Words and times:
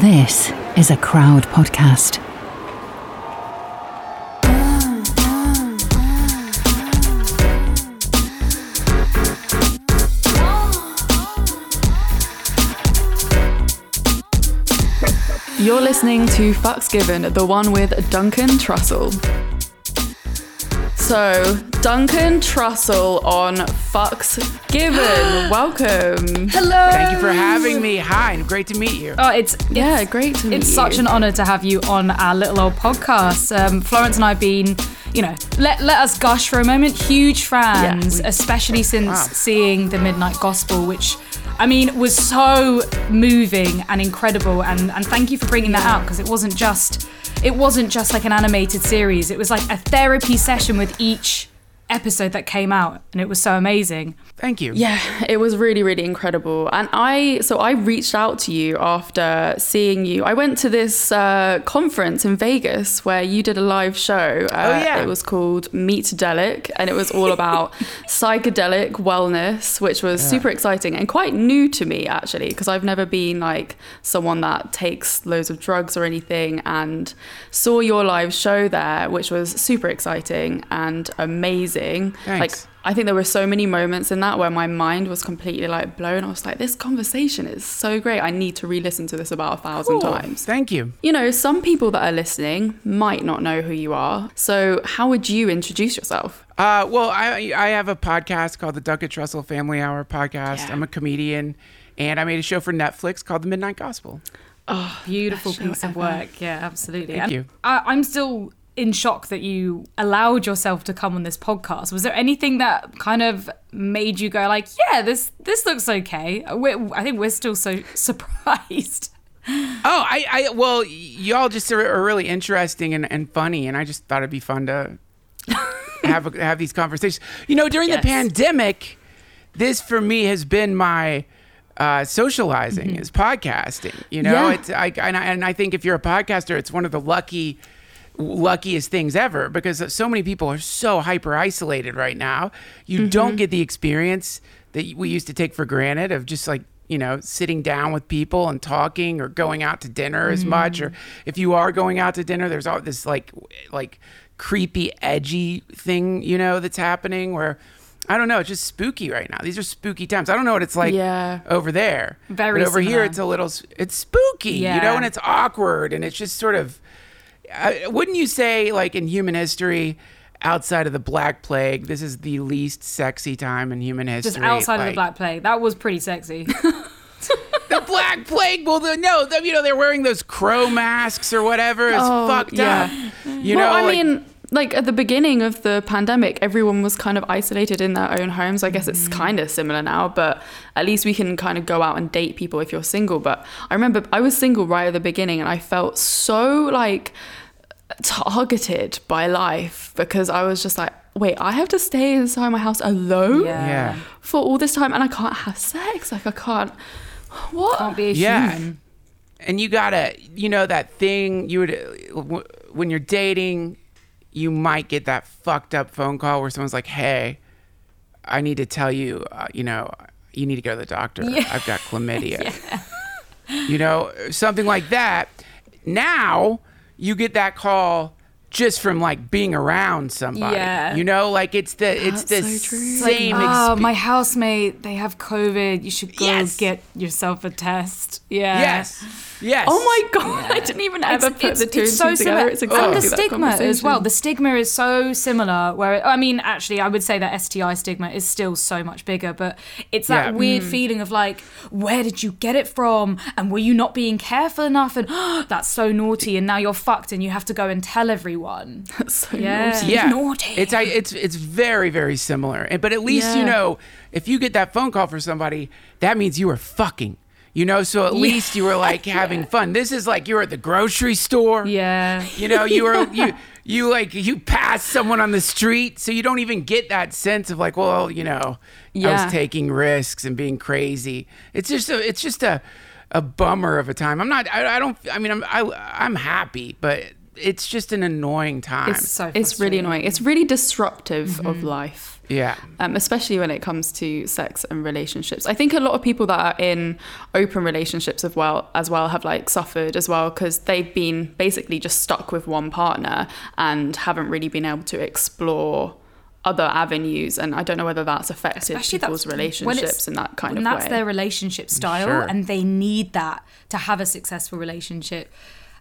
This 0.00 0.50
is 0.76 0.90
a 0.90 0.96
crowd 0.96 1.44
podcast. 1.44 2.18
You're 15.60 15.80
listening 15.80 16.26
to 16.26 16.52
Fucks 16.54 16.90
Given, 16.90 17.32
the 17.32 17.46
one 17.46 17.70
with 17.70 18.10
Duncan 18.10 18.48
Trussell. 18.48 19.12
So, 21.04 21.58
Duncan 21.82 22.40
Trussell 22.40 23.22
on 23.24 23.56
Fucks 23.56 24.38
Given. 24.68 24.96
Welcome. 25.50 26.48
Hello. 26.48 26.88
Thank 26.90 27.12
you 27.12 27.18
for 27.20 27.30
having 27.30 27.82
me. 27.82 27.98
Hi, 27.98 28.32
and 28.32 28.48
great 28.48 28.66
to 28.68 28.78
meet 28.78 28.94
you. 28.94 29.14
Oh, 29.18 29.28
it's 29.30 29.54
Yeah, 29.70 30.02
great 30.04 30.34
to 30.36 30.46
meet 30.46 30.56
It's 30.56 30.68
you. 30.68 30.74
such 30.74 30.96
an 30.98 31.06
honor 31.06 31.30
to 31.32 31.44
have 31.44 31.62
you 31.62 31.80
on 31.82 32.10
our 32.10 32.34
little 32.34 32.58
old 32.58 32.72
podcast. 32.76 33.54
Um, 33.54 33.82
Florence 33.82 34.16
and 34.16 34.24
I've 34.24 34.40
been, 34.40 34.76
you 35.12 35.20
know, 35.20 35.34
let 35.58 35.82
let 35.82 35.98
us 35.98 36.18
gush 36.18 36.48
for 36.48 36.60
a 36.60 36.64
moment. 36.64 36.96
Huge 37.02 37.44
fans, 37.44 38.20
Yeah. 38.20 38.26
especially 38.28 38.82
since 38.82 39.06
Wow. 39.08 39.28
seeing 39.30 39.90
the 39.90 39.98
Midnight 39.98 40.40
Gospel, 40.40 40.86
which. 40.86 41.16
I 41.56 41.66
mean, 41.66 41.96
was 41.96 42.16
so 42.16 42.82
moving 43.10 43.84
and 43.88 44.00
incredible, 44.00 44.64
and, 44.64 44.90
and 44.90 45.06
thank 45.06 45.30
you 45.30 45.38
for 45.38 45.46
bringing 45.46 45.70
that 45.70 45.86
out 45.86 46.02
because 46.02 46.18
it 46.18 46.28
wasn't 46.28 46.56
just 46.56 47.06
it 47.42 47.54
wasn't 47.54 47.90
just 47.90 48.12
like 48.12 48.24
an 48.24 48.32
animated 48.32 48.82
series. 48.82 49.30
It 49.30 49.38
was 49.38 49.50
like 49.50 49.62
a 49.70 49.76
therapy 49.76 50.36
session 50.36 50.76
with 50.76 51.00
each 51.00 51.48
episode 51.90 52.32
that 52.32 52.46
came 52.46 52.72
out, 52.72 53.02
and 53.12 53.20
it 53.20 53.28
was 53.28 53.40
so 53.40 53.56
amazing. 53.56 54.14
Thank 54.36 54.60
you. 54.60 54.72
Yeah, 54.74 54.98
it 55.28 55.38
was 55.38 55.56
really, 55.56 55.82
really 55.82 56.04
incredible. 56.04 56.68
And 56.72 56.88
I, 56.92 57.40
so 57.40 57.58
I 57.58 57.72
reached 57.72 58.14
out 58.14 58.38
to 58.40 58.52
you 58.52 58.76
after 58.78 59.54
seeing 59.58 60.04
you. 60.06 60.24
I 60.24 60.34
went 60.34 60.58
to 60.58 60.68
this 60.68 61.12
uh, 61.12 61.60
conference 61.64 62.24
in 62.24 62.36
Vegas 62.36 63.04
where 63.04 63.22
you 63.22 63.42
did 63.42 63.56
a 63.56 63.60
live 63.60 63.96
show. 63.96 64.46
Uh, 64.50 64.64
Oh, 64.64 64.78
yeah. 64.78 65.02
It 65.02 65.06
was 65.06 65.22
called 65.22 65.72
Meet 65.72 66.06
Delic, 66.06 66.70
and 66.76 66.88
it 66.90 66.94
was 66.94 67.10
all 67.10 67.30
about 67.38 67.72
psychedelic 68.08 68.92
wellness, 68.92 69.80
which 69.80 70.02
was 70.02 70.22
super 70.22 70.48
exciting 70.48 70.96
and 70.96 71.08
quite 71.08 71.34
new 71.34 71.68
to 71.68 71.84
me 71.84 72.06
actually, 72.06 72.48
because 72.48 72.68
I've 72.68 72.84
never 72.84 73.04
been 73.06 73.40
like 73.40 73.76
someone 74.02 74.40
that 74.40 74.72
takes 74.72 75.26
loads 75.26 75.50
of 75.50 75.60
drugs 75.60 75.96
or 75.96 76.04
anything. 76.04 76.60
And 76.64 77.12
saw 77.50 77.80
your 77.80 78.04
live 78.04 78.32
show 78.32 78.68
there, 78.68 79.10
which 79.10 79.30
was 79.30 79.50
super 79.50 79.88
exciting 79.88 80.64
and 80.70 81.10
amazing. 81.18 81.73
Thanks. 82.24 82.40
Like 82.64 82.70
I 82.86 82.92
think 82.92 83.06
there 83.06 83.14
were 83.14 83.24
so 83.24 83.46
many 83.46 83.64
moments 83.64 84.10
in 84.12 84.20
that 84.20 84.38
where 84.38 84.50
my 84.50 84.66
mind 84.66 85.08
was 85.08 85.22
completely 85.22 85.66
like 85.68 85.96
blown. 85.96 86.22
I 86.22 86.28
was 86.28 86.44
like, 86.44 86.58
this 86.58 86.74
conversation 86.74 87.46
is 87.46 87.64
so 87.64 87.98
great. 87.98 88.20
I 88.20 88.30
need 88.30 88.56
to 88.56 88.66
re-listen 88.66 89.06
to 89.06 89.16
this 89.16 89.30
about 89.32 89.54
a 89.54 89.62
thousand 89.62 90.00
Cool. 90.00 90.12
times. 90.12 90.44
Thank 90.44 90.70
you. 90.70 90.92
You 91.02 91.12
know, 91.12 91.30
some 91.30 91.62
people 91.62 91.90
that 91.92 92.02
are 92.02 92.12
listening 92.12 92.78
might 92.84 93.24
not 93.24 93.42
know 93.42 93.62
who 93.62 93.72
you 93.72 93.94
are. 93.94 94.30
So 94.34 94.82
how 94.84 95.08
would 95.08 95.28
you 95.30 95.48
introduce 95.48 95.96
yourself? 95.96 96.44
Uh, 96.58 96.86
well, 96.88 97.08
I 97.10 97.52
I 97.56 97.68
have 97.68 97.88
a 97.88 97.96
podcast 97.96 98.58
called 98.58 98.74
the 98.74 98.80
Duncan 98.82 99.08
Trussell 99.08 99.44
Family 99.46 99.80
Hour 99.80 100.04
podcast. 100.04 100.66
Yeah. 100.68 100.72
I'm 100.72 100.82
a 100.82 100.86
comedian, 100.86 101.56
and 101.96 102.20
I 102.20 102.24
made 102.24 102.38
a 102.38 102.42
show 102.42 102.60
for 102.60 102.72
Netflix 102.72 103.24
called 103.24 103.42
The 103.42 103.48
Midnight 103.48 103.76
Gospel. 103.76 104.20
Beautiful 105.04 105.52
Best 105.52 105.60
show 105.62 105.68
piece 105.68 105.84
of 105.84 105.96
work. 105.96 106.40
Yeah, 106.40 106.58
absolutely. 106.62 107.14
Thank 107.14 107.22
And 107.24 107.32
you. 107.32 107.44
I, 107.62 107.82
I'm 107.86 108.02
still 108.02 108.52
in 108.76 108.92
shock 108.92 109.28
that 109.28 109.40
you 109.40 109.84
allowed 109.96 110.46
yourself 110.46 110.82
to 110.84 110.92
come 110.92 111.14
on 111.14 111.22
this 111.22 111.36
podcast. 111.38 111.92
Was 111.92 112.02
there 112.02 112.14
anything 112.14 112.58
that 112.58 112.98
kind 112.98 113.22
of 113.22 113.48
made 113.72 114.18
you 114.20 114.28
go 114.28 114.48
like, 114.48 114.66
yeah, 114.90 115.00
this 115.02 115.30
this 115.40 115.64
looks 115.64 115.88
okay? 115.88 116.44
We're, 116.50 116.92
I 116.92 117.02
think 117.04 117.18
we're 117.18 117.30
still 117.30 117.54
so 117.56 117.82
surprised. 117.94 119.10
Oh, 119.46 119.78
I, 119.84 120.24
I 120.30 120.48
well, 120.54 120.82
y'all 120.84 121.48
just 121.50 121.70
are, 121.70 121.86
are 121.94 122.02
really 122.02 122.26
interesting 122.28 122.94
and, 122.94 123.10
and 123.12 123.30
funny, 123.32 123.66
and 123.68 123.76
I 123.76 123.84
just 123.84 124.04
thought 124.06 124.22
it'd 124.22 124.30
be 124.30 124.40
fun 124.40 124.66
to 124.66 124.98
have 126.04 126.34
a, 126.34 126.40
have 126.42 126.58
these 126.58 126.72
conversations. 126.72 127.20
You 127.46 127.56
know, 127.56 127.68
during 127.68 127.90
Yes. 127.90 128.02
the 128.02 128.08
pandemic, 128.08 128.98
this 129.54 129.80
for 129.80 130.00
me 130.00 130.24
has 130.24 130.44
been 130.44 130.74
my 130.74 131.24
uh, 131.76 132.04
socializing 132.04 132.96
is 132.96 133.10
podcasting. 133.10 133.94
You 134.10 134.22
know, 134.22 134.48
Yeah. 134.48 134.54
it's 134.54 134.70
I 134.70 134.86
and, 134.96 135.16
I 135.16 135.24
and 135.26 135.44
I 135.44 135.52
think 135.52 135.74
if 135.74 135.84
you're 135.84 135.96
a 135.96 136.00
podcaster, 136.00 136.56
it's 136.56 136.70
one 136.72 136.84
of 136.84 136.90
the 136.92 137.00
lucky 137.00 137.58
luckiest 138.16 138.90
things 138.90 139.16
ever 139.16 139.48
because 139.48 139.92
so 139.92 140.08
many 140.08 140.22
people 140.22 140.48
are 140.48 140.58
so 140.58 141.00
hyper 141.00 141.36
isolated 141.36 141.94
right 141.94 142.16
now. 142.16 142.52
You 142.86 143.00
mm-hmm. 143.00 143.08
don't 143.08 143.36
get 143.36 143.50
the 143.50 143.60
experience 143.60 144.40
that 144.72 144.94
we 144.94 145.08
used 145.08 145.26
to 145.26 145.34
take 145.34 145.54
for 145.54 145.64
granted 145.64 146.12
of 146.12 146.26
just 146.26 146.46
like 146.46 146.62
you 146.88 146.98
know 146.98 147.20
sitting 147.20 147.62
down 147.62 147.92
with 147.92 148.06
people 148.08 148.48
and 148.48 148.60
talking 148.60 149.20
or 149.20 149.28
going 149.28 149.62
out 149.62 149.80
to 149.80 149.88
dinner 149.88 150.28
as 150.28 150.40
mm-hmm. 150.40 150.50
much 150.50 150.80
or 150.80 150.92
if 151.24 151.38
you 151.38 151.54
are 151.54 151.72
going 151.72 151.98
out 151.98 152.14
to 152.14 152.22
dinner 152.22 152.48
there's 152.48 152.66
all 152.66 152.80
this 152.80 153.06
like 153.06 153.32
like 153.72 153.98
creepy 154.36 154.92
edgy 155.00 155.60
thing 155.72 156.22
you 156.22 156.36
know 156.36 156.60
that's 156.60 156.76
happening 156.76 157.32
where 157.32 157.58
I 158.06 158.18
don't 158.18 158.28
know. 158.28 158.40
It's 158.40 158.48
just 158.48 158.64
spooky 158.64 159.10
right 159.10 159.30
now. 159.30 159.38
These 159.42 159.56
are 159.56 159.62
spooky 159.62 160.06
times. 160.06 160.28
I 160.28 160.34
don't 160.34 160.44
know 160.44 160.52
what 160.52 160.62
it's 160.62 160.76
like 160.76 160.92
Yeah. 160.92 161.40
over 161.46 161.72
there. 161.72 162.18
Very 162.28 162.60
But 162.60 162.68
over 162.68 162.80
here, 162.80 163.02
it's 163.02 163.18
a 163.18 163.24
little. 163.24 163.50
It's 163.78 163.94
spooky, 163.94 164.50
you 164.50 164.80
know, 164.80 164.96
and 164.96 165.04
it's 165.04 165.18
awkward, 165.22 165.92
and 165.92 166.04
it's 166.04 166.16
just 166.16 166.36
sort 166.36 166.54
of. 166.54 166.80
Wouldn't 167.86 168.16
you 168.16 168.26
say, 168.26 168.72
like 168.72 168.94
in 168.94 169.06
human 169.06 169.34
history, 169.34 169.98
outside 170.42 170.86
of 170.86 170.92
the 170.92 170.98
Black 170.98 171.42
Plague, 171.42 171.86
this 171.86 172.02
is 172.02 172.18
the 172.18 172.40
least 172.40 172.82
sexy 172.82 173.36
time 173.36 173.72
in 173.72 173.80
human 173.80 174.06
history? 174.06 174.32
Just 174.32 174.42
outside 174.44 174.80
of 174.80 174.86
the 174.86 174.92
Black 174.92 175.16
Plague. 175.16 175.42
That 175.42 175.60
was 175.60 175.74
pretty 175.74 176.00
sexy. 176.00 176.44
the 177.68 177.82
Black 177.86 178.26
Plague. 178.26 178.66
Well, 178.66 178.80
the, 178.80 178.96
no, 178.96 179.24
the, 179.26 179.44
you 179.44 179.52
know 179.52 179.62
they're 179.62 179.76
wearing 179.76 180.02
those 180.02 180.22
crow 180.22 180.68
masks 180.68 181.32
or 181.32 181.42
whatever. 181.42 181.88
It's 181.88 181.98
Oh, 182.00 182.28
fucked 182.28 182.52
yeah. 182.54 182.84
up. 182.84 183.26
You 183.42 183.56
well, 183.56 183.70
know, 183.70 183.76
I 183.76 183.82
like- 183.82 183.96
mean, 184.06 184.24
like 184.54 184.72
at 184.74 184.84
the 184.84 184.92
beginning 184.92 185.42
of 185.42 185.62
the 185.62 185.82
pandemic, 185.86 186.38
everyone 186.40 186.82
was 186.82 186.96
kind 186.96 187.18
of 187.18 187.24
isolated 187.28 187.80
in 187.80 187.94
their 187.94 188.10
own 188.20 188.28
homes. 188.30 188.62
I 188.62 188.70
guess 188.70 188.86
it's 188.88 189.04
mm-hmm. 189.04 189.12
kind 189.12 189.40
of 189.40 189.50
similar 189.50 189.82
now, 189.82 190.08
but 190.08 190.40
at 190.76 190.86
least 190.86 191.04
we 191.04 191.12
can 191.12 191.36
kind 191.36 191.58
of 191.58 191.66
go 191.66 191.82
out 191.82 191.98
and 191.98 192.10
date 192.10 192.36
people 192.36 192.60
if 192.60 192.70
you're 192.72 192.84
single. 192.84 193.18
But 193.18 193.44
I 193.68 193.74
remember 193.74 194.04
I 194.12 194.20
was 194.20 194.36
single 194.36 194.66
right 194.66 194.86
at 194.86 194.92
the 194.92 195.00
beginning 195.00 195.40
and 195.40 195.48
I 195.48 195.58
felt 195.58 195.98
so 195.98 196.66
like 196.66 197.12
targeted 198.02 199.00
by 199.08 199.26
life 199.26 199.92
because 199.96 200.30
I 200.30 200.44
was 200.44 200.62
just 200.62 200.78
like, 200.78 200.92
wait, 201.16 201.36
I 201.40 201.52
have 201.52 201.68
to 201.70 201.78
stay 201.78 202.14
inside 202.14 202.48
my 202.50 202.58
house 202.58 202.80
alone 202.80 203.44
Yeah. 203.44 203.66
yeah. 203.66 203.96
for 204.20 204.40
all 204.40 204.56
this 204.58 204.74
time 204.74 204.92
and 204.92 205.02
I 205.02 205.08
can't 205.08 205.34
have 205.34 205.58
sex. 205.58 206.12
Like, 206.12 206.26
I 206.26 206.30
can't. 206.30 206.72
What? 207.50 207.78
Can't 207.78 207.96
be 207.96 208.10
a 208.10 208.12
Yeah. 208.12 208.52
human. 208.52 208.80
and 209.40 209.60
you 209.60 209.68
gotta 209.68 210.14
you 210.34 210.48
know 210.48 210.64
that 210.64 210.92
thing 210.94 211.50
you 211.50 211.58
would 211.60 211.72
when 212.72 212.88
you're 212.88 213.06
dating 213.20 213.76
you 214.34 214.50
might 214.50 214.88
get 214.88 215.04
that 215.06 215.26
fucked 215.26 215.74
up 215.74 215.88
phone 215.90 216.18
call 216.18 216.40
where 216.42 216.50
someone's 216.50 216.72
like 216.74 216.86
hey 216.88 217.38
i 218.26 218.40
need 218.42 218.56
to 218.58 218.66
tell 218.66 218.90
you 218.92 219.24
uh, 219.32 219.46
you 219.54 219.62
know 219.64 219.88
you 220.32 220.44
need 220.44 220.56
to 220.56 220.62
go 220.62 220.72
to 220.72 220.76
the 220.76 220.86
doctor 220.86 221.22
i've 221.24 221.64
got 221.66 221.78
chlamydia 221.88 222.52
you 223.68 223.78
know 223.78 224.12
something 224.30 224.66
like 224.66 224.88
that 224.90 225.28
now 225.86 226.60
you 226.96 227.14
get 227.14 227.34
that 227.34 227.54
call 227.56 228.16
just 228.50 228.80
from 228.80 229.00
like 229.00 229.30
being 229.30 229.52
around 229.54 230.12
somebody 230.12 230.54
Yeah. 230.56 230.94
you 230.94 231.02
know 231.04 231.30
like 231.30 231.54
it's 231.54 231.74
the 231.74 232.06
it's 232.06 232.24
the 232.24 232.40
so 232.42 232.76
same 232.76 233.34
Oh, 233.34 233.74
expe- 233.76 233.80
my 233.80 233.92
housemate, 233.94 234.82
they 234.84 234.94
have 234.94 235.18
COVID. 235.18 235.82
You 235.82 235.90
should 235.90 236.16
go 236.16 236.24
Yes. 236.26 236.56
get 236.56 236.80
yourself 236.94 237.44
a 237.44 237.50
test. 237.50 238.22
Yeah. 238.30 238.60
yes 238.60 239.04
yes 239.40 239.66
Oh 239.70 239.78
my 239.84 240.20
god! 240.20 240.50
I 240.50 240.60
didn't 240.60 240.82
even 240.82 241.04
ever 241.04 241.30
put 241.30 241.56
the 241.56 241.66
two 241.66 241.82
and 241.82 241.90
two 241.90 242.16
together. 242.16 242.48
It's 242.48 242.62
exactly 242.62 242.86
and 242.94 242.96
the 242.96 243.08
that 243.08 243.16
stigma 243.16 243.46
as 243.48 243.82
well. 243.82 244.00
The 244.00 244.10
stigma 244.10 244.54
is 244.54 244.70
so 244.70 245.12
similar. 245.12 245.74
Where 245.74 246.04
I 246.06 246.16
mean, 246.16 246.40
actually, 246.40 246.80
I 246.80 246.88
would 246.88 247.02
say 247.02 247.18
that 247.18 247.40
STI 247.40 247.74
stigma 247.74 248.10
is 248.10 248.26
still 248.26 248.56
so 248.56 248.82
much 248.84 249.04
bigger, 249.04 249.32
but 249.32 249.58
it's 249.92 250.08
that 250.08 250.26
Yeah. 250.26 250.30
weird 250.32 250.62
mm. 250.62 250.70
feeling 250.70 251.00
of 251.00 251.10
like, 251.10 251.40
where 251.70 252.02
did 252.02 252.22
you 252.22 252.32
get 252.32 252.56
it 252.56 252.68
from? 252.68 253.18
And 253.36 253.50
were 253.50 253.58
you 253.58 253.74
not 253.74 253.94
being 253.94 254.18
careful 254.18 254.64
enough? 254.64 254.96
And 254.96 255.08
that's 255.48 255.68
so 255.68 255.92
naughty. 255.92 256.36
And 256.36 256.46
now 256.46 256.56
you're 256.58 256.74
fucked, 256.74 257.12
and 257.12 257.22
you 257.22 257.30
have 257.30 257.44
to 257.46 257.54
go 257.54 257.68
and 257.68 257.82
tell 257.82 258.10
everyone. 258.10 258.84
That's 258.98 259.14
so 259.28 259.36
Yeah. 259.36 259.70
naughty. 259.70 259.86
yeah 259.86 260.06
naughty. 260.10 260.54
it's 260.56 260.72
I, 260.72 260.82
it's 260.82 261.12
it's 261.12 261.36
very 261.36 261.90
very 261.90 262.16
similar 262.16 262.66
but 262.80 262.92
at 262.92 263.02
least 263.02 263.36
you 263.36 263.44
know 263.44 263.78
if 264.12 264.28
you 264.28 264.38
get 264.38 264.52
that 264.52 264.72
phone 264.72 264.90
call 264.90 265.06
for 265.06 265.20
somebody 265.20 265.70
that 266.00 266.16
means 266.16 266.38
you 266.38 266.48
are 266.50 266.56
fucking 266.56 267.16
you 267.54 267.64
know 267.64 267.82
so 267.82 268.06
at 268.06 268.14
least 268.14 268.54
you 268.54 268.64
were 268.64 268.76
like 268.76 269.06
having 269.22 269.44
fun 269.44 269.72
this 269.72 269.90
is 269.92 270.06
like 270.06 270.28
you 270.28 270.34
were 270.34 270.42
at 270.42 270.50
the 270.50 270.56
grocery 270.56 271.14
store 271.14 271.66
Yeah. 271.66 272.26
you 272.36 272.48
know 272.48 272.64
you 272.64 272.84
were 272.84 273.04
you 273.12 273.32
you 273.64 273.90
like 273.90 274.12
you 274.12 274.38
pass 274.38 274.82
someone 274.82 275.20
on 275.20 275.30
the 275.30 275.40
street 275.40 275.98
so 275.98 276.12
you 276.12 276.22
don't 276.22 276.40
even 276.40 276.62
get 276.62 276.90
that 276.90 277.14
sense 277.14 277.50
of 277.50 277.58
like 277.58 277.76
well 277.76 278.10
you 278.10 278.24
know 278.24 278.58
i 278.58 278.58
Yeah. 278.92 279.24
was 279.24 279.32
taking 279.32 279.70
risks 279.70 280.24
and 280.24 280.36
being 280.36 280.58
crazy 280.58 281.26
it's 281.54 281.70
just 281.70 281.88
a 281.88 282.06
it's 282.06 282.20
just 282.20 282.42
a 282.42 282.60
a 283.10 283.22
bummer 283.22 283.78
of 283.78 283.88
a 283.88 283.94
time 283.94 284.20
i'm 284.20 284.28
not 284.28 284.46
i, 284.52 284.76
I 284.76 284.78
don't 284.78 284.98
i 285.10 285.18
mean 285.18 285.30
i'm 285.30 285.44
I, 285.44 285.60
i'm 285.94 286.16
happy 286.16 286.76
but 286.80 287.04
it's 287.36 287.66
just 287.66 287.92
an 287.92 288.02
annoying 288.02 288.60
time 288.60 288.90
It's 288.90 289.08
so. 289.10 289.30
It's 289.34 289.58
really 289.58 289.78
annoying. 289.78 290.04
It's 290.04 290.20
really 290.20 290.44
disruptive 290.44 291.40
of 291.40 291.56
mm-hmm. 291.56 291.66
life. 291.66 292.13
Yeah. 292.28 292.56
um, 292.80 292.96
especially 292.96 293.38
when 293.38 293.50
it 293.50 293.60
comes 293.62 293.92
to 293.92 294.26
sex 294.26 294.64
and 294.70 294.84
relationships. 294.84 295.46
I 295.46 295.54
think 295.54 295.72
a 295.72 295.80
lot 295.80 295.92
of 295.94 296.02
people 296.02 296.26
that 296.26 296.38
are 296.40 296.54
in 296.58 296.98
open 297.34 297.64
relationships 297.64 298.24
as 298.24 298.34
well 298.36 298.70
as 298.74 298.90
well 298.90 299.08
have 299.08 299.24
like 299.24 299.50
suffered 299.50 299.96
as 299.96 300.08
well 300.08 300.30
because 300.30 300.58
they've 300.60 300.92
been 300.94 301.34
basically 301.38 301.78
just 301.78 302.00
stuck 302.00 302.32
with 302.32 302.46
one 302.46 302.70
partner 302.70 303.26
and 303.58 303.94
haven't 303.96 304.28
really 304.28 304.48
been 304.48 304.64
able 304.64 304.84
to 304.84 305.00
explore 305.00 305.96
other 306.46 306.64
avenues 306.64 307.38
and 307.38 307.54
I 307.54 307.62
don't 307.62 307.78
know 307.78 307.86
whether 307.86 308.04
that's 308.04 308.28
affected 308.28 308.76
Especially 308.76 308.98
people's 308.98 309.24
that's- 309.24 309.38
relationships 309.38 310.06
in 310.08 310.14
that 310.14 310.36
kind 310.36 310.54
when 310.56 310.66
of 310.66 310.72
that's 310.72 310.84
way. 310.84 310.90
their 310.90 311.04
relationship 311.06 311.70
style 311.70 312.06
Sure. 312.06 312.22
and 312.28 312.46
they 312.46 312.62
need 312.62 313.14
that 313.14 313.42
to 313.70 313.78
have 313.78 313.98
a 313.98 314.04
successful 314.04 314.58
relationship 314.58 315.32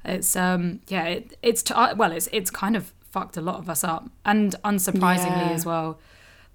it's 0.05 0.35
um 0.37 0.79
yeah 0.87 1.03
it, 1.03 1.37
it's 1.41 1.63
t- 1.63 1.73
uh, 1.73 1.93
well 1.95 2.13
it's 2.13 2.29
it's 2.31 2.49
kind 2.49 2.77
of 2.77 2.93
fucked 3.11 3.35
a 3.35 3.41
lot 3.41 3.55
of 3.55 3.69
us 3.69 3.83
up 3.83 4.09
and 4.23 4.55
unsurprisingly 4.63 5.47
Yeah. 5.47 5.51
as 5.51 5.65
well 5.65 5.99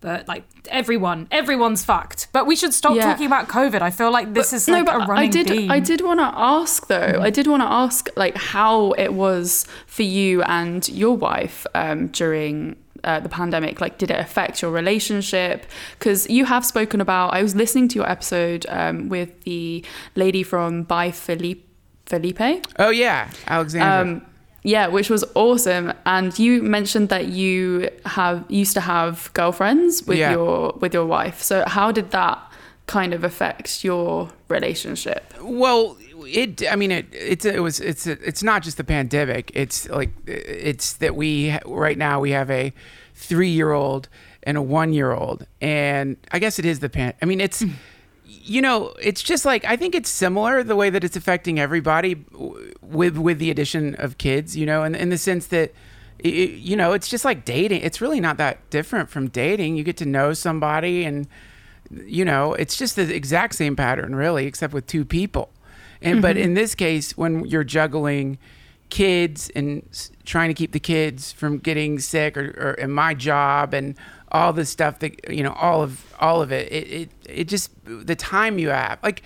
but 0.00 0.28
like 0.28 0.44
everyone 0.68 1.26
everyone's 1.30 1.84
fucked 1.84 2.28
but 2.32 2.46
we 2.46 2.54
should 2.54 2.72
stop 2.72 2.94
Yeah. 2.94 3.02
talking 3.04 3.26
about 3.26 3.48
covid 3.48 3.82
i 3.82 3.90
feel 3.90 4.10
like 4.12 4.32
this 4.34 4.52
is 4.52 4.68
like 4.68 4.86
a 4.88 4.98
running 4.98 5.16
I 5.16 5.26
did. 5.26 5.46
theme. 5.48 5.70
I 5.70 5.80
did 5.80 6.00
want 6.02 6.20
to 6.20 6.30
ask 6.34 6.86
though. 6.86 7.18
I 7.20 7.30
did 7.30 7.46
want 7.46 7.62
to 7.62 7.66
ask 7.68 8.08
like 8.16 8.36
how 8.36 8.92
it 8.92 9.12
was 9.12 9.66
for 9.86 10.02
you 10.04 10.42
and 10.42 10.88
your 10.88 11.16
wife 11.16 11.66
um, 11.74 12.08
during. 12.08 12.76
Uh, 13.04 13.20
the 13.20 13.28
pandemic 13.28 13.80
like 13.80 13.96
did 13.96 14.10
it 14.10 14.18
affect 14.18 14.60
your 14.60 14.72
relationship 14.72 15.64
because 15.96 16.28
you 16.28 16.44
have 16.44 16.66
spoken 16.66 17.00
about 17.00 17.32
i 17.32 17.40
was 17.44 17.54
listening 17.54 17.86
to 17.86 17.94
your 17.94 18.10
episode 18.10 18.66
um, 18.68 19.08
with 19.08 19.40
the 19.44 19.84
lady 20.16 20.42
from 20.42 20.82
by 20.82 21.12
felipe 21.12 21.64
felipe 22.06 22.40
Oh 22.76 22.90
yeah, 22.90 23.30
Alexandra. 23.46 24.00
um, 24.14 24.26
yeah, 24.68 24.86
which 24.96 25.08
was 25.10 25.24
awesome. 25.34 25.92
And 26.04 26.38
you 26.38 26.62
mentioned 26.62 27.08
that 27.08 27.24
you 27.28 27.88
have 28.04 28.44
used 28.48 28.74
to 28.74 28.80
have 28.80 29.30
girlfriends 29.32 30.02
with 30.06 30.18
Yeah. 30.18 30.32
your 30.32 30.72
with 30.80 30.92
your 30.94 31.06
wife. 31.06 31.42
So 31.42 31.64
how 31.66 31.92
did 31.92 32.10
that 32.10 32.38
kind 32.86 33.14
of 33.14 33.24
affect 33.24 33.84
your 33.84 34.28
relationship? 34.48 35.22
Well, 35.42 35.96
it. 36.26 36.62
I 36.72 36.76
mean, 36.76 36.90
it. 36.90 37.06
It's. 37.12 37.44
It 37.44 37.62
was. 37.62 37.80
It's. 37.80 38.06
It's 38.06 38.42
not 38.42 38.62
just 38.64 38.76
the 38.76 38.84
pandemic. 38.84 39.50
It's 39.54 39.88
like. 39.88 40.10
It's 40.26 40.94
that 41.02 41.14
we 41.14 41.56
right 41.64 41.98
now 41.98 42.20
we 42.20 42.30
have 42.32 42.50
a 42.50 42.72
three-year-old 43.14 44.08
and 44.42 44.56
a 44.56 44.62
one-year-old, 44.62 45.46
and 45.60 46.16
I 46.32 46.38
guess 46.38 46.58
it 46.58 46.64
is 46.64 46.78
the 46.80 46.88
pan. 46.88 47.12
I 47.22 47.26
mean, 47.26 47.40
it's. 47.40 47.62
Mm. 47.62 47.72
You 48.28 48.60
know, 48.60 48.94
it's 49.00 49.22
just 49.22 49.44
like 49.44 49.64
I 49.64 49.76
think 49.76 49.94
it's 49.94 50.10
similar 50.10 50.62
the 50.62 50.76
way 50.76 50.90
that 50.90 51.02
it's 51.02 51.16
affecting 51.16 51.58
everybody 51.58 52.24
with 52.82 53.16
with 53.16 53.38
the 53.38 53.50
addition 53.50 53.94
of 53.96 54.18
kids. 54.18 54.56
You 54.56 54.66
know, 54.66 54.84
in 54.84 54.94
in 54.94 55.08
the 55.08 55.18
sense 55.18 55.46
that. 55.48 55.72
i 56.24 56.28
you 56.28 56.76
know, 56.76 56.94
it's 56.94 57.08
just 57.08 57.24
like 57.24 57.44
dating. 57.44 57.82
It's 57.82 58.00
really 58.00 58.20
not 58.20 58.38
that 58.38 58.68
different 58.70 59.08
from 59.08 59.28
dating. 59.28 59.76
You 59.76 59.84
get 59.84 59.96
to 59.98 60.04
know 60.04 60.34
somebody, 60.34 61.04
and 61.04 61.28
you 61.90 62.24
know, 62.24 62.54
it's 62.54 62.76
just 62.76 62.96
the 62.96 63.14
exact 63.14 63.54
same 63.54 63.76
pattern, 63.76 64.14
really, 64.14 64.46
except 64.46 64.72
with 64.74 64.86
two 64.86 65.04
people. 65.04 65.50
And 66.02 66.22
but 66.22 66.36
mm-hmm. 66.36 66.44
in 66.44 66.54
this 66.54 66.74
case, 66.74 67.16
when 67.16 67.44
you're 67.46 67.64
juggling 67.64 68.38
kids 68.90 69.50
and 69.54 69.82
trying 70.24 70.48
to 70.48 70.54
keep 70.54 70.72
the 70.72 70.80
kids 70.80 71.32
from 71.32 71.58
getting 71.58 71.98
sick, 71.98 72.36
or, 72.36 72.54
or 72.58 72.74
in 72.74 72.90
my 72.90 73.14
job 73.14 73.74
and 73.74 73.94
all 74.32 74.52
the 74.52 74.64
stuff 74.64 74.98
that 75.00 75.32
you 75.32 75.42
know, 75.42 75.52
all 75.52 75.82
of 75.82 76.04
all 76.20 76.42
of 76.42 76.52
it, 76.52 76.70
it 76.72 76.88
it 76.88 77.10
it 77.28 77.48
just 77.48 77.70
the 77.84 78.16
time 78.16 78.58
you 78.58 78.68
have, 78.68 78.98
like 79.02 79.22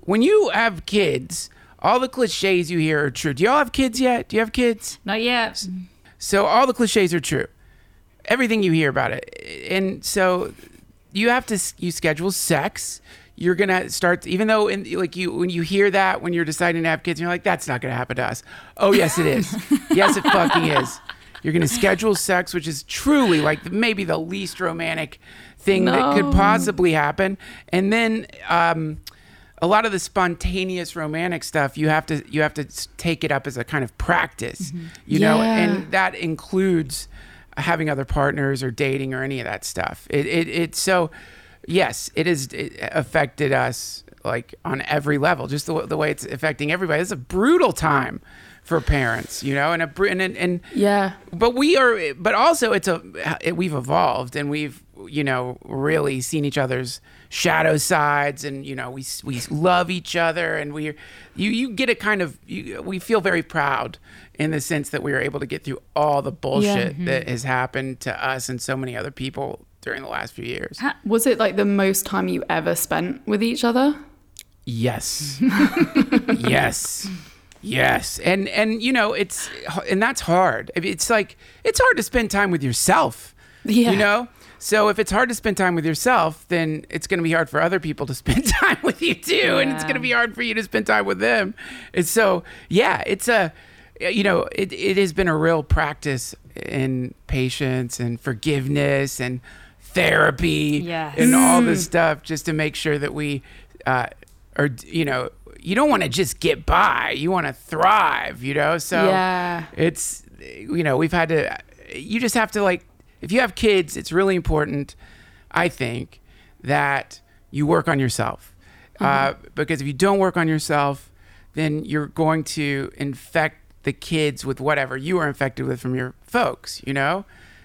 when 0.00 0.22
you 0.22 0.50
have 0.50 0.84
kids, 0.86 1.48
all 1.78 1.98
the 2.00 2.08
cliches 2.08 2.70
you 2.70 2.78
hear 2.78 3.04
are 3.04 3.10
true. 3.10 3.34
Do 3.34 3.44
y'all 3.44 3.58
have 3.58 3.72
kids 3.72 4.00
yet? 4.00 4.28
Do 4.28 4.36
you 4.36 4.40
have 4.40 4.52
kids? 4.52 4.98
not 5.04 5.22
yet 5.22 5.66
So 6.18 6.46
all 6.46 6.66
the 6.66 6.74
cliches 6.74 7.12
are 7.14 7.20
true. 7.20 7.46
Everything 8.26 8.62
you 8.62 8.72
hear 8.72 8.88
about 8.88 9.10
it. 9.12 9.36
And 9.68 10.04
so 10.04 10.54
you 11.12 11.28
have 11.28 11.46
to 11.46 11.58
you 11.78 11.90
schedule 11.90 12.30
sex. 12.30 13.00
You're 13.34 13.54
gonna 13.54 13.88
start 13.90 14.26
even 14.26 14.46
though 14.46 14.68
in 14.68 14.84
like 14.92 15.16
you 15.16 15.32
when 15.32 15.50
you 15.50 15.62
hear 15.62 15.90
that 15.90 16.22
when 16.22 16.32
you're 16.32 16.44
deciding 16.44 16.82
to 16.84 16.88
have 16.88 17.02
kids, 17.02 17.20
you're 17.20 17.28
like, 17.28 17.42
that's 17.42 17.66
not 17.66 17.80
gonna 17.80 17.94
happen 17.94 18.16
to 18.16 18.24
us. 18.24 18.42
Oh 18.76 18.92
yes 18.92 19.18
it 19.18 19.26
is. 19.26 19.52
yes 19.90 20.16
it 20.16 20.22
fucking 20.22 20.64
is. 20.64 21.00
You're 21.42 21.52
gonna 21.52 21.68
schedule 21.68 22.14
sex, 22.14 22.54
which 22.54 22.68
is 22.68 22.82
truly 22.84 23.40
like 23.40 23.70
maybe 23.70 24.04
the 24.04 24.18
least 24.18 24.60
romantic 24.60 25.18
thing 25.58 25.84
that 25.86 26.14
could 26.14 26.32
possibly 26.32 26.92
happen. 26.92 27.38
And 27.68 27.92
then 27.92 28.26
um 28.48 28.98
a 29.58 29.66
lot 29.66 29.86
of 29.86 29.92
the 29.92 29.98
spontaneous 30.00 30.96
romantic 30.96 31.44
stuff 31.44 31.78
you 31.78 31.88
have 31.88 32.04
to 32.06 32.24
you 32.28 32.42
have 32.42 32.54
to 32.54 32.64
take 32.96 33.22
it 33.22 33.30
up 33.30 33.46
as 33.46 33.56
a 33.56 33.62
kind 33.64 33.84
of 33.84 33.96
practice 33.96 34.72
you 35.06 35.20
know? 35.20 35.36
Yeah. 35.36 35.56
and 35.58 35.92
that 35.92 36.16
includes 36.16 37.06
having 37.56 37.88
other 37.88 38.04
partners 38.04 38.62
or 38.62 38.70
dating 38.72 39.14
or 39.14 39.22
any 39.22 39.38
of 39.38 39.44
that 39.44 39.64
stuff. 39.64 40.06
It 40.10 40.26
it, 40.26 40.48
it 40.48 40.74
so 40.74 41.10
yes 41.68 42.10
it 42.16 42.26
has 42.26 42.48
affected 42.90 43.52
us 43.52 44.04
like 44.24 44.54
on 44.64 44.82
every 44.82 45.18
level. 45.18 45.46
Just 45.46 45.66
the, 45.66 45.86
the 45.86 45.96
way 45.96 46.10
it's 46.10 46.24
affecting 46.24 46.70
everybody. 46.72 47.02
It's 47.02 47.10
a 47.10 47.16
brutal 47.16 47.72
time 47.72 48.20
for 48.62 48.80
parents 48.80 49.42
you 49.42 49.54
know 49.54 49.72
and 49.72 49.82
a 49.82 50.02
and, 50.02 50.22
and, 50.22 50.36
and 50.36 50.60
Yeah. 50.74 51.14
but 51.32 51.54
we 51.54 51.76
are 51.76 52.14
but 52.14 52.34
also 52.34 52.72
it's 52.72 52.88
a 52.88 53.02
it, 53.40 53.56
we've 53.56 53.74
evolved 53.74 54.36
and 54.36 54.50
we've 54.50 54.82
you 55.06 55.24
know 55.24 55.58
really 55.64 56.20
seen 56.20 56.44
each 56.44 56.56
other's 56.58 57.00
shadow 57.28 57.76
sides 57.76 58.44
and 58.44 58.64
you 58.64 58.76
know 58.76 58.90
we 58.90 59.04
we 59.24 59.40
love 59.50 59.90
each 59.90 60.14
other 60.14 60.54
and 60.54 60.72
we 60.72 60.94
you 61.34 61.50
you 61.50 61.70
get 61.70 61.90
a 61.90 61.94
kind 61.94 62.22
of 62.22 62.38
you, 62.46 62.80
we 62.82 62.98
feel 62.98 63.20
very 63.20 63.42
proud 63.42 63.98
in 64.34 64.52
the 64.52 64.60
sense 64.60 64.90
that 64.90 65.02
we 65.02 65.12
were 65.12 65.20
able 65.20 65.40
to 65.40 65.46
get 65.46 65.64
through 65.64 65.80
all 65.96 66.22
the 66.22 66.32
bullshit 66.32 66.94
mm-hmm. 66.94 67.06
that 67.06 67.28
has 67.28 67.42
happened 67.42 67.98
to 68.00 68.24
us 68.24 68.48
and 68.48 68.62
so 68.62 68.76
many 68.76 68.96
other 68.96 69.10
people 69.10 69.66
during 69.80 70.02
the 70.02 70.08
last 70.08 70.32
few 70.34 70.44
years 70.44 70.78
Was 71.04 71.26
it 71.26 71.38
like 71.38 71.56
the 71.56 71.64
most 71.64 72.06
time 72.06 72.28
you 72.28 72.44
ever 72.48 72.76
spent 72.76 73.26
with 73.26 73.42
each 73.42 73.64
other? 73.64 73.96
Yes. 74.64 75.40
yes. 76.38 77.08
Yes. 77.62 78.18
And 78.18 78.48
and 78.48 78.82
you 78.82 78.92
know, 78.92 79.12
it's 79.12 79.48
and 79.88 80.02
that's 80.02 80.20
hard. 80.20 80.70
It's 80.74 81.08
like 81.08 81.36
it's 81.64 81.80
hard 81.80 81.96
to 81.96 82.02
spend 82.02 82.30
time 82.30 82.50
with 82.50 82.62
yourself. 82.62 83.34
Yeah. 83.64 83.92
You 83.92 83.96
know? 83.96 84.28
So 84.58 84.88
if 84.88 84.98
it's 85.00 85.10
hard 85.10 85.28
to 85.28 85.34
spend 85.34 85.56
time 85.56 85.74
with 85.74 85.84
yourself, 85.84 86.44
then 86.48 86.84
it's 86.88 87.08
going 87.08 87.18
to 87.18 87.24
be 87.24 87.32
hard 87.32 87.50
for 87.50 87.60
other 87.60 87.80
people 87.80 88.06
to 88.06 88.14
spend 88.22 88.46
time 88.46 88.78
with 88.82 89.02
you 89.02 89.14
too, 89.14 89.58
and 89.58 89.72
it's 89.72 89.82
going 89.82 89.94
to 89.94 90.00
be 90.00 90.12
hard 90.12 90.34
for 90.36 90.42
you 90.42 90.54
to 90.54 90.62
spend 90.62 90.86
time 90.86 91.04
with 91.04 91.18
them. 91.18 91.54
And 91.94 92.06
so, 92.06 92.44
yeah, 92.68 93.02
it's 93.06 93.28
a 93.28 93.52
you 94.00 94.22
know, 94.24 94.48
it, 94.52 94.72
it 94.72 94.96
has 94.96 95.12
been 95.12 95.28
a 95.28 95.36
real 95.36 95.62
practice 95.62 96.34
in 96.66 97.14
patience 97.28 98.00
and 98.00 98.20
forgiveness 98.20 99.20
and 99.20 99.40
therapy 99.80 100.80
Yes. 100.84 101.14
and 101.18 101.34
all 101.34 101.62
this 101.62 101.84
stuff 101.84 102.22
just 102.22 102.46
to 102.46 102.52
make 102.52 102.74
sure 102.74 102.98
that 102.98 103.14
we 103.14 103.42
uh, 103.86 104.06
are, 104.56 104.70
you 104.86 105.04
know, 105.04 105.30
you 105.60 105.74
don't 105.74 105.88
want 105.90 106.02
to 106.02 106.08
just 106.08 106.40
get 106.40 106.64
by. 106.66 107.14
You 107.16 107.30
want 107.30 107.46
to 107.46 107.52
thrive, 107.52 108.42
you 108.42 108.54
know? 108.54 108.78
So 108.78 109.08
Yeah. 109.08 109.64
it's, 109.76 110.22
you 110.40 110.82
know, 110.82 110.96
we've 110.96 111.12
had 111.12 111.28
to, 111.30 111.56
you 111.94 112.20
just 112.20 112.34
have 112.34 112.50
to 112.52 112.62
like, 112.62 112.84
if 113.20 113.30
you 113.32 113.40
have 113.40 113.54
kids, 113.54 113.96
it's 113.96 114.10
really 114.12 114.34
important, 114.34 114.96
I 115.50 115.68
think, 115.68 116.20
that 116.62 117.20
you 117.50 117.66
work 117.66 117.88
on 117.88 117.98
yourself. 118.00 118.54
Uh, 119.00 119.34
because 119.54 119.80
if 119.80 119.86
you 119.86 119.92
don't 119.92 120.18
work 120.18 120.36
on 120.36 120.46
yourself, 120.46 121.10
then 121.54 121.84
you're 121.84 122.06
going 122.06 122.44
to 122.44 122.90
infect 122.96 123.56
the 123.82 123.92
kids 123.92 124.44
with 124.44 124.60
whatever 124.60 124.96
you 124.96 125.16
were 125.16 125.26
infected 125.26 125.66
with 125.66 125.80
from 125.80 125.94
your 125.94 126.14
folks, 126.22 126.80
you 126.86 126.92
know? 126.94 127.24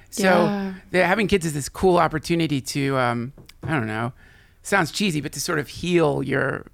So 0.10 0.24
Yeah. 0.24 0.74
the- 0.91 1.06
having 1.06 1.27
kids 1.27 1.46
is 1.46 1.53
this 1.53 1.70
cool 1.70 1.98
opportunity 1.98 2.60
to, 2.62 2.98
um, 2.98 3.34
I 3.63 3.72
don't 3.72 3.86
know, 3.88 4.13
sounds 4.63 4.91
cheesy, 4.91 5.22
but 5.22 5.32
to 5.34 5.41
sort 5.41 5.60
of 5.60 5.67
heal 5.67 6.24
your 6.24 6.65
uh, 6.65 6.70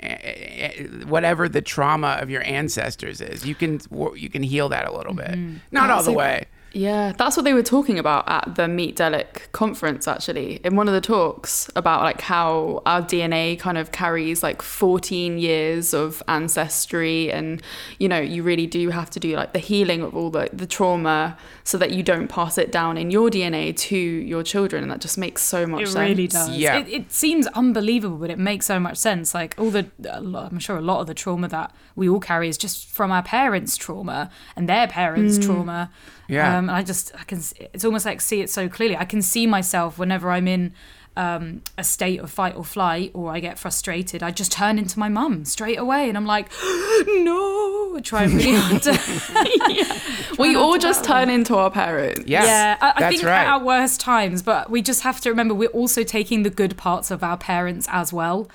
Eh, 0.00 0.06
eh, 0.22 0.72
eh, 0.76 0.86
whatever 1.06 1.48
the 1.48 1.62
trauma 1.62 2.18
of 2.20 2.28
your 2.28 2.42
ancestors 2.42 3.20
is. 3.20 3.46
You 3.46 3.54
can 3.54 3.80
you 4.16 4.28
can 4.28 4.42
heal 4.42 4.68
that 4.68 4.86
a 4.86 4.94
little 4.94 5.14
bit, 5.14 5.30
mm-hmm. 5.30 5.56
not 5.70 5.90
all 5.90 6.02
the 6.02 6.12
way. 6.12 6.44
Yeah, 6.74 7.12
that's 7.16 7.36
what 7.36 7.44
they 7.44 7.54
were 7.54 7.62
talking 7.62 7.98
about 8.00 8.24
at 8.28 8.56
the 8.56 8.66
Meet 8.66 8.96
Delic 8.96 9.50
conference, 9.52 10.08
actually, 10.08 10.60
in 10.64 10.74
one 10.74 10.88
of 10.88 10.94
the 10.94 11.00
talks 11.00 11.70
about 11.76 12.02
like 12.02 12.20
how 12.20 12.82
our 12.84 13.00
DNA 13.00 13.58
kind 13.58 13.78
of 13.78 13.92
carries 13.92 14.42
like 14.42 14.60
14 14.60 15.38
years 15.38 15.94
of 15.94 16.20
ancestry, 16.26 17.30
and 17.30 17.62
you 17.98 18.08
know, 18.08 18.18
you 18.18 18.42
really 18.42 18.66
do 18.66 18.90
have 18.90 19.08
to 19.10 19.20
do 19.20 19.36
like 19.36 19.52
the 19.52 19.58
healing 19.60 20.02
of 20.02 20.16
all 20.16 20.30
the 20.30 20.50
the 20.52 20.66
trauma 20.66 21.38
so 21.62 21.78
that 21.78 21.92
you 21.92 22.02
don't 22.02 22.28
pass 22.28 22.58
it 22.58 22.72
down 22.72 22.98
in 22.98 23.10
your 23.10 23.30
DNA 23.30 23.74
to 23.76 23.96
your 23.96 24.42
children, 24.42 24.82
and 24.82 24.90
that 24.90 25.00
just 25.00 25.16
makes 25.16 25.42
so 25.42 25.66
much 25.66 25.82
It 25.82 25.86
sense. 25.88 26.08
really 26.10 26.26
does. 26.26 26.50
Yeah. 26.50 26.78
It, 26.78 26.88
it 26.88 27.12
seems 27.12 27.46
unbelievable, 27.48 28.16
but 28.18 28.30
it 28.30 28.38
makes 28.38 28.66
so 28.66 28.80
much 28.80 28.96
sense. 28.96 29.32
Like 29.32 29.54
all 29.58 29.70
the, 29.70 29.86
I'm 30.02 30.58
sure 30.58 30.76
a 30.76 30.82
lot 30.82 31.00
of 31.00 31.06
the 31.06 31.14
trauma 31.14 31.46
that 31.48 31.72
we 31.94 32.08
all 32.08 32.20
carry 32.20 32.48
is 32.48 32.58
just 32.58 32.88
from 32.90 33.12
our 33.12 33.22
parents' 33.22 33.76
trauma 33.76 34.28
and 34.56 34.68
their 34.68 34.88
parents' 34.88 35.38
trauma. 35.38 35.90
Yeah. 36.26 36.56
Um, 36.56 36.63
and 36.68 36.76
I 36.76 36.82
just, 36.82 37.14
I 37.14 37.24
can, 37.24 37.40
it's 37.72 37.84
almost 37.84 38.06
like 38.06 38.20
see 38.20 38.40
it 38.40 38.50
so 38.50 38.68
clearly. 38.68 38.96
I 38.96 39.04
can 39.04 39.22
see 39.22 39.46
myself 39.46 39.98
whenever 39.98 40.30
I'm 40.30 40.48
in 40.48 40.72
um, 41.16 41.62
a 41.78 41.84
state 41.84 42.20
of 42.20 42.30
fight 42.30 42.56
or 42.56 42.64
flight 42.64 43.12
or 43.14 43.30
I 43.30 43.40
get 43.40 43.58
frustrated. 43.58 44.22
I 44.22 44.30
just 44.30 44.52
turn 44.52 44.78
into 44.78 44.98
my 44.98 45.08
mum 45.08 45.44
straight 45.44 45.78
away, 45.78 46.08
and 46.08 46.16
I'm 46.16 46.26
like, 46.26 46.50
no. 47.06 47.90
we're 47.94 48.00
trying 48.00 48.34
really 48.34 48.54
hard 48.54 48.82
to. 48.82 50.34
we 50.38 50.56
all 50.56 50.78
just 50.78 51.04
turn 51.04 51.30
into 51.30 51.56
our 51.56 51.70
parents. 51.70 52.24
Yeah, 52.26 52.44
yeah, 52.44 52.78
I, 52.80 52.88
I 52.88 53.00
that's 53.00 53.16
think 53.16 53.26
right. 53.26 53.42
at 53.42 53.46
our 53.46 53.64
worst 53.64 54.00
times, 54.00 54.42
but 54.42 54.70
we 54.70 54.82
just 54.82 55.02
have 55.02 55.20
to 55.22 55.30
remember 55.30 55.54
we're 55.54 55.68
also 55.68 56.02
taking 56.02 56.42
the 56.42 56.50
good 56.50 56.76
parts 56.76 57.10
of 57.10 57.22
our 57.22 57.36
parents 57.36 57.86
as 57.90 58.12
well, 58.12 58.48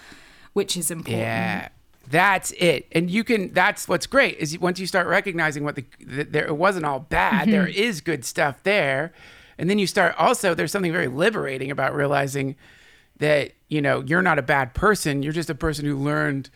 which 0.54 0.76
is 0.76 0.92
important. 0.92 1.22
Yeah. 1.22 1.70
That's 2.10 2.52
it. 2.54 2.88
And 2.92 3.10
you 3.10 3.24
can 3.24 3.54
that's 3.54 3.88
what's 3.88 4.08
great 4.08 4.38
is 4.38 4.58
once 4.60 4.80
you 4.80 4.88
start 4.88 5.08
recognizing 5.08 5.64
what 5.64 5.76
the 5.76 5.86
that 6.06 6.32
there 6.32 6.48
it 6.48 6.58
wasn't 6.58 6.86
all 6.86 7.00
bad. 7.00 7.44
Mm-hmm. 7.44 7.52
there 7.52 7.68
is 7.68 8.02
good 8.02 8.26
stuff 8.26 8.64
there. 8.64 9.14
And 9.58 9.70
then 9.70 9.78
you 9.78 9.88
start 9.88 10.16
also 10.18 10.54
there's 10.54 10.72
something 10.72 10.92
very 10.92 11.08
liberating 11.08 11.70
about 11.70 11.94
realizing 11.94 12.56
that, 13.18 13.52
you 13.68 13.82
know, 13.82 14.02
you're 14.02 14.22
not 14.22 14.40
a 14.40 14.42
bad 14.42 14.74
person. 14.74 15.22
You're 15.22 15.34
just 15.34 15.50
a 15.50 15.56
person 15.56 15.86
who 15.86 15.98
learned 15.98 16.50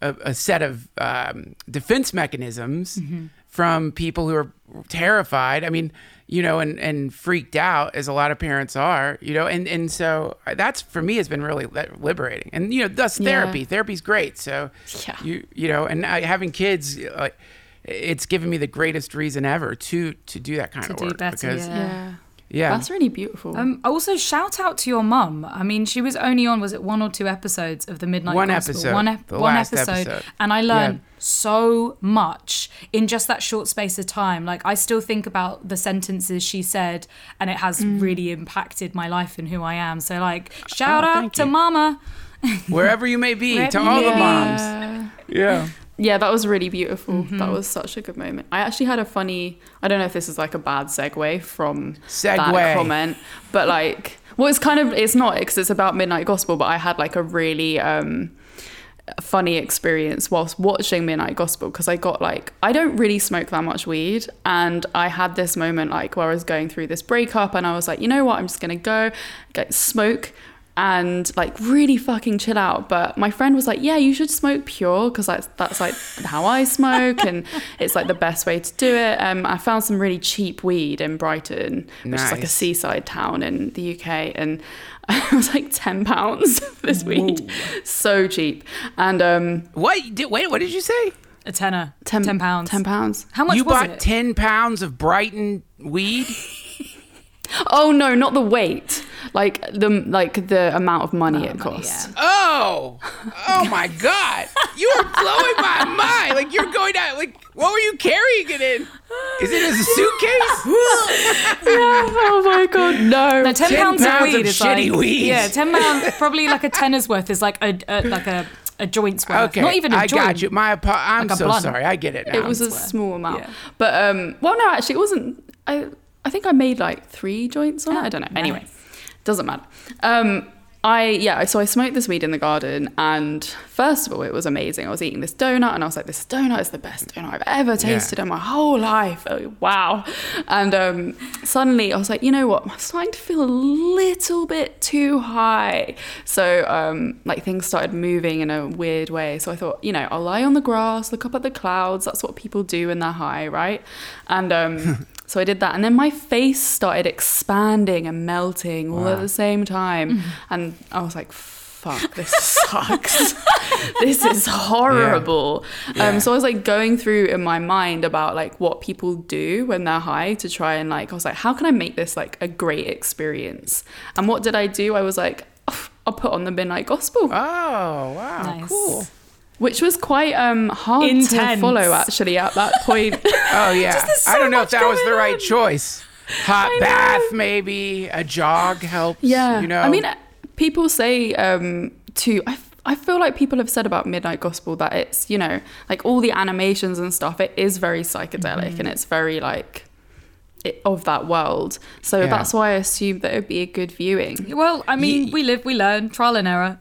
a, 0.00 0.14
a 0.22 0.34
set 0.34 0.62
of 0.62 0.88
um, 0.98 1.56
defense 1.68 2.12
mechanisms 2.12 2.96
Mm-hmm. 2.96 3.26
From 3.50 3.92
people 3.92 4.28
who 4.28 4.34
are 4.34 4.50
terrified. 4.88 5.64
I 5.64 5.70
mean, 5.70 5.92
you 6.26 6.42
know, 6.42 6.60
and, 6.60 6.78
and 6.78 7.12
freaked 7.12 7.56
out 7.56 7.94
as 7.96 8.06
a 8.08 8.12
lot 8.12 8.30
of 8.30 8.38
parents 8.38 8.76
are, 8.76 9.18
you 9.20 9.34
know, 9.34 9.46
and, 9.48 9.66
and 9.66 9.90
so 9.90 10.36
that's 10.56 10.80
for 10.80 11.02
me 11.02 11.16
has 11.16 11.28
been 11.28 11.42
really 11.42 11.66
liberating. 11.98 12.50
And, 12.52 12.72
you 12.72 12.82
know, 12.82 12.88
thus 12.88 13.18
Yeah. 13.18 13.24
therapy. 13.30 13.64
Therapy's 13.64 14.00
great. 14.00 14.38
So, 14.38 14.70
Yeah. 15.06 15.16
you, 15.24 15.46
you 15.54 15.68
know, 15.68 15.86
and 15.86 16.06
I, 16.06 16.20
having 16.20 16.52
kids, 16.52 16.96
like, 17.16 17.36
it's 17.82 18.26
given 18.26 18.48
me 18.50 18.58
the 18.58 18.66
greatest 18.68 19.14
reason 19.14 19.44
ever 19.44 19.74
to 19.74 20.12
to 20.12 20.38
do 20.38 20.56
that 20.56 20.70
kind 20.70 20.84
To 20.86 20.92
of 20.92 20.98
do 20.98 21.04
work 21.06 21.18
better, 21.18 21.36
because 21.36 21.66
yeah. 21.66 21.74
Yeah. 21.76 22.14
Yeah, 22.52 22.70
That's 22.70 22.90
really 22.90 23.08
beautiful. 23.08 23.56
Um, 23.56 23.80
also, 23.84 24.16
shout 24.16 24.58
out 24.58 24.76
to 24.78 24.90
your 24.90 25.02
mum. 25.04 25.44
I 25.44 25.62
mean, 25.62 25.86
she 25.86 26.00
was 26.02 26.16
only 26.16 26.46
on 26.46 26.60
was 26.60 26.72
it 26.72 26.82
one 26.82 27.00
or 27.00 27.08
two 27.08 27.28
episodes 27.28 27.86
of 27.88 28.00
the 28.00 28.06
Midnight 28.08 28.34
One 28.34 28.48
Gospel? 28.48 28.72
episode, 28.74 28.92
one, 28.94 29.08
ep- 29.08 29.26
the 29.28 29.38
one 29.38 29.54
last 29.54 29.72
episode, 29.72 30.08
episode. 30.08 30.24
and 30.40 30.52
I 30.52 30.60
learned 30.60 30.94
Yeah. 30.98 31.14
so 31.18 31.96
much 32.00 32.68
in 32.92 33.06
just 33.06 33.28
that 33.28 33.42
short 33.42 33.68
space 33.68 33.98
of 33.98 34.06
time. 34.06 34.44
Like, 34.44 34.62
I 34.64 34.74
still 34.74 35.00
think 35.00 35.26
about 35.26 35.68
the 35.68 35.76
sentences 35.76 36.42
she 36.42 36.62
said, 36.62 37.06
and 37.38 37.48
it 37.50 37.58
has 37.58 37.80
Mm. 37.80 38.00
really 38.00 38.30
impacted 38.32 38.94
my 38.94 39.06
life 39.06 39.38
and 39.38 39.48
who 39.48 39.62
I 39.62 39.74
am. 39.74 40.00
So, 40.00 40.18
like, 40.18 40.50
shout 40.66 41.04
Oh, 41.04 41.06
out 41.06 41.32
to 41.34 41.44
you. 41.44 41.50
Mama. 41.50 42.00
wherever 42.68 43.06
you 43.06 43.18
may 43.18 43.34
be, 43.34 43.66
to 43.74 43.78
all 43.80 44.02
the 44.02 44.10
moms. 44.16 44.60
Yeah. 44.60 45.08
Yeah. 45.28 45.68
Yeah, 46.00 46.16
that 46.16 46.32
was 46.32 46.46
really 46.46 46.70
beautiful. 46.70 47.12
Mm-hmm. 47.12 47.36
That 47.36 47.50
was 47.50 47.66
such 47.66 47.98
a 47.98 48.00
good 48.00 48.16
moment. 48.16 48.46
I 48.50 48.60
actually 48.60 48.86
had 48.86 48.98
a 48.98 49.04
funny. 49.04 49.60
I 49.82 49.88
don't 49.88 49.98
know 49.98 50.06
if 50.06 50.14
this 50.14 50.30
is 50.30 50.38
like 50.38 50.54
a 50.54 50.58
bad 50.58 50.86
segue 50.86 51.42
from 51.42 51.96
Segue. 52.08 52.36
that 52.36 52.74
comment, 52.74 53.18
but 53.52 53.68
like, 53.68 54.16
well, 54.38 54.48
it's 54.48 54.58
kind 54.58 54.80
of 54.80 54.94
it's 54.94 55.14
not 55.14 55.38
because 55.38 55.58
it's 55.58 55.68
about 55.68 55.94
Midnight 55.94 56.24
Gospel. 56.24 56.56
But 56.56 56.66
I 56.68 56.78
had 56.78 56.98
like 56.98 57.16
a 57.16 57.22
really 57.22 57.78
um, 57.78 58.34
funny 59.20 59.56
experience 59.56 60.30
whilst 60.30 60.58
watching 60.58 61.04
Midnight 61.04 61.36
Gospel 61.36 61.68
because 61.68 61.86
I 61.86 61.96
got 61.96 62.22
like 62.22 62.54
I 62.62 62.72
don't 62.72 62.96
really 62.96 63.18
smoke 63.18 63.48
that 63.48 63.62
much 63.62 63.86
weed, 63.86 64.26
and 64.46 64.86
I 64.94 65.08
had 65.08 65.36
this 65.36 65.54
moment 65.54 65.90
like 65.90 66.16
where 66.16 66.30
I 66.30 66.32
was 66.32 66.44
going 66.44 66.70
through 66.70 66.86
this 66.86 67.02
breakup, 67.02 67.54
and 67.54 67.66
I 67.66 67.76
was 67.76 67.86
like, 67.86 68.00
you 68.00 68.08
know 68.08 68.24
what, 68.24 68.38
I'm 68.38 68.46
just 68.46 68.60
gonna 68.60 68.76
go 68.76 69.10
get 69.52 69.74
smoke 69.74 70.32
and 70.76 71.34
like 71.36 71.58
really 71.60 71.96
fucking 71.96 72.38
chill 72.38 72.58
out. 72.58 72.88
But 72.88 73.18
my 73.18 73.30
friend 73.30 73.54
was 73.54 73.66
like, 73.66 73.80
"Yeah, 73.82 73.96
you 73.96 74.14
should 74.14 74.30
smoke 74.30 74.64
pure 74.66 75.10
because 75.10 75.26
that's 75.26 75.48
that's 75.56 75.80
like 75.80 75.94
how 76.24 76.44
I 76.44 76.64
smoke, 76.64 77.24
and 77.24 77.44
it's 77.78 77.94
like 77.94 78.06
the 78.06 78.14
best 78.14 78.46
way 78.46 78.60
to 78.60 78.72
do 78.74 78.94
it." 78.94 79.16
Um, 79.16 79.44
I 79.46 79.58
found 79.58 79.84
some 79.84 79.98
really 79.98 80.18
cheap 80.18 80.62
weed 80.62 81.00
in 81.00 81.16
Brighton, 81.16 81.88
which 82.04 82.20
is 82.20 82.32
like 82.32 82.42
a 82.42 82.48
seaside 82.48 83.06
town 83.06 83.42
in 83.42 83.70
the 83.70 83.94
UK, 83.94 84.32
and 84.34 84.62
it 85.08 85.32
was 85.32 85.52
like 85.54 85.68
ten 85.70 86.04
pounds 86.04 86.60
this 86.82 87.04
weed, 87.04 87.50
so 87.84 88.26
cheap. 88.28 88.64
And 88.96 89.20
um, 89.20 89.62
What? 89.74 90.14
Did, 90.14 90.30
wait, 90.30 90.50
what 90.50 90.60
did 90.60 90.72
you 90.72 90.80
say? 90.80 91.12
A 91.46 91.52
tenner. 91.52 91.94
ten, 92.04 92.22
ten 92.22 92.38
pounds. 92.38 92.70
Ten 92.70 92.84
pounds. 92.84 93.26
How 93.32 93.44
much 93.44 93.56
you 93.56 93.64
was 93.64 93.72
bought 93.72 93.90
it? 93.90 94.00
10 94.00 94.34
pounds 94.34 94.82
of 94.82 94.98
Brighton 94.98 95.62
weed? 95.78 96.26
Oh 97.68 97.92
no, 97.92 98.14
not 98.14 98.34
the 98.34 98.40
weight. 98.40 99.04
Like 99.32 99.60
the 99.72 99.88
like 99.90 100.48
the 100.48 100.74
amount 100.74 101.04
of 101.04 101.12
money 101.12 101.44
it 101.46 101.56
money, 101.56 101.60
costs. 101.60 102.08
yeah. 102.08 102.14
Oh, 102.18 102.98
oh 103.48 103.64
my 103.70 103.86
God! 103.86 104.48
You 104.76 104.88
are 104.96 105.04
blowing 105.04 105.54
my 105.58 105.84
mind. 105.84 106.34
Like 106.34 106.52
you're 106.52 106.72
going 106.72 106.94
down. 106.94 107.16
Like 107.16 107.40
what 107.54 107.72
were 107.72 107.78
you 107.78 107.96
carrying 107.96 108.50
it 108.50 108.60
in? 108.60 108.82
Is 109.40 109.50
it 109.52 109.62
as 109.62 109.78
a 109.78 109.84
suitcase? 109.84 110.62
oh 111.66 112.42
my 112.44 112.66
god, 112.66 113.00
no. 113.00 113.42
No, 113.42 113.52
ten 113.52 113.68
10 113.70 113.76
pounds 113.78 114.00
of 114.02 114.08
pounds 114.08 114.32
weed 114.34 114.40
of 114.40 114.46
is 114.46 114.58
shitty 114.58 114.90
like 114.90 114.98
weed. 114.98 115.26
yeah, 115.26 115.48
ten 115.48 115.72
pounds 115.72 116.14
probably 116.16 116.46
like 116.48 116.64
a 116.64 116.70
tenner's 116.70 117.08
worth 117.08 117.30
is 117.30 117.42
like 117.42 117.58
a, 117.62 117.78
a 117.88 118.02
like 118.08 118.26
a 118.26 118.46
a 118.78 118.86
joint's 118.86 119.28
worth. 119.28 119.50
Okay, 119.50 119.60
Not 119.60 119.74
even 119.74 119.92
a 119.92 119.96
I 119.96 120.06
joint. 120.06 120.22
got 120.22 120.42
you. 120.42 120.50
My 120.50 120.72
apo- 120.72 120.90
I'm 120.92 121.26
Like 121.26 121.32
a 121.32 121.36
so 121.36 121.44
blunt. 121.46 121.62
sorry. 121.62 121.84
I 121.84 121.96
get 121.96 122.14
it 122.16 122.26
now. 122.26 122.38
it 122.38 122.44
was 122.44 122.60
a 122.62 122.70
small 122.70 123.14
amount. 123.14 123.40
Yeah. 123.44 123.50
But 123.78 123.94
um 124.10 124.36
well 124.40 124.56
no, 124.56 124.70
actually 124.70 124.94
it 124.94 124.98
wasn't 124.98 125.52
I 125.66 125.86
I 126.24 126.30
think 126.30 126.46
I 126.46 126.52
made 126.52 126.78
like 126.78 127.06
three 127.06 127.48
joints 127.48 127.86
on 127.86 127.96
it. 127.96 128.00
I 128.00 128.08
don't 128.08 128.20
know. 128.22 128.28
Anyway. 128.40 128.64
Doesn't 129.24 129.46
matter. 129.46 129.64
Um 130.02 130.50
I 130.82 131.10
yeah, 131.10 131.44
so 131.44 131.58
I 131.58 131.66
smoked 131.66 131.92
this 131.92 132.08
weed 132.08 132.22
in 132.22 132.30
the 132.30 132.38
garden 132.38 132.88
and 132.96 133.44
first 133.44 134.06
of 134.06 134.14
all 134.14 134.22
it 134.22 134.32
was 134.32 134.46
amazing. 134.46 134.86
I 134.86 134.90
was 134.90 135.02
eating 135.02 135.20
this 135.20 135.34
donut 135.34 135.74
and 135.74 135.84
I 135.84 135.86
was 135.86 135.94
like, 135.94 136.06
this 136.06 136.24
donut 136.24 136.58
is 136.58 136.70
the 136.70 136.78
best 136.78 137.14
donut 137.14 137.34
I've 137.34 137.42
ever 137.44 137.76
tasted 137.76 138.18
in 138.18 138.28
my 138.28 138.38
whole 138.38 138.78
life. 138.78 139.26
Oh, 139.28 139.52
wow. 139.60 140.04
And 140.48 140.74
um 140.74 141.16
suddenly 141.44 141.92
I 141.92 141.98
was 141.98 142.08
like, 142.08 142.22
you 142.22 142.32
know 142.32 142.46
what, 142.46 142.66
I'm 142.66 142.78
starting 142.78 143.12
to 143.12 143.18
feel 143.18 143.42
a 143.42 143.44
little 143.44 144.46
bit 144.46 144.80
too 144.80 145.18
high. 145.18 145.96
So 146.24 146.64
um 146.66 147.20
like 147.26 147.44
things 147.44 147.66
started 147.66 147.92
moving 147.92 148.40
in 148.40 148.50
a 148.50 148.66
weird 148.66 149.10
way. 149.10 149.38
So 149.38 149.52
I 149.52 149.56
thought, 149.56 149.84
you 149.84 149.92
know, 149.92 150.08
I'll 150.10 150.22
lie 150.22 150.42
on 150.42 150.54
the 150.54 150.62
grass, 150.62 151.12
look 151.12 151.26
up 151.26 151.34
at 151.34 151.42
the 151.42 151.50
clouds. 151.50 152.06
That's 152.06 152.22
what 152.22 152.36
people 152.36 152.62
do 152.62 152.88
when 152.88 153.00
they're 153.00 153.12
high, 153.12 153.48
right? 153.48 153.82
And 154.28 154.50
um 154.50 155.06
So 155.30 155.38
I 155.38 155.44
did 155.44 155.60
that, 155.60 155.76
and 155.76 155.84
then 155.84 155.94
my 155.94 156.10
face 156.10 156.60
started 156.60 157.06
expanding 157.06 158.08
and 158.08 158.26
melting 158.26 158.90
all 158.90 159.06
at 159.06 159.20
the 159.20 159.28
same 159.28 159.64
time, 159.64 160.22
and 160.50 160.74
I 160.90 161.02
was 161.02 161.14
like, 161.14 161.30
"Fuck, 161.30 162.16
this 162.16 162.30
sucks. 162.30 163.34
this 164.00 164.24
is 164.24 164.46
horrible." 164.46 165.64
Yeah. 165.94 166.08
Um, 166.08 166.18
so 166.18 166.32
I 166.32 166.34
was 166.34 166.42
like 166.42 166.64
going 166.64 166.98
through 166.98 167.26
in 167.26 167.44
my 167.44 167.60
mind 167.60 168.04
about 168.04 168.34
like 168.34 168.58
what 168.58 168.80
people 168.80 169.14
do 169.14 169.66
when 169.66 169.84
they're 169.84 170.00
high 170.00 170.34
to 170.34 170.48
try 170.48 170.74
and 170.74 170.90
like 170.90 171.12
I 171.12 171.14
was 171.14 171.24
like, 171.24 171.36
"How 171.36 171.54
can 171.54 171.64
I 171.64 171.70
make 171.70 171.94
this 171.94 172.16
like 172.16 172.36
a 172.40 172.48
great 172.48 172.88
experience?" 172.88 173.84
And 174.16 174.26
what 174.26 174.42
did 174.42 174.56
I 174.56 174.66
do? 174.66 174.96
I 174.96 175.02
was 175.02 175.16
like, 175.16 175.46
"Oh, 175.68 175.88
"I'll 176.08 176.12
put 176.12 176.32
on 176.32 176.42
the 176.42 176.50
Midnight 176.50 176.86
Gospel." 176.86 177.26
Oh 177.30 178.12
wow, 178.16 178.42
Nice. 178.42 178.68
cool. 178.68 179.06
Which 179.60 179.80
was 179.82 179.96
quite 179.96 180.32
um, 180.32 180.68
hard 180.70 181.08
to 181.28 181.56
follow 181.58 181.92
actually 181.92 182.36
at 182.38 182.54
that 182.54 182.82
point. 182.82 183.14
Oh 183.52 183.70
yeah. 183.72 184.04
there's 184.04 184.22
so 184.22 184.30
I 184.32 184.38
don't 184.38 184.50
know 184.50 184.62
if 184.62 184.70
that 184.70 184.86
was 184.88 184.98
the 185.04 185.12
right 185.12 185.34
on. 185.34 185.40
choice. 185.40 186.02
Hot 186.44 186.70
I 186.70 186.74
know. 186.74 186.80
bath, 186.80 187.32
maybe 187.32 188.06
a 188.08 188.24
jog 188.24 188.78
helps. 188.78 189.22
Yeah, 189.22 189.60
you 189.60 189.66
know. 189.66 189.80
I 189.80 189.88
mean, 189.88 190.04
people 190.56 190.88
say 190.88 191.34
um, 191.34 191.92
to. 192.16 192.42
I 192.86 192.94
feel 192.94 193.20
like 193.20 193.36
people 193.36 193.58
have 193.58 193.68
said 193.68 193.84
about 193.84 194.06
Midnight 194.06 194.40
Gospel 194.40 194.74
that 194.76 194.92
it's 194.94 195.28
you 195.28 195.36
know 195.36 195.60
like 195.90 196.04
all 196.06 196.20
the 196.20 196.30
animations 196.32 196.98
and 196.98 197.12
stuff. 197.12 197.38
It 197.40 197.52
is 197.56 197.76
very 197.78 198.00
psychedelic 198.02 198.78
and 198.78 198.88
it's 198.88 199.04
very 199.04 199.38
like 199.40 199.84
it, 200.64 200.80
of 200.86 201.04
that 201.04 201.26
world. 201.26 201.78
So 202.02 202.20
Yeah. 202.20 202.26
that's 202.28 202.54
why 202.54 202.68
I 202.70 202.72
assumed 202.72 203.20
that 203.22 203.32
it 203.32 203.36
would 203.36 203.48
be 203.48 203.60
a 203.60 203.66
good 203.66 203.92
viewing. 203.92 204.56
Well, 204.56 204.82
I 204.88 204.96
mean, 204.96 205.26
Ye- 205.26 205.32
we 205.32 205.42
live, 205.42 205.64
we 205.66 205.74
learn, 205.74 206.08
trial 206.08 206.36
and 206.36 206.48
error. 206.48 206.78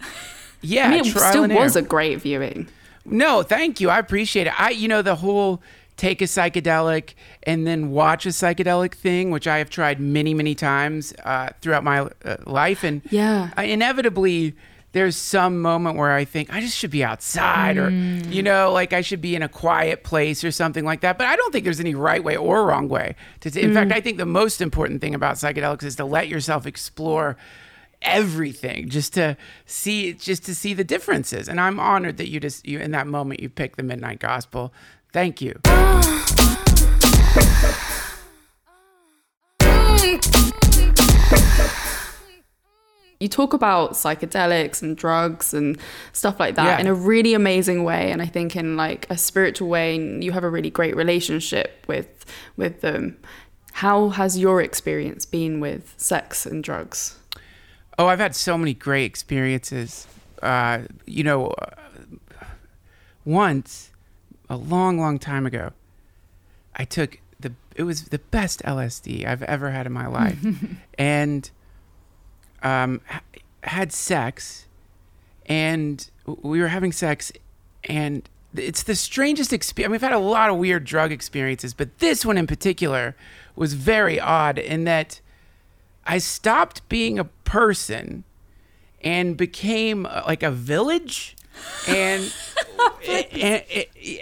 Yeah, 0.62 0.88
I 0.88 0.92
mean, 0.92 1.06
it 1.06 1.18
still 1.18 1.48
was 1.48 1.76
a 1.76 1.82
great 1.82 2.22
viewing. 2.22 2.68
No, 3.06 3.44
thank 3.44 3.80
you. 3.80 3.90
I 3.90 4.00
appreciate 4.00 4.48
it. 4.48 4.60
I, 4.60 4.70
you 4.72 4.88
know, 4.88 5.02
the 5.02 5.16
whole 5.16 5.62
take 5.98 6.22
a 6.22 6.26
psychedelic 6.26 7.14
and 7.44 7.68
then 7.68 7.92
watch 7.92 8.26
a 8.26 8.30
psychedelic 8.30 8.94
thing, 8.94 9.32
which 9.32 9.48
I 9.48 9.58
have 9.58 9.70
tried 9.70 10.00
many, 10.00 10.34
many 10.34 10.56
times 10.56 11.14
uh, 11.26 11.50
throughout 11.62 11.84
my 11.84 12.08
uh, 12.24 12.38
life, 12.46 12.84
and 12.84 13.02
Yeah. 13.10 13.50
I, 13.58 13.66
inevitably 13.66 14.56
there's 14.92 15.16
some 15.16 15.62
moment 15.62 15.98
where 15.98 16.12
I 16.14 16.26
think 16.26 16.52
I 16.52 16.62
just 16.62 16.76
should 16.76 16.90
be 16.90 17.04
outside, 17.04 17.78
or 17.78 17.92
you 17.92 18.42
know, 18.42 18.72
like 18.72 18.92
I 18.92 19.02
should 19.02 19.22
be 19.22 19.36
in 19.36 19.44
a 19.44 19.50
quiet 19.50 20.04
place 20.04 20.44
or 20.44 20.50
something 20.52 20.84
like 20.84 21.02
that. 21.02 21.18
But 21.18 21.28
I 21.28 21.36
don't 21.36 21.52
think 21.52 21.64
there's 21.64 21.80
any 21.80 21.94
right 21.94 22.24
way 22.24 22.36
or 22.36 22.66
wrong 22.66 22.90
way. 22.90 23.16
To, 23.42 23.60
in 23.60 23.74
fact, 23.74 23.92
I 23.92 24.02
think 24.02 24.18
the 24.18 24.26
most 24.26 24.62
important 24.62 25.02
thing 25.02 25.14
about 25.14 25.36
psychedelics 25.36 25.84
is 25.84 25.96
to 25.98 26.06
let 26.06 26.28
yourself 26.28 26.66
explore 26.66 27.38
everything 28.02 28.90
just 28.90 29.14
to 29.14 29.36
see 29.66 30.14
just 30.14 30.46
to 30.46 30.56
see 30.56 30.74
the 30.74 30.84
differences. 30.84 31.50
And 31.50 31.60
i'm 31.60 31.80
honored 31.80 32.18
that 32.18 32.30
you 32.30 32.40
just 32.40 32.66
you 32.68 32.80
in 32.80 32.92
that 32.92 33.08
moment 33.08 33.42
you 33.42 33.50
picked 33.50 33.78
the 33.78 33.84
midnight 33.84 34.20
gospel. 34.20 34.74
Thank 35.12 35.42
you. 35.42 35.60
You 43.22 43.28
talk 43.28 43.54
about 43.54 43.94
psychedelics 43.94 44.82
and 44.82 44.96
drugs 44.96 45.54
and 45.54 45.78
stuff 46.14 46.40
like 46.40 46.56
that 46.56 46.66
Yeah. 46.66 46.80
in 46.80 46.88
a 46.88 46.94
really 46.94 47.34
amazing 47.34 47.84
way. 47.84 48.12
And 48.12 48.22
i 48.22 48.26
think 48.26 48.56
in 48.56 48.78
like 48.78 49.08
a 49.10 49.18
spiritual 49.18 49.68
way 49.68 49.98
and 49.98 50.24
you 50.24 50.32
have 50.32 50.46
a 50.46 50.50
really 50.50 50.70
great 50.70 50.96
relationship 50.96 51.84
with 51.88 52.26
with 52.56 52.80
them. 52.80 53.18
How 53.74 54.10
has 54.10 54.38
your 54.38 54.62
experience 54.62 55.26
been 55.26 55.60
with 55.60 55.94
sex 55.98 56.46
and 56.46 56.64
drugs 56.64 57.18
oh 58.00 58.08
i've 58.08 58.20
had 58.20 58.36
so 58.36 58.58
many 58.58 58.74
great 58.74 59.06
experiences 59.06 60.08
uh, 60.42 60.80
you 61.06 61.24
know 61.24 61.48
uh, 61.48 61.66
once 63.26 63.92
a 64.50 64.58
long, 64.58 65.00
long 65.00 65.20
time 65.20 65.46
ago, 65.46 65.72
I 66.76 66.84
took 66.84 67.20
the 67.40 67.54
it 67.76 67.84
was 67.84 68.06
the 68.06 68.20
best 68.20 68.62
LSD 68.64 69.26
I've 69.26 69.44
ever 69.44 69.70
had 69.70 69.86
in 69.86 69.94
my 69.94 70.08
life, 70.08 70.44
and 70.98 71.50
um, 72.64 73.02
ha- 73.06 73.22
had 73.64 73.94
sex, 73.94 74.66
and 75.46 76.10
we 76.26 76.60
were 76.60 76.70
having 76.70 76.92
sex, 76.92 77.32
and 77.84 78.28
it's 78.56 78.84
the 78.84 78.96
strangest 78.96 79.54
experience. 79.54 79.88
I 79.88 79.90
mean, 79.90 79.92
We've 79.94 80.02
had 80.02 80.14
a 80.14 80.20
lot 80.20 80.50
of 80.50 80.58
weird 80.58 80.84
drug 80.84 81.12
experiences, 81.12 81.74
but 81.74 82.00
this 82.00 82.26
one 82.26 82.38
in 82.38 82.48
particular 82.48 83.16
was 83.56 83.74
very 83.74 84.20
odd 84.20 84.58
in 84.58 84.86
that 84.86 85.22
I 86.06 86.18
stopped 86.18 86.88
being 86.90 87.20
a 87.20 87.26
person 87.50 88.24
and 89.02 89.36
became 89.36 90.06
uh, 90.06 90.22
like 90.28 90.44
a 90.44 90.52
village 90.52 91.36
and 91.88 92.32
and, 93.08 93.64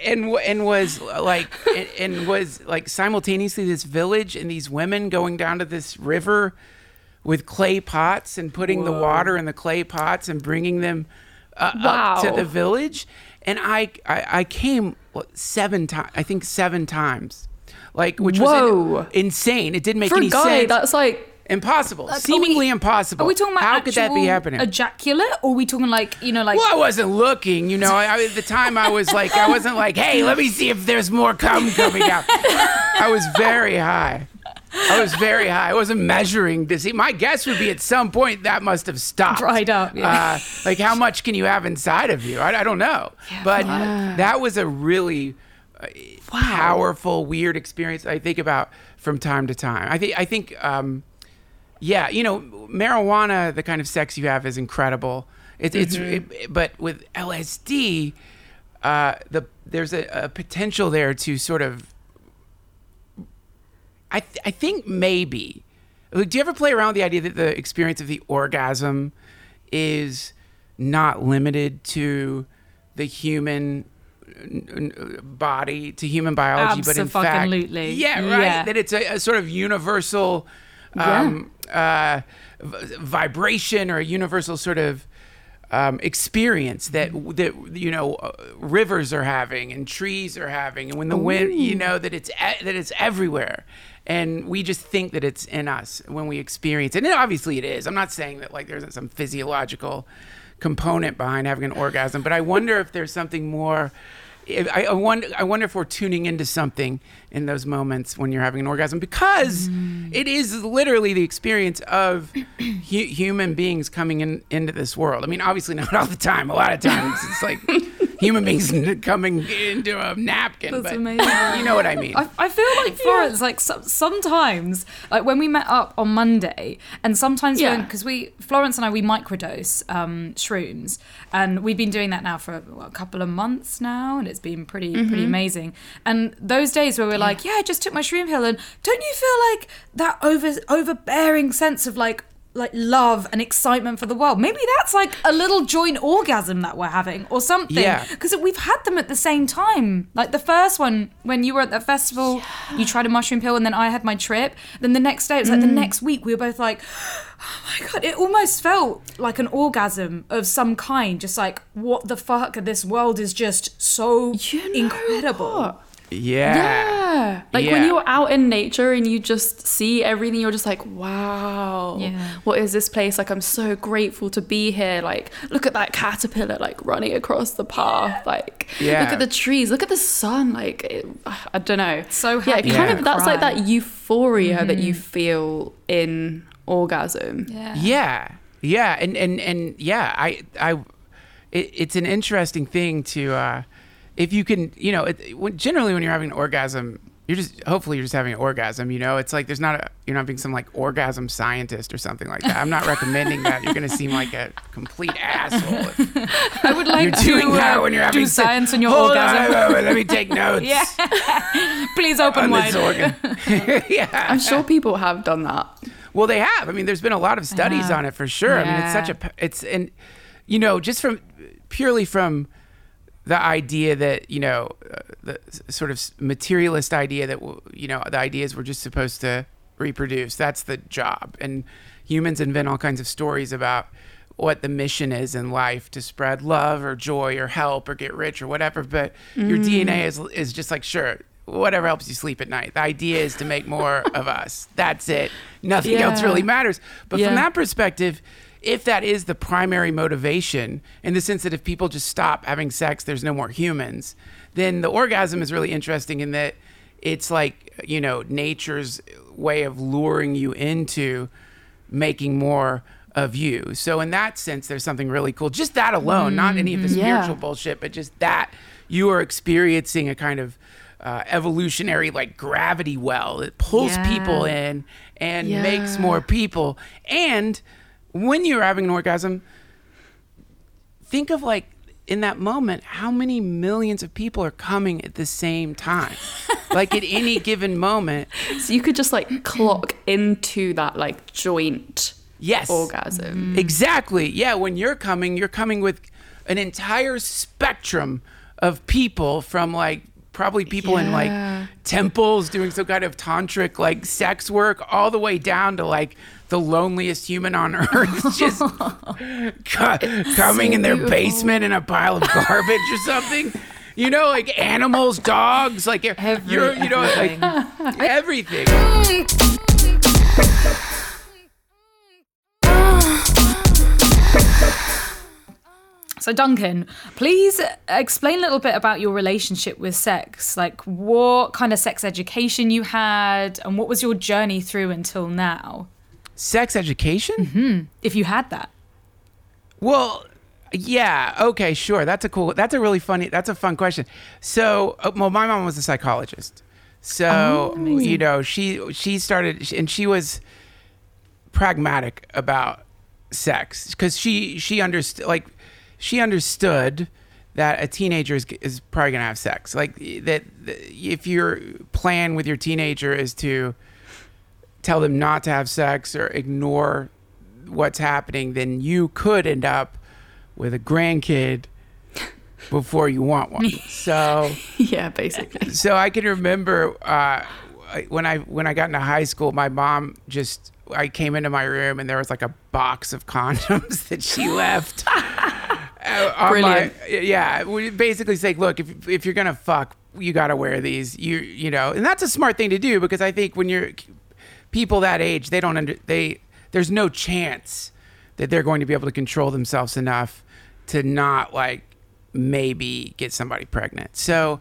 and 0.06 0.26
and 0.26 0.66
was 0.66 1.02
like 1.02 1.50
and 2.00 2.26
was 2.26 2.64
like 2.64 2.88
simultaneously 2.88 3.66
this 3.66 3.84
village 3.84 4.36
and 4.38 4.50
these 4.50 4.70
women 4.70 5.10
going 5.10 5.36
down 5.36 5.60
to 5.60 5.66
this 5.66 5.98
river 5.98 6.56
with 7.24 7.46
clay 7.46 7.82
pots 7.82 8.38
and 8.38 8.54
putting 8.54 8.86
the 8.86 8.92
water 8.94 9.36
in 9.36 9.44
the 9.44 9.54
clay 9.54 9.84
pots 9.84 10.30
and 10.30 10.42
bringing 10.42 10.80
them 10.80 11.06
uh, 11.58 11.74
up 11.84 12.24
to 12.24 12.32
the 12.32 12.46
village. 12.46 13.06
And 13.42 13.60
I 13.62 13.90
I, 14.06 14.26
I 14.40 14.44
came 14.46 14.96
seven 15.34 15.86
times 15.86 16.12
I 16.16 16.24
think 16.24 16.46
seven 16.46 16.86
times 16.86 17.50
like 17.94 18.20
which 18.20 18.40
Whoa. 18.40 18.84
was 18.84 19.06
in- 19.12 19.26
insane. 19.26 19.76
It 19.76 19.84
didn't 19.84 20.00
make 20.00 20.12
For 20.12 20.18
any 20.18 20.30
sense. 20.30 20.70
that's 20.70 20.94
like 20.94 21.27
impossible 21.50 22.06
Like, 22.06 22.22
seemingly 22.22 22.66
we- 22.68 22.70
impossible 22.70 23.26
Are 23.26 23.28
we 23.28 23.34
talking 23.36 23.54
about 23.54 23.64
how 23.64 23.80
could 23.80 23.94
that 23.96 24.14
be 24.14 24.26
happening 24.26 24.60
Ejaculate, 24.62 25.28
or 25.42 25.52
are 25.52 25.56
we 25.56 25.66
talking 25.66 25.88
like 25.88 26.16
you 26.22 26.32
know, 26.32 26.44
like 26.44 26.58
well, 26.58 26.74
I 26.74 26.78
wasn't 26.78 27.10
looking, 27.10 27.70
you 27.70 27.78
know. 27.78 27.94
I, 27.94 28.24
at 28.24 28.36
the 28.36 28.42
time, 28.42 28.78
I 28.78 28.90
was 28.90 29.12
like, 29.14 29.32
I 29.34 29.48
wasn't 29.50 29.76
like, 29.76 29.96
hey, 29.98 30.24
let 30.24 30.38
me 30.38 30.50
see 30.50 30.70
if 30.70 30.86
there's 30.86 31.10
more 31.12 31.34
cum 31.34 31.70
coming 31.72 32.04
out. 32.04 32.26
I 32.28 33.10
was 33.12 33.26
very 33.38 33.78
high. 33.78 34.28
I 34.74 35.00
was 35.02 35.14
very 35.16 35.48
high. 35.48 35.70
I 35.70 35.74
wasn't 35.74 36.02
measuring 36.02 36.68
to 36.68 36.78
see. 36.78 36.92
My 36.92 37.12
guess 37.12 37.46
would 37.48 37.58
be 37.58 37.70
at 37.70 37.80
some 37.80 38.12
point 38.12 38.44
that 38.44 38.62
must 38.62 38.86
have 38.88 39.00
stopped. 39.00 39.40
Dried 39.40 39.70
up, 39.70 39.96
yeah. 39.96 40.36
Uh, 40.36 40.40
like, 40.66 40.78
how 40.78 40.94
much 40.96 41.24
can 41.24 41.34
you 41.36 41.46
have 41.46 41.66
inside 41.66 42.10
of 42.10 42.24
you? 42.26 42.40
I, 42.40 42.60
I 42.60 42.64
don't 42.64 42.78
know. 42.78 43.12
but 43.44 43.64
that 43.66 44.42
was 44.42 44.58
a 44.58 44.68
really 44.68 45.36
uh, 45.80 45.88
powerful, 46.28 47.26
weird 47.26 47.56
experience. 47.56 48.06
I 48.06 48.20
think 48.20 48.38
about 48.38 48.70
from 48.98 49.18
time 49.18 49.48
to 49.48 49.56
time. 49.56 49.88
I 49.92 49.98
think. 49.98 50.14
I 50.18 50.26
think. 50.26 50.64
Um, 50.64 51.04
yeah, 51.80 52.10
you 52.10 52.24
know, 52.24 52.40
marijuana, 52.70 53.54
the 53.54 53.64
kind 53.64 53.82
of 53.82 53.88
sex 53.88 54.18
you 54.18 54.28
have 54.28 54.46
is 54.46 54.58
incredible. 54.58 55.28
It, 55.60 55.76
It's, 55.76 55.96
it, 55.96 56.54
but 56.54 56.78
with 56.80 57.04
LSD, 57.14 58.14
uh, 58.84 59.16
the 59.30 59.46
there's 59.66 59.94
a, 59.94 60.06
a 60.12 60.30
potential 60.30 60.90
there 60.90 61.14
to 61.14 61.38
sort 61.38 61.62
of. 61.62 61.94
I 64.12 64.22
th- 64.22 64.38
I 64.46 64.52
think 64.52 64.88
maybe. 64.88 65.64
Like, 66.12 66.30
do 66.30 66.38
you 66.38 66.42
ever 66.42 66.54
play 66.54 66.72
around 66.72 66.90
with 66.90 66.96
the 66.96 67.04
idea 67.04 67.22
that 67.22 67.36
the 67.36 67.58
experience 67.58 68.00
of 68.00 68.08
the 68.08 68.22
orgasm 68.28 69.12
is 69.72 70.32
not 70.78 71.24
limited 71.24 71.84
to 71.84 72.46
the 72.96 73.06
human 73.06 73.86
body 75.24 75.92
to 75.94 76.08
human 76.08 76.36
biology, 76.36 76.82
but 76.86 76.96
in 76.98 77.08
fact, 77.24 77.50
yeah, 77.92 78.20
right. 78.20 78.42
Yeah. 78.42 78.64
That 78.66 78.78
it's 78.78 78.94
a, 78.94 79.16
a 79.16 79.20
sort 79.20 79.38
of 79.38 79.50
universal 79.50 80.48
um, 80.96 81.52
uh, 81.70 82.22
vibration 82.60 83.92
or 83.92 83.98
a 83.98 84.06
universal 84.06 84.58
sort 84.58 84.78
of 84.78 85.06
um, 85.70 86.00
experience 86.02 86.90
that 86.90 87.12
that 87.36 87.54
you 87.74 87.92
know 87.92 88.16
uh, 88.16 88.32
rivers 88.56 89.12
are 89.12 89.24
having 89.24 89.74
and 89.74 89.88
trees 89.88 90.38
are 90.38 90.48
having, 90.48 90.90
and 90.90 90.98
when 90.98 91.10
the 91.10 91.18
wind, 91.18 91.54
you 91.54 91.76
know 91.76 91.98
that 91.98 92.14
it's 92.14 92.30
e- 92.30 92.64
that 92.64 92.76
it's 92.76 92.92
everywhere, 92.98 93.66
and 94.06 94.48
we 94.48 94.64
just 94.64 94.80
think 94.80 95.12
that 95.12 95.26
it's 95.26 95.46
in 95.46 95.68
us 95.68 96.02
when 96.08 96.28
we 96.28 96.38
experience 96.38 96.96
it. 96.96 97.04
And 97.04 97.14
obviously, 97.14 97.58
it 97.58 97.66
is. 97.66 97.86
I'm 97.86 97.94
not 97.94 98.14
saying 98.14 98.40
that 98.40 98.54
like 98.54 98.68
there 98.68 98.78
isn't 98.78 98.94
some 98.94 99.10
physiological 99.10 100.08
component 100.62 101.18
behind 101.18 101.48
having 101.48 101.66
an 101.66 101.72
orgasm, 101.74 102.22
but 102.22 102.32
I 102.32 102.40
wonder 102.42 102.80
if 102.80 102.92
there's 102.94 103.12
something 103.12 103.50
more. 103.50 103.92
I, 104.50 104.88
I 104.90 104.94
wonder. 104.94 105.28
I 105.38 105.44
wonder 105.44 105.66
if 105.66 105.76
we're 105.76 105.84
tuning 105.84 106.26
into 106.26 106.46
something 106.46 107.00
in 107.32 107.46
those 107.46 107.66
moments 107.66 108.18
when 108.18 108.32
you're 108.32 108.42
having 108.42 108.62
an 108.62 108.68
orgasm, 108.68 109.00
because 109.00 109.68
mm. 109.68 110.14
it 110.14 110.28
is 110.28 110.64
literally 110.64 111.14
the 111.14 111.24
experience 111.24 111.82
of 111.82 112.32
hu- 112.32 112.74
human 112.88 113.54
beings 113.54 113.90
coming 113.90 114.22
in 114.22 114.44
into 114.50 114.72
this 114.72 114.96
world. 114.96 115.24
I 115.24 115.28
mean, 115.28 115.42
obviously 115.42 115.76
not 115.76 115.94
all 115.94 116.06
the 116.06 116.16
time. 116.16 116.50
A 116.50 116.54
lot 116.54 116.74
of 116.74 116.80
times 116.80 117.20
it's 117.24 117.44
like 117.44 117.60
human 118.20 118.44
beings 118.46 118.72
coming 119.02 119.46
into 119.48 120.00
a 120.00 120.16
napkin. 120.16 120.72
That's 120.72 120.84
but 120.84 120.96
amazing. 120.96 121.60
You 121.60 121.64
know 121.66 121.76
what 121.76 121.86
I 121.86 121.96
mean? 121.96 122.16
I, 122.16 122.28
I 122.38 122.50
feel 122.50 122.66
like 122.84 122.96
Florence, 122.96 123.42
like 123.42 123.60
so, 123.60 123.82
sometimes, 123.82 124.86
like 125.12 125.24
when 125.26 125.40
we 125.40 125.48
met 125.48 125.66
up 125.68 125.94
on 125.98 126.10
Monday, 126.14 126.78
and 127.04 127.18
sometimes 127.18 127.60
Yeah. 127.62 127.82
because 127.82 128.04
we 128.06 128.32
Florence 128.40 128.78
and 128.78 128.86
I 128.86 128.90
we 128.90 129.02
microdose 129.02 129.84
um, 129.94 130.34
shrooms, 130.36 130.98
and 131.32 131.64
we've 131.64 131.78
been 131.78 131.90
doing 131.90 132.10
that 132.12 132.24
now 132.24 132.38
for 132.38 132.60
what, 132.62 132.88
a 132.88 132.92
couple 132.92 133.22
of 133.22 133.30
months 133.30 133.80
now, 133.82 134.18
and 134.20 134.28
it's 134.28 134.40
been 134.40 134.66
pretty 134.66 134.88
Mm-hmm. 134.88 135.10
pretty 135.10 135.24
amazing. 135.26 135.74
And 136.06 136.34
those 136.40 136.72
days 136.72 136.98
where 136.98 137.08
we're 137.08 137.18
like, 137.18 137.44
yeah, 137.44 137.52
I 137.56 137.62
just 137.62 137.82
took 137.82 137.94
my 137.94 138.02
shroom 138.02 138.28
pill, 138.28 138.46
and 138.46 138.58
don't 138.84 139.02
you 139.02 139.14
feel 139.14 139.38
like 139.52 139.68
that 139.96 140.18
over 140.24 140.54
overbearing 140.70 141.52
sense 141.52 141.86
of 141.88 141.98
like 141.98 142.24
like 142.58 142.72
love 142.74 143.28
and 143.32 143.42
excitement 143.42 144.00
for 144.00 144.06
the 144.06 144.16
world. 144.16 144.40
Maybe 144.40 144.60
that's 144.78 144.94
like 144.94 145.14
a 145.24 145.32
little 145.32 145.66
joint 145.66 146.02
orgasm 146.02 146.62
that 146.62 146.76
we're 146.76 146.88
having 146.88 147.28
or 147.30 147.40
something. 147.40 147.78
Yeah. 147.78 148.06
Because 148.10 148.36
we've 148.36 148.58
had 148.58 148.78
them 148.84 148.98
at 148.98 149.08
the 149.08 149.16
same 149.16 149.48
time. 149.48 150.10
Like 150.14 150.32
the 150.32 150.40
first 150.40 150.80
one, 150.80 151.12
when 151.24 151.44
you 151.44 151.54
were 151.54 151.62
at 151.62 151.70
that 151.70 151.84
festival, 151.84 152.42
you 152.76 152.86
tried 152.86 153.06
a 153.06 153.10
mushroom 153.10 153.40
pill, 153.42 153.56
and 153.56 153.66
then 153.66 153.74
I 153.74 153.90
had 153.90 154.04
my 154.04 154.16
trip. 154.16 154.56
Then 154.82 154.94
the 154.94 155.00
next 155.00 155.28
day, 155.28 155.38
it 155.38 155.42
was 155.42 155.50
like 155.50 155.62
the 155.62 155.68
mm. 155.68 155.74
next 155.74 156.02
week, 156.02 156.26
we 156.26 156.34
were 156.34 156.40
both 156.40 156.60
like, 156.60 156.82
oh 157.40 157.62
my 157.66 157.88
God, 157.88 158.04
it 158.04 158.16
almost 158.16 158.62
felt 158.62 159.20
like 159.20 159.40
an 159.40 159.48
orgasm 159.48 160.26
of 160.30 160.48
some 160.48 160.76
kind. 160.76 161.22
Just 161.22 161.38
like, 161.38 161.62
what 161.74 162.08
the 162.08 162.18
fuck? 162.18 162.56
This 162.56 162.84
world 162.84 163.20
is 163.20 163.34
just 163.34 163.80
so 163.82 164.34
You 164.34 164.74
know 164.74 164.86
incredible. 164.86 165.60
what? 165.60 165.87
Yeah. 166.10 166.56
Yeah. 166.56 167.42
Like 167.54 167.70
when 167.70 167.84
you're 167.86 168.04
out 168.08 168.32
in 168.32 168.50
nature 168.50 168.92
and 168.94 169.06
you 169.08 169.20
just 169.20 169.66
see 169.68 170.04
everything, 170.04 170.40
you're 170.40 170.52
just 170.52 170.66
like, 170.66 170.86
wow. 170.86 171.98
Yeah. 172.00 172.18
What 172.44 172.60
is 172.60 172.72
this 172.74 172.90
place? 172.90 173.18
Like, 173.18 173.30
I'm 173.30 173.42
so 173.42 173.76
grateful 173.76 174.30
to 174.32 174.42
be 174.42 174.72
here. 174.72 175.02
Like, 175.02 175.32
look 175.50 175.66
at 175.66 175.74
that 175.74 175.94
caterpillar, 175.94 176.58
like 176.60 176.84
running 176.86 177.14
across 177.14 177.52
the 177.52 177.66
path. 177.66 178.26
Like, 178.26 178.68
Yeah. 178.80 179.02
look 179.02 179.10
at 179.14 179.20
the 179.20 179.28
trees. 179.28 179.72
Look 179.72 179.84
at 179.84 179.90
the 179.90 179.98
sun. 179.98 180.54
Like, 180.54 180.84
it, 180.86 181.06
I 181.54 181.60
don't 181.60 181.78
know. 181.78 182.04
So 182.10 182.40
yeah, 182.40 182.56
happy 182.58 182.72
kind 182.72 182.92
to 182.92 182.98
of. 183.00 183.04
That's 183.04 183.26
like 183.26 183.40
that 183.40 183.68
euphoria 183.68 184.64
that 184.66 184.78
you 184.78 184.94
feel 184.94 185.74
in 185.88 186.46
orgasm. 186.66 187.48
Yeah. 187.50 187.76
Yeah, 187.78 188.32
yeah, 188.62 188.98
and 189.00 189.16
and 189.18 189.40
and 189.40 189.76
yeah, 189.80 190.14
I 190.18 190.42
I, 190.60 190.74
it, 191.52 191.72
it's 191.74 191.96
an 191.96 192.06
interesting 192.06 192.66
thing 192.66 193.04
to, 193.04 193.34
uh, 193.34 193.64
if 194.18 194.34
you 194.34 194.44
can, 194.44 194.74
you 194.76 194.92
know, 194.92 195.06
it, 195.06 195.38
when, 195.38 195.58
generally 195.58 195.94
when 195.94 196.04
you're 196.04 196.12
having 196.12 196.32
an 196.32 196.38
orgasm, 196.38 197.00
you're 197.28 197.36
just 197.36 197.62
hopefully 197.66 197.98
you're 197.98 198.06
just 198.06 198.14
having 198.14 198.32
an 198.34 198.40
orgasm. 198.40 198.90
You 198.90 199.00
know, 199.00 199.18
it's 199.18 199.34
like 199.34 199.48
there's 199.48 199.60
not 199.60 199.76
a 199.76 199.90
you're 200.06 200.16
not 200.16 200.26
being 200.26 200.38
some 200.38 200.54
like 200.54 200.68
orgasm 200.74 201.28
scientist 201.28 201.94
or 201.94 201.98
something 201.98 202.28
like 202.30 202.42
that. 202.44 202.56
I'm 202.56 202.70
not 202.70 202.86
recommending 202.88 203.44
that. 203.44 203.64
You're 203.64 203.74
gonna 203.74 203.90
seem 203.90 204.12
like 204.12 204.34
a 204.34 204.52
complete 204.72 205.12
asshole. 205.22 205.90
If 206.00 206.66
I 206.66 206.72
would 206.74 206.88
like 206.88 207.04
you're 207.04 207.12
to 207.12 207.24
doing 207.24 207.52
that 207.52 207.78
uh, 207.78 207.82
when 207.82 207.92
you're 207.92 208.02
do 208.12 208.20
having 208.20 208.28
se- 208.28 208.44
science 208.44 208.74
on 208.74 208.82
your 208.82 208.92
Hold 208.92 209.10
orgasm. 209.10 209.54
on, 209.54 209.68
wait, 209.68 209.74
wait, 209.74 209.84
let 209.84 209.96
me 209.96 210.04
take 210.06 210.30
notes. 210.44 210.66
Yeah. 210.66 210.86
Please 211.96 212.20
open 212.22 212.46
On 212.46 212.50
wide. 212.52 212.74
this 212.74 212.76
organ. 212.76 213.16
yeah. 213.90 214.10
I'm 214.30 214.40
sure 214.40 214.64
people 214.64 214.96
have 214.96 215.26
done 215.26 215.44
that. 215.44 215.68
Well, 216.14 216.28
they 216.28 216.40
have. 216.40 216.70
I 216.70 216.72
mean, 216.72 216.86
there's 216.86 217.02
been 217.02 217.12
a 217.12 217.20
lot 217.20 217.38
of 217.38 217.46
studies 217.46 217.92
on 217.92 218.06
it 218.06 218.14
for 218.14 218.26
sure. 218.28 218.58
I 218.58 218.64
mean, 218.64 218.74
it's 218.84 218.94
such 218.94 219.10
a 219.10 219.32
it's 219.38 219.64
and 219.64 219.92
you 220.46 220.60
know 220.60 220.80
just 220.80 221.02
from 221.02 221.20
purely 221.70 222.06
from 222.06 222.48
the 223.28 223.42
idea 223.42 223.96
that 223.96 224.30
you 224.30 224.40
know 224.40 224.70
uh, 224.94 225.00
the 225.24 225.40
sort 225.70 225.92
of 225.92 226.02
materialist 226.20 226.94
idea 226.94 227.28
that 227.28 227.40
you 227.74 227.88
know 227.88 228.02
the 228.10 228.18
ideas 228.18 228.56
we're 228.56 228.64
just 228.64 228.82
supposed 228.82 229.22
to 229.22 229.46
reproduce. 229.78 230.36
That's 230.36 230.64
the 230.64 230.78
job, 230.78 231.36
and 231.42 231.64
humans 232.06 232.40
invent 232.40 232.68
all 232.68 232.78
kinds 232.78 233.00
of 233.00 233.08
stories 233.08 233.52
about 233.52 233.88
what 234.38 234.62
the 234.62 234.70
mission 234.70 235.12
is 235.12 235.34
in 235.36 235.50
life 235.52 235.90
to 235.92 236.02
spread 236.02 236.42
love 236.42 236.84
or 236.84 236.96
joy 236.96 237.38
or 237.38 237.48
help 237.48 237.90
or 237.90 237.96
get 237.96 238.14
rich 238.14 238.42
or 238.42 238.48
whatever. 238.48 238.84
But 238.84 239.14
your 239.36 239.58
DNA 239.58 240.06
is 240.06 240.20
is 240.34 240.54
just 240.54 240.72
like 240.72 240.84
sure. 240.84 241.20
Whatever 241.46 241.88
helps 241.88 242.10
you 242.10 242.14
sleep 242.14 242.42
at 242.42 242.50
night. 242.50 242.74
The 242.74 242.82
idea 242.82 243.24
is 243.24 243.34
to 243.36 243.46
make 243.46 243.68
more 243.70 244.04
of 244.14 244.28
us. 244.28 244.68
That's 244.76 245.08
it. 245.08 245.32
Nothing 245.64 245.96
else 245.96 246.22
really 246.22 246.44
matters. 246.44 246.82
But 247.08 247.20
Yeah. 247.22 247.28
from 247.28 247.36
that 247.36 247.54
perspective, 247.54 248.22
if 248.68 248.84
that 248.84 249.04
is 249.04 249.26
the 249.26 249.36
primary 249.36 249.92
motivation, 249.92 250.82
in 251.02 251.14
the 251.14 251.22
sense 251.22 251.44
that 251.44 251.54
if 251.54 251.64
people 251.64 251.88
just 251.88 252.08
stop 252.08 252.46
having 252.46 252.70
sex, 252.70 253.04
there's 253.04 253.24
no 253.24 253.34
more 253.34 253.48
humans, 253.50 254.16
then 254.56 254.82
the 254.82 254.90
orgasm 254.90 255.42
is 255.42 255.52
really 255.54 255.72
interesting 255.72 256.20
in 256.20 256.32
that 256.32 256.56
it's 257.02 257.32
like, 257.32 257.74
you 257.86 258.02
know, 258.02 258.24
nature's 258.28 259.02
way 259.36 259.64
of 259.64 259.80
luring 259.80 260.36
you 260.36 260.52
into 260.52 261.30
making 261.90 262.38
more 262.38 262.84
of 263.16 263.36
you. 263.36 263.74
So 263.74 264.02
in 264.02 264.10
that 264.12 264.38
sense, 264.38 264.68
there's 264.68 264.84
something 264.84 265.10
really 265.10 265.32
cool. 265.32 265.50
Just 265.50 265.74
that 265.76 265.94
alone, 265.94 266.36
not 266.36 266.58
any 266.58 266.74
of 266.74 266.82
the 266.82 266.90
yeah. 266.90 267.22
spiritual 267.22 267.36
bullshit, 267.36 267.80
but 267.80 267.92
just 267.94 268.18
that 268.20 268.52
you 268.88 269.10
are 269.10 269.22
experiencing 269.22 270.10
a 270.10 270.16
kind 270.16 270.40
of 270.40 270.58
uh, 271.00 271.24
evolutionary 271.28 272.10
like 272.10 272.36
gravity 272.36 272.98
well 272.98 273.40
It 273.42 273.58
pulls 273.60 273.96
Yeah. 273.96 274.10
people 274.10 274.46
in 274.46 274.84
and 275.18 275.48
Yeah. 275.48 275.62
makes 275.62 276.00
more 276.00 276.20
people. 276.22 276.78
And 277.06 277.62
when 278.26 278.46
you're 278.46 278.64
having 278.64 278.86
an 278.86 278.92
orgasm, 278.92 279.42
think 281.04 281.30
of 281.30 281.44
like 281.44 281.66
in 282.08 282.22
that 282.22 282.40
moment 282.40 282.84
how 282.84 283.12
many 283.12 283.42
millions 283.42 284.02
of 284.02 284.14
people 284.14 284.44
are 284.44 284.52
coming 284.52 285.04
at 285.04 285.16
the 285.16 285.26
same 285.26 285.76
time. 285.76 286.16
Like 286.70 286.94
at 286.94 287.04
any 287.06 287.40
given 287.40 287.78
moment. 287.78 288.28
So 288.60 288.74
you 288.74 288.82
could 288.82 288.96
just 288.96 289.14
like 289.14 289.46
clock 289.46 289.96
into 290.06 290.74
that 290.74 290.98
like 290.98 291.32
joint 291.32 292.14
yes. 292.40 292.70
orgasm. 292.70 293.56
Mm. 293.56 293.58
exactly. 293.58 294.30
Yeah 294.30 294.54
when 294.56 294.76
you're 294.76 294.94
coming 294.94 295.38
you're 295.38 295.48
coming 295.48 295.80
with 295.80 296.02
an 296.46 296.58
entire 296.58 297.20
spectrum 297.20 298.22
of 298.60 298.86
people 298.86 299.42
from 299.42 299.74
like 299.74 300.04
probably 300.38 300.64
people 300.66 300.98
in 300.98 301.12
like 301.12 301.32
temples 301.84 302.48
doing 302.48 302.70
some 302.70 302.86
kind 302.86 303.04
of 303.04 303.18
tantric 303.18 303.80
like 303.80 304.06
sex 304.06 304.52
work 304.52 304.84
all 304.92 305.10
the 305.10 305.18
way 305.18 305.40
down 305.40 305.76
to 305.76 305.84
like 305.84 306.16
the 306.50 306.60
loneliest 306.60 307.26
human 307.28 307.56
on 307.56 307.74
earth 307.76 308.22
just 308.38 308.60
co- 309.66 309.98
coming 310.36 310.74
in 310.74 310.84
their 310.84 310.94
beautiful. 310.94 311.10
basement 311.10 311.64
in 311.64 311.72
a 311.72 311.82
pile 311.82 312.18
of 312.18 312.22
garbage 312.32 312.80
or 312.92 312.98
something 313.04 313.52
you 313.96 314.12
know 314.12 314.28
like 314.28 314.56
animals 314.60 315.18
dogs 315.18 315.88
like 315.88 316.04
you're, 316.04 316.14
Every- 316.20 316.54
you're 316.54 316.74
you 316.76 316.88
know 316.88 317.02
everything. 317.02 317.40
like 317.40 318.00
everything 318.00 318.68
So, 326.20 326.34
Duncan, 326.34 326.88
please 327.16 327.62
explain 327.88 328.40
a 328.40 328.42
little 328.42 328.60
bit 328.60 328.76
about 328.76 329.00
your 329.00 329.14
relationship 329.14 329.78
with 329.78 329.96
sex. 329.96 330.58
Like, 330.58 330.82
what 330.82 331.54
kind 331.54 331.72
of 331.72 331.80
sex 331.80 332.04
education 332.04 332.70
you 332.72 332.84
had, 332.84 333.60
and 333.64 333.78
what 333.78 333.88
was 333.88 334.02
your 334.02 334.14
journey 334.14 334.62
through 334.62 334.92
until 334.92 335.28
now, 335.28 335.88
sex 336.36 336.76
education 336.76 337.90
if 338.02 338.16
you 338.16 338.26
had 338.26 338.50
that? 338.50 338.70
Well, 339.80 340.26
yeah, 340.72 341.36
okay, 341.40 341.74
sure. 341.74 342.04
That's 342.04 342.26
a 342.26 342.30
cool. 342.30 342.54
That's 342.54 342.74
a 342.74 342.80
really 342.80 343.00
funny. 343.00 343.30
That's 343.30 343.50
a 343.50 343.56
fun 343.56 343.78
question. 343.78 344.06
So, 344.42 344.96
uh, 345.00 345.12
well, 345.16 345.30
my 345.30 345.48
mom 345.48 345.66
was 345.66 345.78
a 345.78 345.82
psychologist, 345.82 346.64
so 347.02 347.76
you 347.78 348.18
know 348.18 348.42
she 348.42 348.92
she 348.92 349.20
started 349.20 349.72
and 349.72 349.90
she 349.90 350.08
was 350.08 350.42
pragmatic 351.52 352.28
about 352.34 352.84
sex 353.32 353.92
because 353.92 354.18
she 354.18 354.58
she 354.58 354.82
understood 354.82 355.26
like 355.26 355.48
she 355.98 356.20
understood 356.20 357.08
that 357.56 357.82
a 357.82 357.88
teenager 357.88 358.36
is, 358.36 358.46
is 358.62 358.80
probably 358.80 359.12
gonna 359.12 359.24
have 359.24 359.38
sex 359.38 359.74
like 359.74 359.96
that 360.24 360.44
that 360.66 360.78
if 360.92 361.26
your 361.26 361.60
plan 361.92 362.36
with 362.36 362.46
your 362.46 362.58
teenager 362.58 363.14
is 363.14 363.34
to 363.34 363.74
tell 364.82 365.00
them 365.02 365.20
not 365.20 365.44
to 365.44 365.50
have 365.50 365.70
sex 365.70 366.16
or 366.16 366.28
ignore 366.28 367.10
what's 367.68 368.00
happening, 368.00 368.54
then 368.54 368.80
you 368.80 369.10
could 369.10 369.46
end 369.46 369.66
up 369.66 369.98
with 370.56 370.74
a 370.74 370.80
grandkid 370.80 371.66
before 372.70 373.10
you 373.10 373.22
want 373.22 373.52
one. 373.52 373.70
So, 373.88 374.50
yeah, 374.78 375.10
basically. 375.10 375.70
so 375.74 375.96
I 375.96 376.10
can 376.10 376.24
remember 376.24 376.96
uh, 377.02 377.44
when 378.08 378.26
I 378.26 378.38
when 378.38 378.68
I 378.68 378.74
got 378.74 378.86
into 378.86 379.00
high 379.00 379.26
school, 379.26 379.52
my 379.52 379.68
mom 379.68 380.16
just 380.30 380.72
I 380.92 381.10
came 381.10 381.36
into 381.36 381.50
my 381.50 381.64
room 381.64 382.00
and 382.00 382.10
there 382.10 382.18
was 382.18 382.30
like 382.30 382.42
a 382.42 382.54
box 382.72 383.12
of 383.12 383.26
condoms 383.28 384.08
that 384.08 384.24
she 384.24 384.48
left. 384.48 385.04
Uh, 386.08 386.50
Brilliant. 386.50 386.94
My, 387.00 387.08
yeah, 387.08 387.64
we 387.64 387.90
basically 387.90 388.36
say, 388.36 388.54
look, 388.54 388.80
if 388.80 389.08
if 389.08 389.26
you're 389.26 389.34
gonna 389.34 389.54
fuck, 389.56 389.96
you 390.18 390.34
gotta 390.34 390.56
wear 390.56 390.82
these. 390.82 391.18
You 391.18 391.38
you 391.40 391.70
know, 391.72 391.92
and 391.92 392.06
that's 392.06 392.24
a 392.24 392.28
smart 392.30 392.58
thing 392.58 392.70
to 392.72 392.80
do 392.80 393.00
because 393.00 393.22
I 393.22 393.32
think 393.32 393.56
when 393.56 393.70
you're 393.70 393.92
people 394.72 395.00
that 395.02 395.22
age, 395.22 395.50
they 395.50 395.60
don't 395.60 395.78
under 395.78 395.96
they. 396.06 396.40
There's 396.72 396.92
no 396.92 397.10
chance 397.10 397.92
that 398.36 398.50
they're 398.50 398.64
going 398.64 398.80
to 398.82 398.86
be 398.86 398.94
able 398.94 399.08
to 399.08 399.12
control 399.12 399.52
themselves 399.52 399.98
enough 399.98 400.44
to 400.88 401.02
not 401.04 401.54
like 401.54 401.82
maybe 402.34 403.14
get 403.18 403.34
somebody 403.34 403.66
pregnant. 403.66 404.16
So 404.16 404.60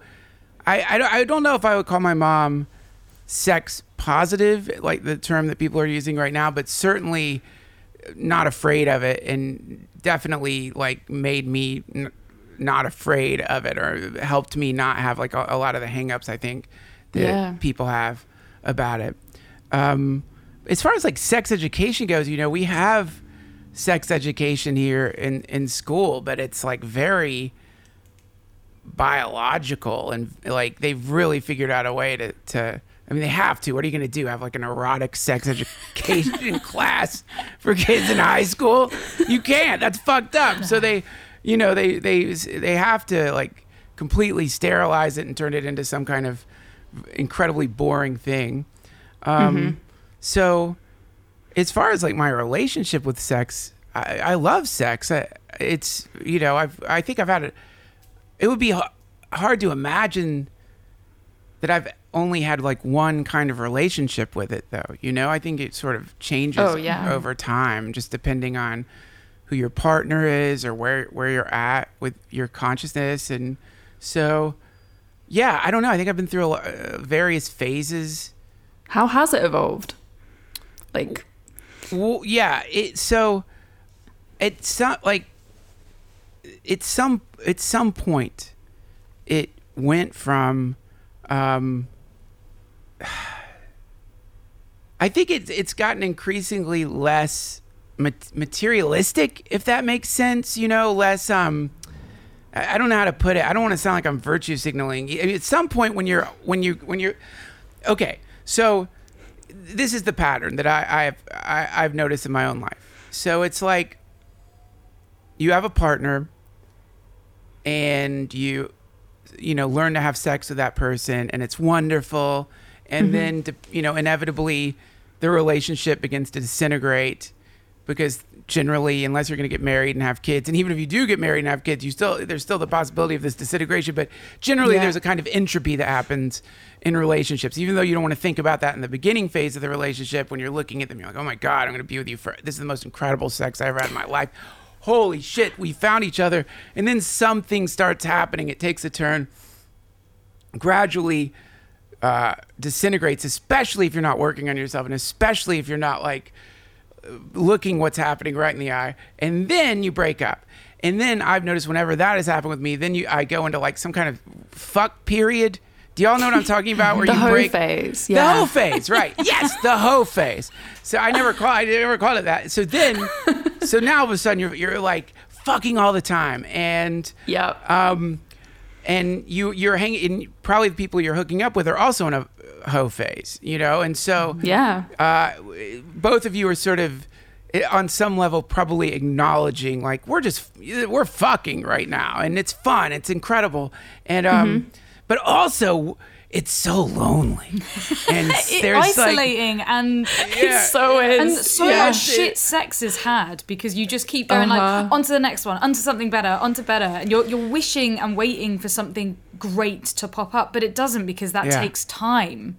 I 0.67 0.85
I, 0.89 0.99
don't- 0.99 1.13
I 1.13 1.25
don't 1.25 1.43
know 1.43 1.55
if 1.55 1.65
I 1.65 1.77
would 1.77 1.87
call 1.87 2.01
my 2.01 2.15
mom 2.15 2.67
sex 3.27 3.83
positive, 3.97 4.71
like 4.83 5.03
the 5.03 5.17
term 5.17 5.49
that 5.49 5.59
people 5.59 5.81
are 5.81 5.87
using 5.87 6.17
right 6.17 6.33
now, 6.33 6.51
but 6.51 6.69
certainly 6.69 7.43
not 8.15 8.47
afraid 8.47 8.87
of 8.87 9.03
it 9.03 9.21
and 9.25 9.89
definitely 10.07 10.71
like 10.71 11.11
made 11.11 11.47
me 11.47 11.83
n- 11.95 12.12
not 12.59 12.87
afraid 12.87 13.40
of 13.42 13.66
it 13.66 13.77
or 13.77 14.19
helped 14.23 14.57
me 14.57 14.73
not 14.73 14.97
have 14.99 15.19
like 15.19 15.35
a, 15.35 15.45
a 15.49 15.59
lot 15.59 15.75
of 15.75 15.81
the 15.83 15.87
hangups 15.88 16.29
I 16.29 16.37
think 16.38 16.69
that 17.12 17.21
Yeah. 17.21 17.55
people 17.61 17.87
have 17.87 18.25
about 18.62 19.01
it. 19.01 19.16
Um, 19.73 20.23
as 20.69 20.81
far 20.81 20.95
as 20.95 21.03
like 21.05 21.19
sex 21.19 21.51
education 21.53 22.07
goes, 22.07 22.29
you 22.29 22.37
know, 22.37 22.49
we 22.49 22.64
have 22.64 23.21
sex 23.73 24.11
education 24.11 24.77
here 24.77 25.07
in, 25.09 25.42
in 25.42 25.69
school, 25.69 26.21
but 26.21 26.38
it's 26.40 26.62
like 26.64 26.83
very 26.85 27.53
biological 28.85 30.12
and 30.12 30.33
like 30.45 30.79
they've 30.81 31.11
really 31.11 31.40
figured 31.40 31.71
out 31.71 31.85
a 31.87 31.92
way 31.92 32.16
to, 32.16 32.33
to 32.47 32.81
I 33.09 33.14
mean 33.14 33.21
they 33.23 33.29
have 33.29 33.61
to. 33.62 33.73
What 33.73 33.85
are 33.85 33.87
you 33.87 33.92
gonna 33.92 34.09
do? 34.09 34.27
Have 34.27 34.42
like 34.42 34.57
an 34.57 34.64
erotic 34.64 35.14
sex 35.16 35.47
education 35.47 36.59
class 36.61 37.23
for 37.59 37.75
kids 37.75 38.11
in 38.11 38.19
high 38.19 38.42
school? 38.42 38.92
You 39.29 39.40
can't. 39.40 39.81
That's 39.81 39.99
fucked 39.99 40.35
up. 40.35 40.64
So 40.64 40.81
they 40.81 41.05
you 41.42 41.57
know, 41.57 41.75
they 41.75 41.99
they 41.99 42.25
they 42.35 42.77
have 42.77 43.07
to 43.07 43.33
like 43.33 43.64
completely 43.95 44.49
sterilize 44.49 45.16
it 45.19 45.27
and 45.27 45.37
turn 45.37 45.55
it 45.55 45.64
into 45.64 45.85
some 45.85 46.05
kind 46.05 46.27
of 46.27 46.45
incredibly 47.14 47.66
boring 47.66 48.16
thing. 48.16 48.64
Um 49.23 49.81
so 50.21 50.77
as 51.57 51.71
far 51.71 51.90
as 51.90 52.03
like 52.03 52.14
my 52.16 52.29
relationship 52.29 53.05
with 53.05 53.19
sex, 53.21 53.73
I, 53.95 54.19
I 54.19 54.35
love 54.35 54.69
sex. 54.69 55.11
I, 55.11 55.29
it's 55.61 56.09
you 56.25 56.38
know 56.40 56.57
I've 56.57 56.83
I 56.88 57.01
think 57.01 57.19
I've 57.21 57.29
had 57.29 57.45
it. 57.45 57.55
It 58.38 58.49
would 58.49 58.59
be 58.59 58.73
h- 58.73 58.83
hard 59.33 59.61
to 59.61 59.71
imagine 59.71 60.49
that 61.61 61.71
I've 61.71 61.88
only 62.16 62.40
had 62.40 62.61
like 62.61 62.85
one 62.85 63.22
kind 63.24 63.50
of 63.50 63.59
relationship 63.61 64.35
with 64.35 64.50
it 64.52 64.64
though. 64.70 64.96
You 65.00 65.12
know, 65.12 65.29
I 65.29 65.38
think 65.38 65.61
it 65.61 65.74
sort 65.74 65.94
of 65.96 66.18
changes 66.18 66.61
Oh, 66.61 66.76
yeah. 66.76 67.12
over 67.12 67.35
time, 67.35 67.92
just 67.92 68.11
depending 68.11 68.57
on 68.57 68.87
who 69.46 69.57
your 69.57 69.70
partner 69.70 70.26
is 70.26 70.64
or 70.64 70.74
where 70.74 71.05
where 71.12 71.29
you're 71.31 71.55
at 71.55 71.88
with 72.00 72.14
your 72.31 72.48
consciousness, 72.48 73.31
and 73.31 73.57
so 74.00 74.55
yeah, 75.29 75.61
I 75.64 75.70
don't 75.70 75.83
know. 75.83 75.90
I 75.90 75.96
think 75.96 76.09
I've 76.09 76.16
been 76.16 76.26
through 76.26 76.46
a, 76.46 76.48
lo- 76.48 76.57
uh, 76.57 76.98
various 76.98 77.48
phases 77.48 78.33
How 78.88 79.07
has 79.07 79.33
it 79.35 79.44
evolved? 79.44 79.94
Like, 80.94 81.26
Well, 81.92 82.22
yeah. 82.24 82.62
It 82.70 82.98
so 82.98 83.44
it's 84.40 84.81
not 84.81 85.05
like 85.05 85.26
it's 86.64 86.87
some 86.87 87.20
at 87.46 87.61
some 87.61 87.92
point 87.92 88.52
it 89.26 89.50
went 89.76 90.14
from 90.14 90.76
um 91.29 91.88
I 95.01 95.09
think 95.09 95.31
it's 95.31 95.51
it's 95.51 95.75
gotten 95.75 96.03
increasingly 96.03 96.85
less 96.85 97.61
mat- 97.99 98.31
materialistic 98.35 99.47
if 99.51 99.65
that 99.65 99.85
makes 99.85 100.09
sense, 100.09 100.57
you 100.57 100.69
know, 100.69 100.93
less 100.93 101.29
um 101.31 101.71
I 102.55 102.75
I 102.75 102.79
don't 102.79 102.89
know 102.89 102.97
how 102.97 103.05
to 103.05 103.13
put 103.13 103.37
it. 103.37 103.45
I 103.45 103.53
don't 103.53 103.63
want 103.63 103.73
to 103.73 103.79
sound 103.79 103.95
like 103.95 104.07
I'm 104.07 104.19
virtue 104.19 104.57
signaling. 104.57 105.11
I 105.11 105.27
mean, 105.27 105.35
At 105.35 105.43
some 105.43 105.69
point 105.69 105.95
when 105.95 106.07
you're 106.07 106.25
when 106.45 106.63
you 106.63 106.75
when 106.75 107.01
you're 107.01 107.15
okay, 107.87 108.21
so 108.45 108.89
this 109.49 109.93
is 109.95 110.03
the 110.05 110.13
pattern 110.13 110.57
that 110.57 110.67
I, 110.67 111.07
I've 111.07 111.25
I, 111.33 111.85
I've 111.85 111.95
noticed 111.95 112.27
in 112.27 112.33
my 112.33 112.47
own 112.47 112.61
life. 112.61 113.09
So 113.11 113.43
it's 113.43 113.63
like 113.63 113.99
you 115.39 115.53
have 115.53 115.65
a 115.65 115.71
partner, 115.71 116.29
and 117.65 118.33
you 118.33 118.73
you 119.39 119.55
know 119.55 119.69
learn 119.69 119.95
to 119.95 120.01
have 120.01 120.17
sex 120.17 120.49
with 120.49 120.59
that 120.59 120.77
person, 120.77 121.31
and 121.31 121.43
it's 121.43 121.59
wonderful, 121.59 122.51
and 122.90 123.07
mm-hmm. 123.07 123.42
then 123.44 123.57
you 123.70 123.83
know 123.83 123.96
inevitably 123.96 124.77
the 125.20 125.31
relationship 125.31 126.01
begins 126.01 126.31
to 126.31 126.40
disintegrate 126.40 127.33
because 127.87 128.25
generally 128.46 129.05
unless 129.05 129.29
you're 129.29 129.37
going 129.37 129.49
to 129.49 129.53
get 129.53 129.61
married 129.61 129.96
and 129.96 130.03
have 130.03 130.22
kids 130.22 130.49
and 130.49 130.57
even 130.57 130.70
if 130.70 130.79
you 130.79 130.87
do 130.87 131.07
get 131.07 131.18
married 131.18 131.40
and 131.40 131.49
have 131.49 131.64
kids 131.64 131.85
you 131.85 131.90
still 131.90 132.25
there's 132.27 132.42
still 132.42 132.59
the 132.59 132.66
possibility 132.66 133.14
of 133.14 133.22
this 133.22 133.35
disintegration 133.35 133.94
but 133.94 134.09
generally 134.40 134.77
Yeah. 134.77 134.83
there's 134.83 134.96
a 134.96 135.01
kind 135.01 135.18
of 135.18 135.27
entropy 135.33 135.77
that 135.77 135.88
happens 135.88 136.42
in 136.83 136.96
relationships. 136.96 137.59
Even 137.59 137.75
though 137.75 137.83
you 137.83 137.94
don't 137.94 138.03
want 138.03 138.12
to 138.12 138.20
think 138.20 138.38
about 138.38 138.61
that 138.61 138.77
in 138.77 138.81
the 138.83 138.88
beginning 138.88 139.29
phase 139.29 139.57
of 139.57 139.62
the 139.62 139.68
relationship 139.68 140.31
when 140.31 140.38
you're 140.38 140.51
looking 140.51 140.83
at 140.83 140.88
them 140.88 141.01
you're 141.01 141.09
like 141.09 141.16
oh 141.16 141.25
my 141.25 141.35
god 141.35 141.62
i'm 141.62 141.70
going 141.70 141.79
to 141.79 141.85
be 141.85 141.99
with 141.99 142.09
you 142.09 142.16
for 142.16 142.37
this 142.44 142.55
is 142.55 142.59
the 142.61 142.64
most 142.64 142.85
incredible 142.85 143.31
sex 143.31 143.61
i 143.61 143.66
ever 143.66 143.81
had 143.81 143.88
in 143.88 143.94
my 143.94 144.05
life. 144.05 144.31
Holy 144.81 145.20
shit 145.20 145.59
we 145.59 145.72
found 145.72 146.05
each 146.05 146.20
other. 146.20 146.46
And 146.77 146.87
then 146.87 147.01
something 147.01 147.66
starts 147.66 148.05
happening. 148.05 148.49
It 148.49 148.61
takes 148.61 148.85
a 148.85 148.90
turn. 148.90 149.27
Gradually 150.57 151.33
uh, 152.07 152.35
disintegrates, 152.61 153.25
especially 153.25 153.87
if 153.87 153.95
you're 153.95 154.03
not 154.03 154.19
working 154.19 154.49
on 154.49 154.57
yourself, 154.57 154.87
and 154.87 154.95
especially 154.95 155.59
if 155.59 155.69
you're 155.69 155.79
not 155.79 156.03
like 156.03 156.33
looking 157.35 157.79
what's 157.79 157.97
happening 157.97 158.35
right 158.37 158.55
in 158.55 158.61
the 158.61 158.73
eye, 158.73 158.95
and 159.19 159.49
then 159.49 159.83
you 159.83 159.90
break 159.92 160.23
up. 160.23 160.45
And 160.81 161.01
then 161.01 161.23
I've 161.23 161.42
noticed 161.42 161.66
whenever 161.66 161.97
that 161.97 162.16
has 162.16 162.27
happened 162.27 162.51
with 162.51 162.61
me, 162.61 162.77
then 162.77 162.95
you 162.95 163.07
I 163.09 163.25
go 163.25 163.47
into 163.47 163.59
like 163.59 163.79
some 163.79 163.92
kind 163.92 164.09
of 164.09 164.21
fuck 164.53 165.05
period. 165.05 165.59
Do 165.95 166.03
y'all 166.03 166.19
know 166.19 166.27
what 166.27 166.35
I'm 166.35 166.45
talking 166.45 166.73
about? 166.75 166.97
Where 166.97 167.07
The 167.12 167.14
you 167.14 167.19
hoe 167.19 167.31
break 167.31 167.51
phase, 167.53 168.07
The 168.07 168.14
yeah. 168.14 168.35
hoe 168.35 168.47
phase, 168.47 168.90
right? 168.90 169.14
Yes, 169.25 169.59
the 169.62 169.79
hoe 169.79 170.05
phase. 170.05 170.51
So 170.83 170.99
I 170.99 171.11
never 171.11 171.33
call 171.33 171.49
I 171.49 171.64
never 171.64 171.99
called 171.99 172.19
it 172.19 172.25
that. 172.27 172.51
So 172.53 172.64
then, 172.64 173.09
so 173.62 173.79
now 173.81 174.01
all 174.01 174.05
of 174.05 174.11
a 174.11 174.19
sudden 174.19 174.38
you're 174.38 174.55
you're 174.55 174.79
like 174.79 175.12
fucking 175.29 175.79
all 175.79 175.92
the 175.92 176.03
time, 176.03 176.45
and 176.49 177.11
yeah, 177.27 177.55
um, 177.69 178.21
and 178.85 179.25
you 179.27 179.53
you're 179.53 179.77
hanging. 179.79 180.33
And 180.47 180.53
probably 180.53 180.69
the 180.69 180.75
people 180.77 181.01
you're 181.01 181.15
hooking 181.17 181.43
up 181.43 181.57
with 181.57 181.67
are 181.69 181.77
also 181.77 182.07
in 182.07 182.15
a 182.15 182.29
hoe 182.69 182.89
phase, 182.89 183.39
you 183.43 183.59
know. 183.59 183.81
And 183.81 183.97
so 183.97 184.39
yeah. 184.43 184.85
uh, 184.99 185.33
both 185.95 186.25
of 186.27 186.35
you 186.37 186.49
are 186.49 186.55
sort 186.55 186.79
of 186.79 187.07
eh, 187.53 187.63
on 187.71 187.89
some 187.89 188.17
level 188.17 188.43
probably 188.43 188.93
acknowledging 188.93 189.83
like 189.83 190.07
we're 190.07 190.21
just 190.21 190.51
we're 190.89 191.05
fucking 191.05 191.63
right 191.63 191.89
now 191.89 192.19
and 192.21 192.39
it's 192.39 192.53
fun 192.53 192.93
it's 192.93 193.09
incredible 193.11 193.73
and 194.07 194.27
um 194.27 194.47
Mm-hmm. 194.49 194.69
but 195.09 195.19
also 195.19 195.97
it's 196.31 196.51
so 196.53 196.83
lonely 196.85 197.47
and 198.11 198.31
It- 198.33 198.63
there's 198.63 198.97
like 198.99 198.99
isolating 198.99 199.61
and 199.61 200.09
Yeah. 200.37 200.63
so 200.65 200.99
and 201.01 201.31
is. 201.31 201.51
so 201.51 201.69
yeah. 201.69 201.87
much 201.87 201.97
shit 201.97 202.37
sex 202.37 202.83
is 202.83 202.97
had 203.05 203.45
because 203.47 203.75
you 203.77 203.87
just 203.87 204.09
keep 204.09 204.29
going 204.29 204.51
Uh-huh. 204.51 204.83
like 204.83 204.93
onto 204.93 205.13
the 205.13 205.21
next 205.21 205.47
one, 205.47 205.57
onto 205.63 205.79
something 205.81 206.11
better, 206.11 206.37
onto 206.43 206.63
better, 206.63 206.85
and 206.85 207.11
you're 207.11 207.25
you're 207.27 207.49
wishing 207.49 208.01
and 208.01 208.17
waiting 208.17 208.59
for 208.59 208.69
something 208.69 209.17
great 209.38 209.85
to 209.87 210.09
pop 210.09 210.35
up, 210.35 210.53
but 210.53 210.62
it 210.62 210.75
doesn't 210.75 211.07
because 211.07 211.33
that 211.33 211.46
Yeah. 211.46 211.61
takes 211.61 211.85
time. 211.85 212.57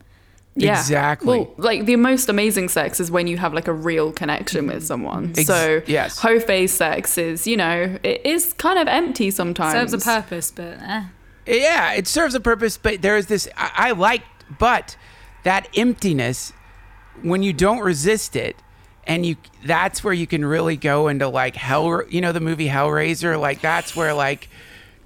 Yeah. 0.56 0.80
Exactly. 0.80 1.40
Well, 1.40 1.54
like 1.58 1.86
the 1.86 1.96
most 1.98 2.30
amazing 2.30 2.70
sex 2.70 3.00
is 3.00 3.12
when 3.12 3.28
you 3.28 3.38
have 3.38 3.54
like 3.54 3.68
a 3.68 3.74
real 3.74 4.12
connection 4.12 4.66
with 4.68 4.86
someone. 4.86 5.34
Ex- 5.38 5.46
so 5.46 5.82
yes. 5.86 6.18
hoe 6.18 6.40
phase 6.40 6.74
sex 6.74 7.18
is, 7.18 7.46
you 7.46 7.56
know, 7.58 7.98
it 8.02 8.22
is 8.26 8.54
kind 8.54 8.80
of 8.80 8.88
empty 8.88 9.30
sometimes. 9.30 9.92
Serves 9.92 9.94
a 9.94 10.00
purpose, 10.00 10.50
but 10.52 10.80
eh. 10.82 11.04
yeah 11.46 11.94
it 11.94 12.08
serves 12.08 12.34
a 12.36 12.40
purpose 12.40 12.78
but 12.78 13.02
there 13.02 13.16
is 13.18 13.28
this 13.28 13.48
I, 13.56 13.72
I 13.76 13.92
like 13.92 14.24
but 14.60 14.98
that 15.44 15.70
emptiness 15.78 16.52
when 17.22 17.42
you 17.44 17.54
don't 17.54 17.80
resist 17.80 18.36
it 18.36 18.58
and 19.06 19.26
you 19.26 19.38
that's 19.66 20.04
where 20.04 20.14
you 20.14 20.28
can 20.28 20.44
really 20.44 20.76
go 20.76 21.08
into 21.08 21.28
like 21.30 21.56
hell 21.56 22.04
you 22.10 22.20
know 22.20 22.32
the 22.34 22.42
movie 22.42 22.68
hellraiser 22.68 23.40
like 23.40 23.62
that's 23.62 23.96
where 23.96 24.14
like 24.14 24.50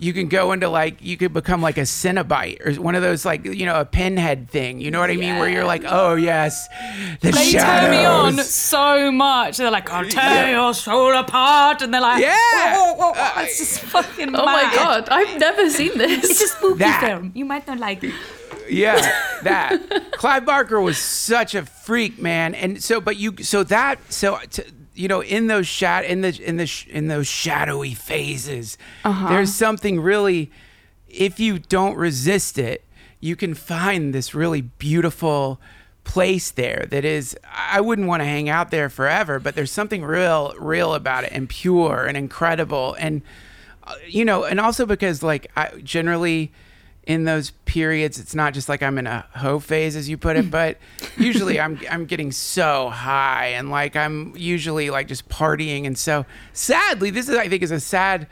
you 0.02 0.14
can 0.14 0.28
go 0.28 0.52
into 0.52 0.68
like 0.68 0.98
you 1.00 1.16
could 1.16 1.32
become 1.32 1.62
like 1.62 1.78
a 1.78 1.82
Cenobite 1.86 2.60
or 2.66 2.82
one 2.82 2.96
of 2.96 3.02
those 3.04 3.24
like 3.24 3.46
you 3.46 3.66
know 3.66 3.80
a 3.80 3.86
pinhead 3.86 4.50
thing 4.50 4.82
you 4.82 4.90
know 4.92 5.00
what 5.00 5.12
i 5.12 5.16
mean 5.16 5.38
where 5.38 5.48
you're 5.48 5.64
like 5.64 5.84
oh 5.86 6.16
yes 6.16 6.68
the 7.22 7.32
They 7.32 7.44
shadows. 7.52 7.82
turn 7.82 7.92
me 7.92 8.04
on 8.06 8.38
so 8.44 9.12
much. 9.12 9.58
They're 9.58 9.70
like, 9.72 9.90
I'll 9.92 10.08
tear 10.10 10.52
your 10.52 10.74
soul 10.74 11.14
apart. 11.14 11.82
And 11.82 11.94
they're 11.94 12.02
like, 12.02 12.22
Yeah. 12.22 12.76
"Whoa, 12.78 12.94
whoa, 12.96 13.14
whoa." 13.14 13.42
it's 13.44 13.58
just 13.60 13.80
fucking 13.82 14.36
Oh 14.36 14.46
my 14.46 14.64
god, 14.76 15.08
I've 15.10 15.40
never 15.40 15.70
seen 15.70 15.98
this. 15.98 16.24
It's 16.30 16.42
a 16.42 16.48
spooky 16.48 16.80
That. 16.80 17.04
film. 17.06 17.32
You 17.36 17.46
might 17.46 17.68
not 17.68 17.78
like 17.80 18.04
it. 18.04 18.14
Yeah, 18.70 18.96
that 19.44 20.12
Clive 20.14 20.46
Barker 20.46 20.80
was 20.82 20.98
such 20.98 21.54
a 21.56 21.64
freak, 21.66 22.20
man. 22.20 22.56
And 22.56 22.82
so, 22.84 23.02
but 23.02 23.18
you, 23.18 23.36
so 23.42 23.64
that, 23.66 24.00
so 24.12 24.38
to, 24.52 24.66
you 24.94 25.08
know, 25.08 25.22
in 25.22 25.48
those 25.48 25.68
shat, 25.68 26.06
in 26.06 26.22
the 26.22 26.40
in 26.44 26.58
the 26.58 26.68
sh- 26.68 26.88
in 26.88 27.08
those 27.08 27.28
shadowy 27.28 27.94
phases, 27.94 28.78
there's 29.30 29.54
something 29.54 30.00
really. 30.00 30.52
If 31.08 31.40
you 31.40 31.60
don't 31.60 31.98
resist 31.98 32.58
it, 32.58 32.86
you 33.20 33.36
can 33.36 33.54
find 33.54 34.14
this 34.14 34.34
really 34.34 34.62
beautiful 34.62 35.60
place 36.04 36.52
there 36.52 36.88
that 36.90 37.06
is 37.06 37.38
I 37.46 37.80
wouldn't 37.82 38.08
want 38.08 38.22
to 38.22 38.26
hang 38.26 38.50
out 38.50 38.72
there 38.72 38.90
forever, 38.90 39.40
but 39.40 39.54
there's 39.56 39.72
something 39.72 40.04
real 40.04 40.54
real 40.58 40.94
about 40.94 41.24
it 41.26 41.32
and 41.32 41.48
pure 41.50 42.06
and 42.06 42.18
incredible 42.18 42.96
and 43.00 43.22
uh, 43.84 43.96
you 44.08 44.24
know, 44.26 44.44
and 44.44 44.60
also 44.60 44.86
because 44.86 45.22
like 45.22 45.52
I 45.56 45.80
generally 45.84 46.52
in 47.12 47.26
those 47.26 47.52
periods 47.66 48.20
it's 48.20 48.34
not 48.34 48.54
just 48.54 48.70
like 48.70 48.82
I'm 48.82 48.98
in 48.98 49.06
a 49.06 49.26
hoe 49.36 49.60
phase 49.60 49.96
as 49.96 50.08
you 50.08 50.18
put 50.18 50.38
it, 50.38 50.50
but 50.60 50.78
usually 51.18 51.60
I'm 51.60 51.80
I'm 51.90 52.06
getting 52.06 52.32
so 52.32 52.90
high 52.90 53.48
and 53.48 53.70
like 53.70 53.96
I'm 53.96 54.34
usually 54.38 54.90
like 54.90 55.08
just 55.08 55.28
partying 55.28 55.86
and 55.86 55.98
so 55.98 56.26
sadly 56.54 57.10
this 57.10 57.28
is 57.28 57.36
I 57.36 57.50
think 57.50 57.64
is 57.64 57.72
a 57.72 57.80
sad 57.80 58.28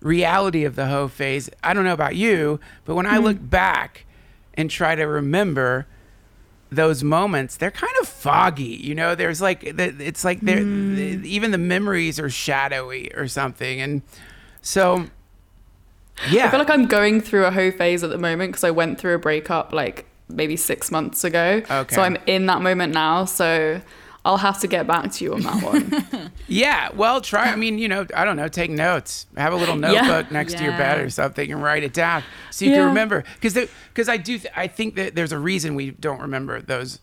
reality 0.00 0.64
of 0.64 0.76
the 0.76 0.86
hoe 0.86 1.08
phase. 1.08 1.50
I 1.62 1.74
don't 1.74 1.84
know 1.84 1.92
about 1.92 2.16
you, 2.16 2.60
but 2.84 2.94
when 2.94 3.06
I 3.06 3.16
mm-hmm. 3.16 3.24
look 3.24 3.50
back 3.50 4.06
and 4.54 4.70
try 4.70 4.94
to 4.94 5.04
remember 5.04 5.86
those 6.70 7.02
moments, 7.04 7.56
they're 7.56 7.70
kind 7.70 7.92
of 8.00 8.08
foggy. 8.08 8.64
You 8.64 8.94
know, 8.94 9.14
there's 9.14 9.40
like 9.40 9.62
it's 9.64 10.24
like 10.24 10.40
they're 10.40 10.58
mm. 10.58 11.24
even 11.24 11.50
the 11.50 11.58
memories 11.58 12.18
are 12.20 12.30
shadowy 12.30 13.12
or 13.14 13.28
something, 13.28 13.80
and 13.80 14.02
so 14.60 15.06
yeah, 16.30 16.46
I 16.46 16.50
feel 16.50 16.58
like 16.58 16.70
I'm 16.70 16.86
going 16.86 17.20
through 17.20 17.44
a 17.46 17.50
hoe 17.50 17.70
phase 17.70 18.02
at 18.04 18.10
the 18.10 18.18
moment 18.18 18.52
because 18.52 18.64
I 18.64 18.70
went 18.70 18.98
through 19.00 19.14
a 19.14 19.18
breakup 19.18 19.72
like 19.72 20.06
maybe 20.28 20.56
six 20.56 20.90
months 20.90 21.24
ago. 21.24 21.62
Okay. 21.70 21.94
So 21.94 22.02
I'm 22.02 22.16
in 22.26 22.46
that 22.46 22.62
moment 22.62 22.94
now. 22.94 23.24
So 23.24 23.80
I'll 24.24 24.36
have 24.38 24.60
to 24.60 24.68
get 24.68 24.86
back 24.86 25.10
to 25.12 25.24
you 25.24 25.34
on 25.34 25.40
that 25.42 25.62
one. 25.62 26.30
yeah. 26.46 26.90
Well, 26.94 27.20
try. 27.20 27.50
I 27.50 27.56
mean, 27.56 27.78
you 27.78 27.88
know, 27.88 28.06
I 28.14 28.24
don't 28.24 28.36
know. 28.36 28.46
Take 28.48 28.70
notes. 28.70 29.26
Have 29.36 29.52
a 29.52 29.56
little 29.56 29.74
Yeah. 29.80 30.02
notebook 30.02 30.30
next 30.30 30.56
to 30.58 30.62
your 30.62 30.72
bed 30.72 31.00
or 31.00 31.10
something, 31.10 31.50
and 31.50 31.62
write 31.62 31.82
it 31.82 31.92
down 31.92 32.22
so 32.50 32.64
you 32.64 32.70
Yeah. 32.70 32.78
can 32.78 32.86
remember. 32.86 33.24
Because 33.40 33.54
because 33.92 34.08
I 34.08 34.16
do 34.16 34.38
th- 34.38 34.52
I 34.56 34.68
think 34.68 34.94
that 34.94 35.14
there's 35.16 35.32
a 35.32 35.38
reason 35.38 35.74
we 35.74 35.90
don't 35.90 36.20
remember 36.20 36.60
those 36.62 37.00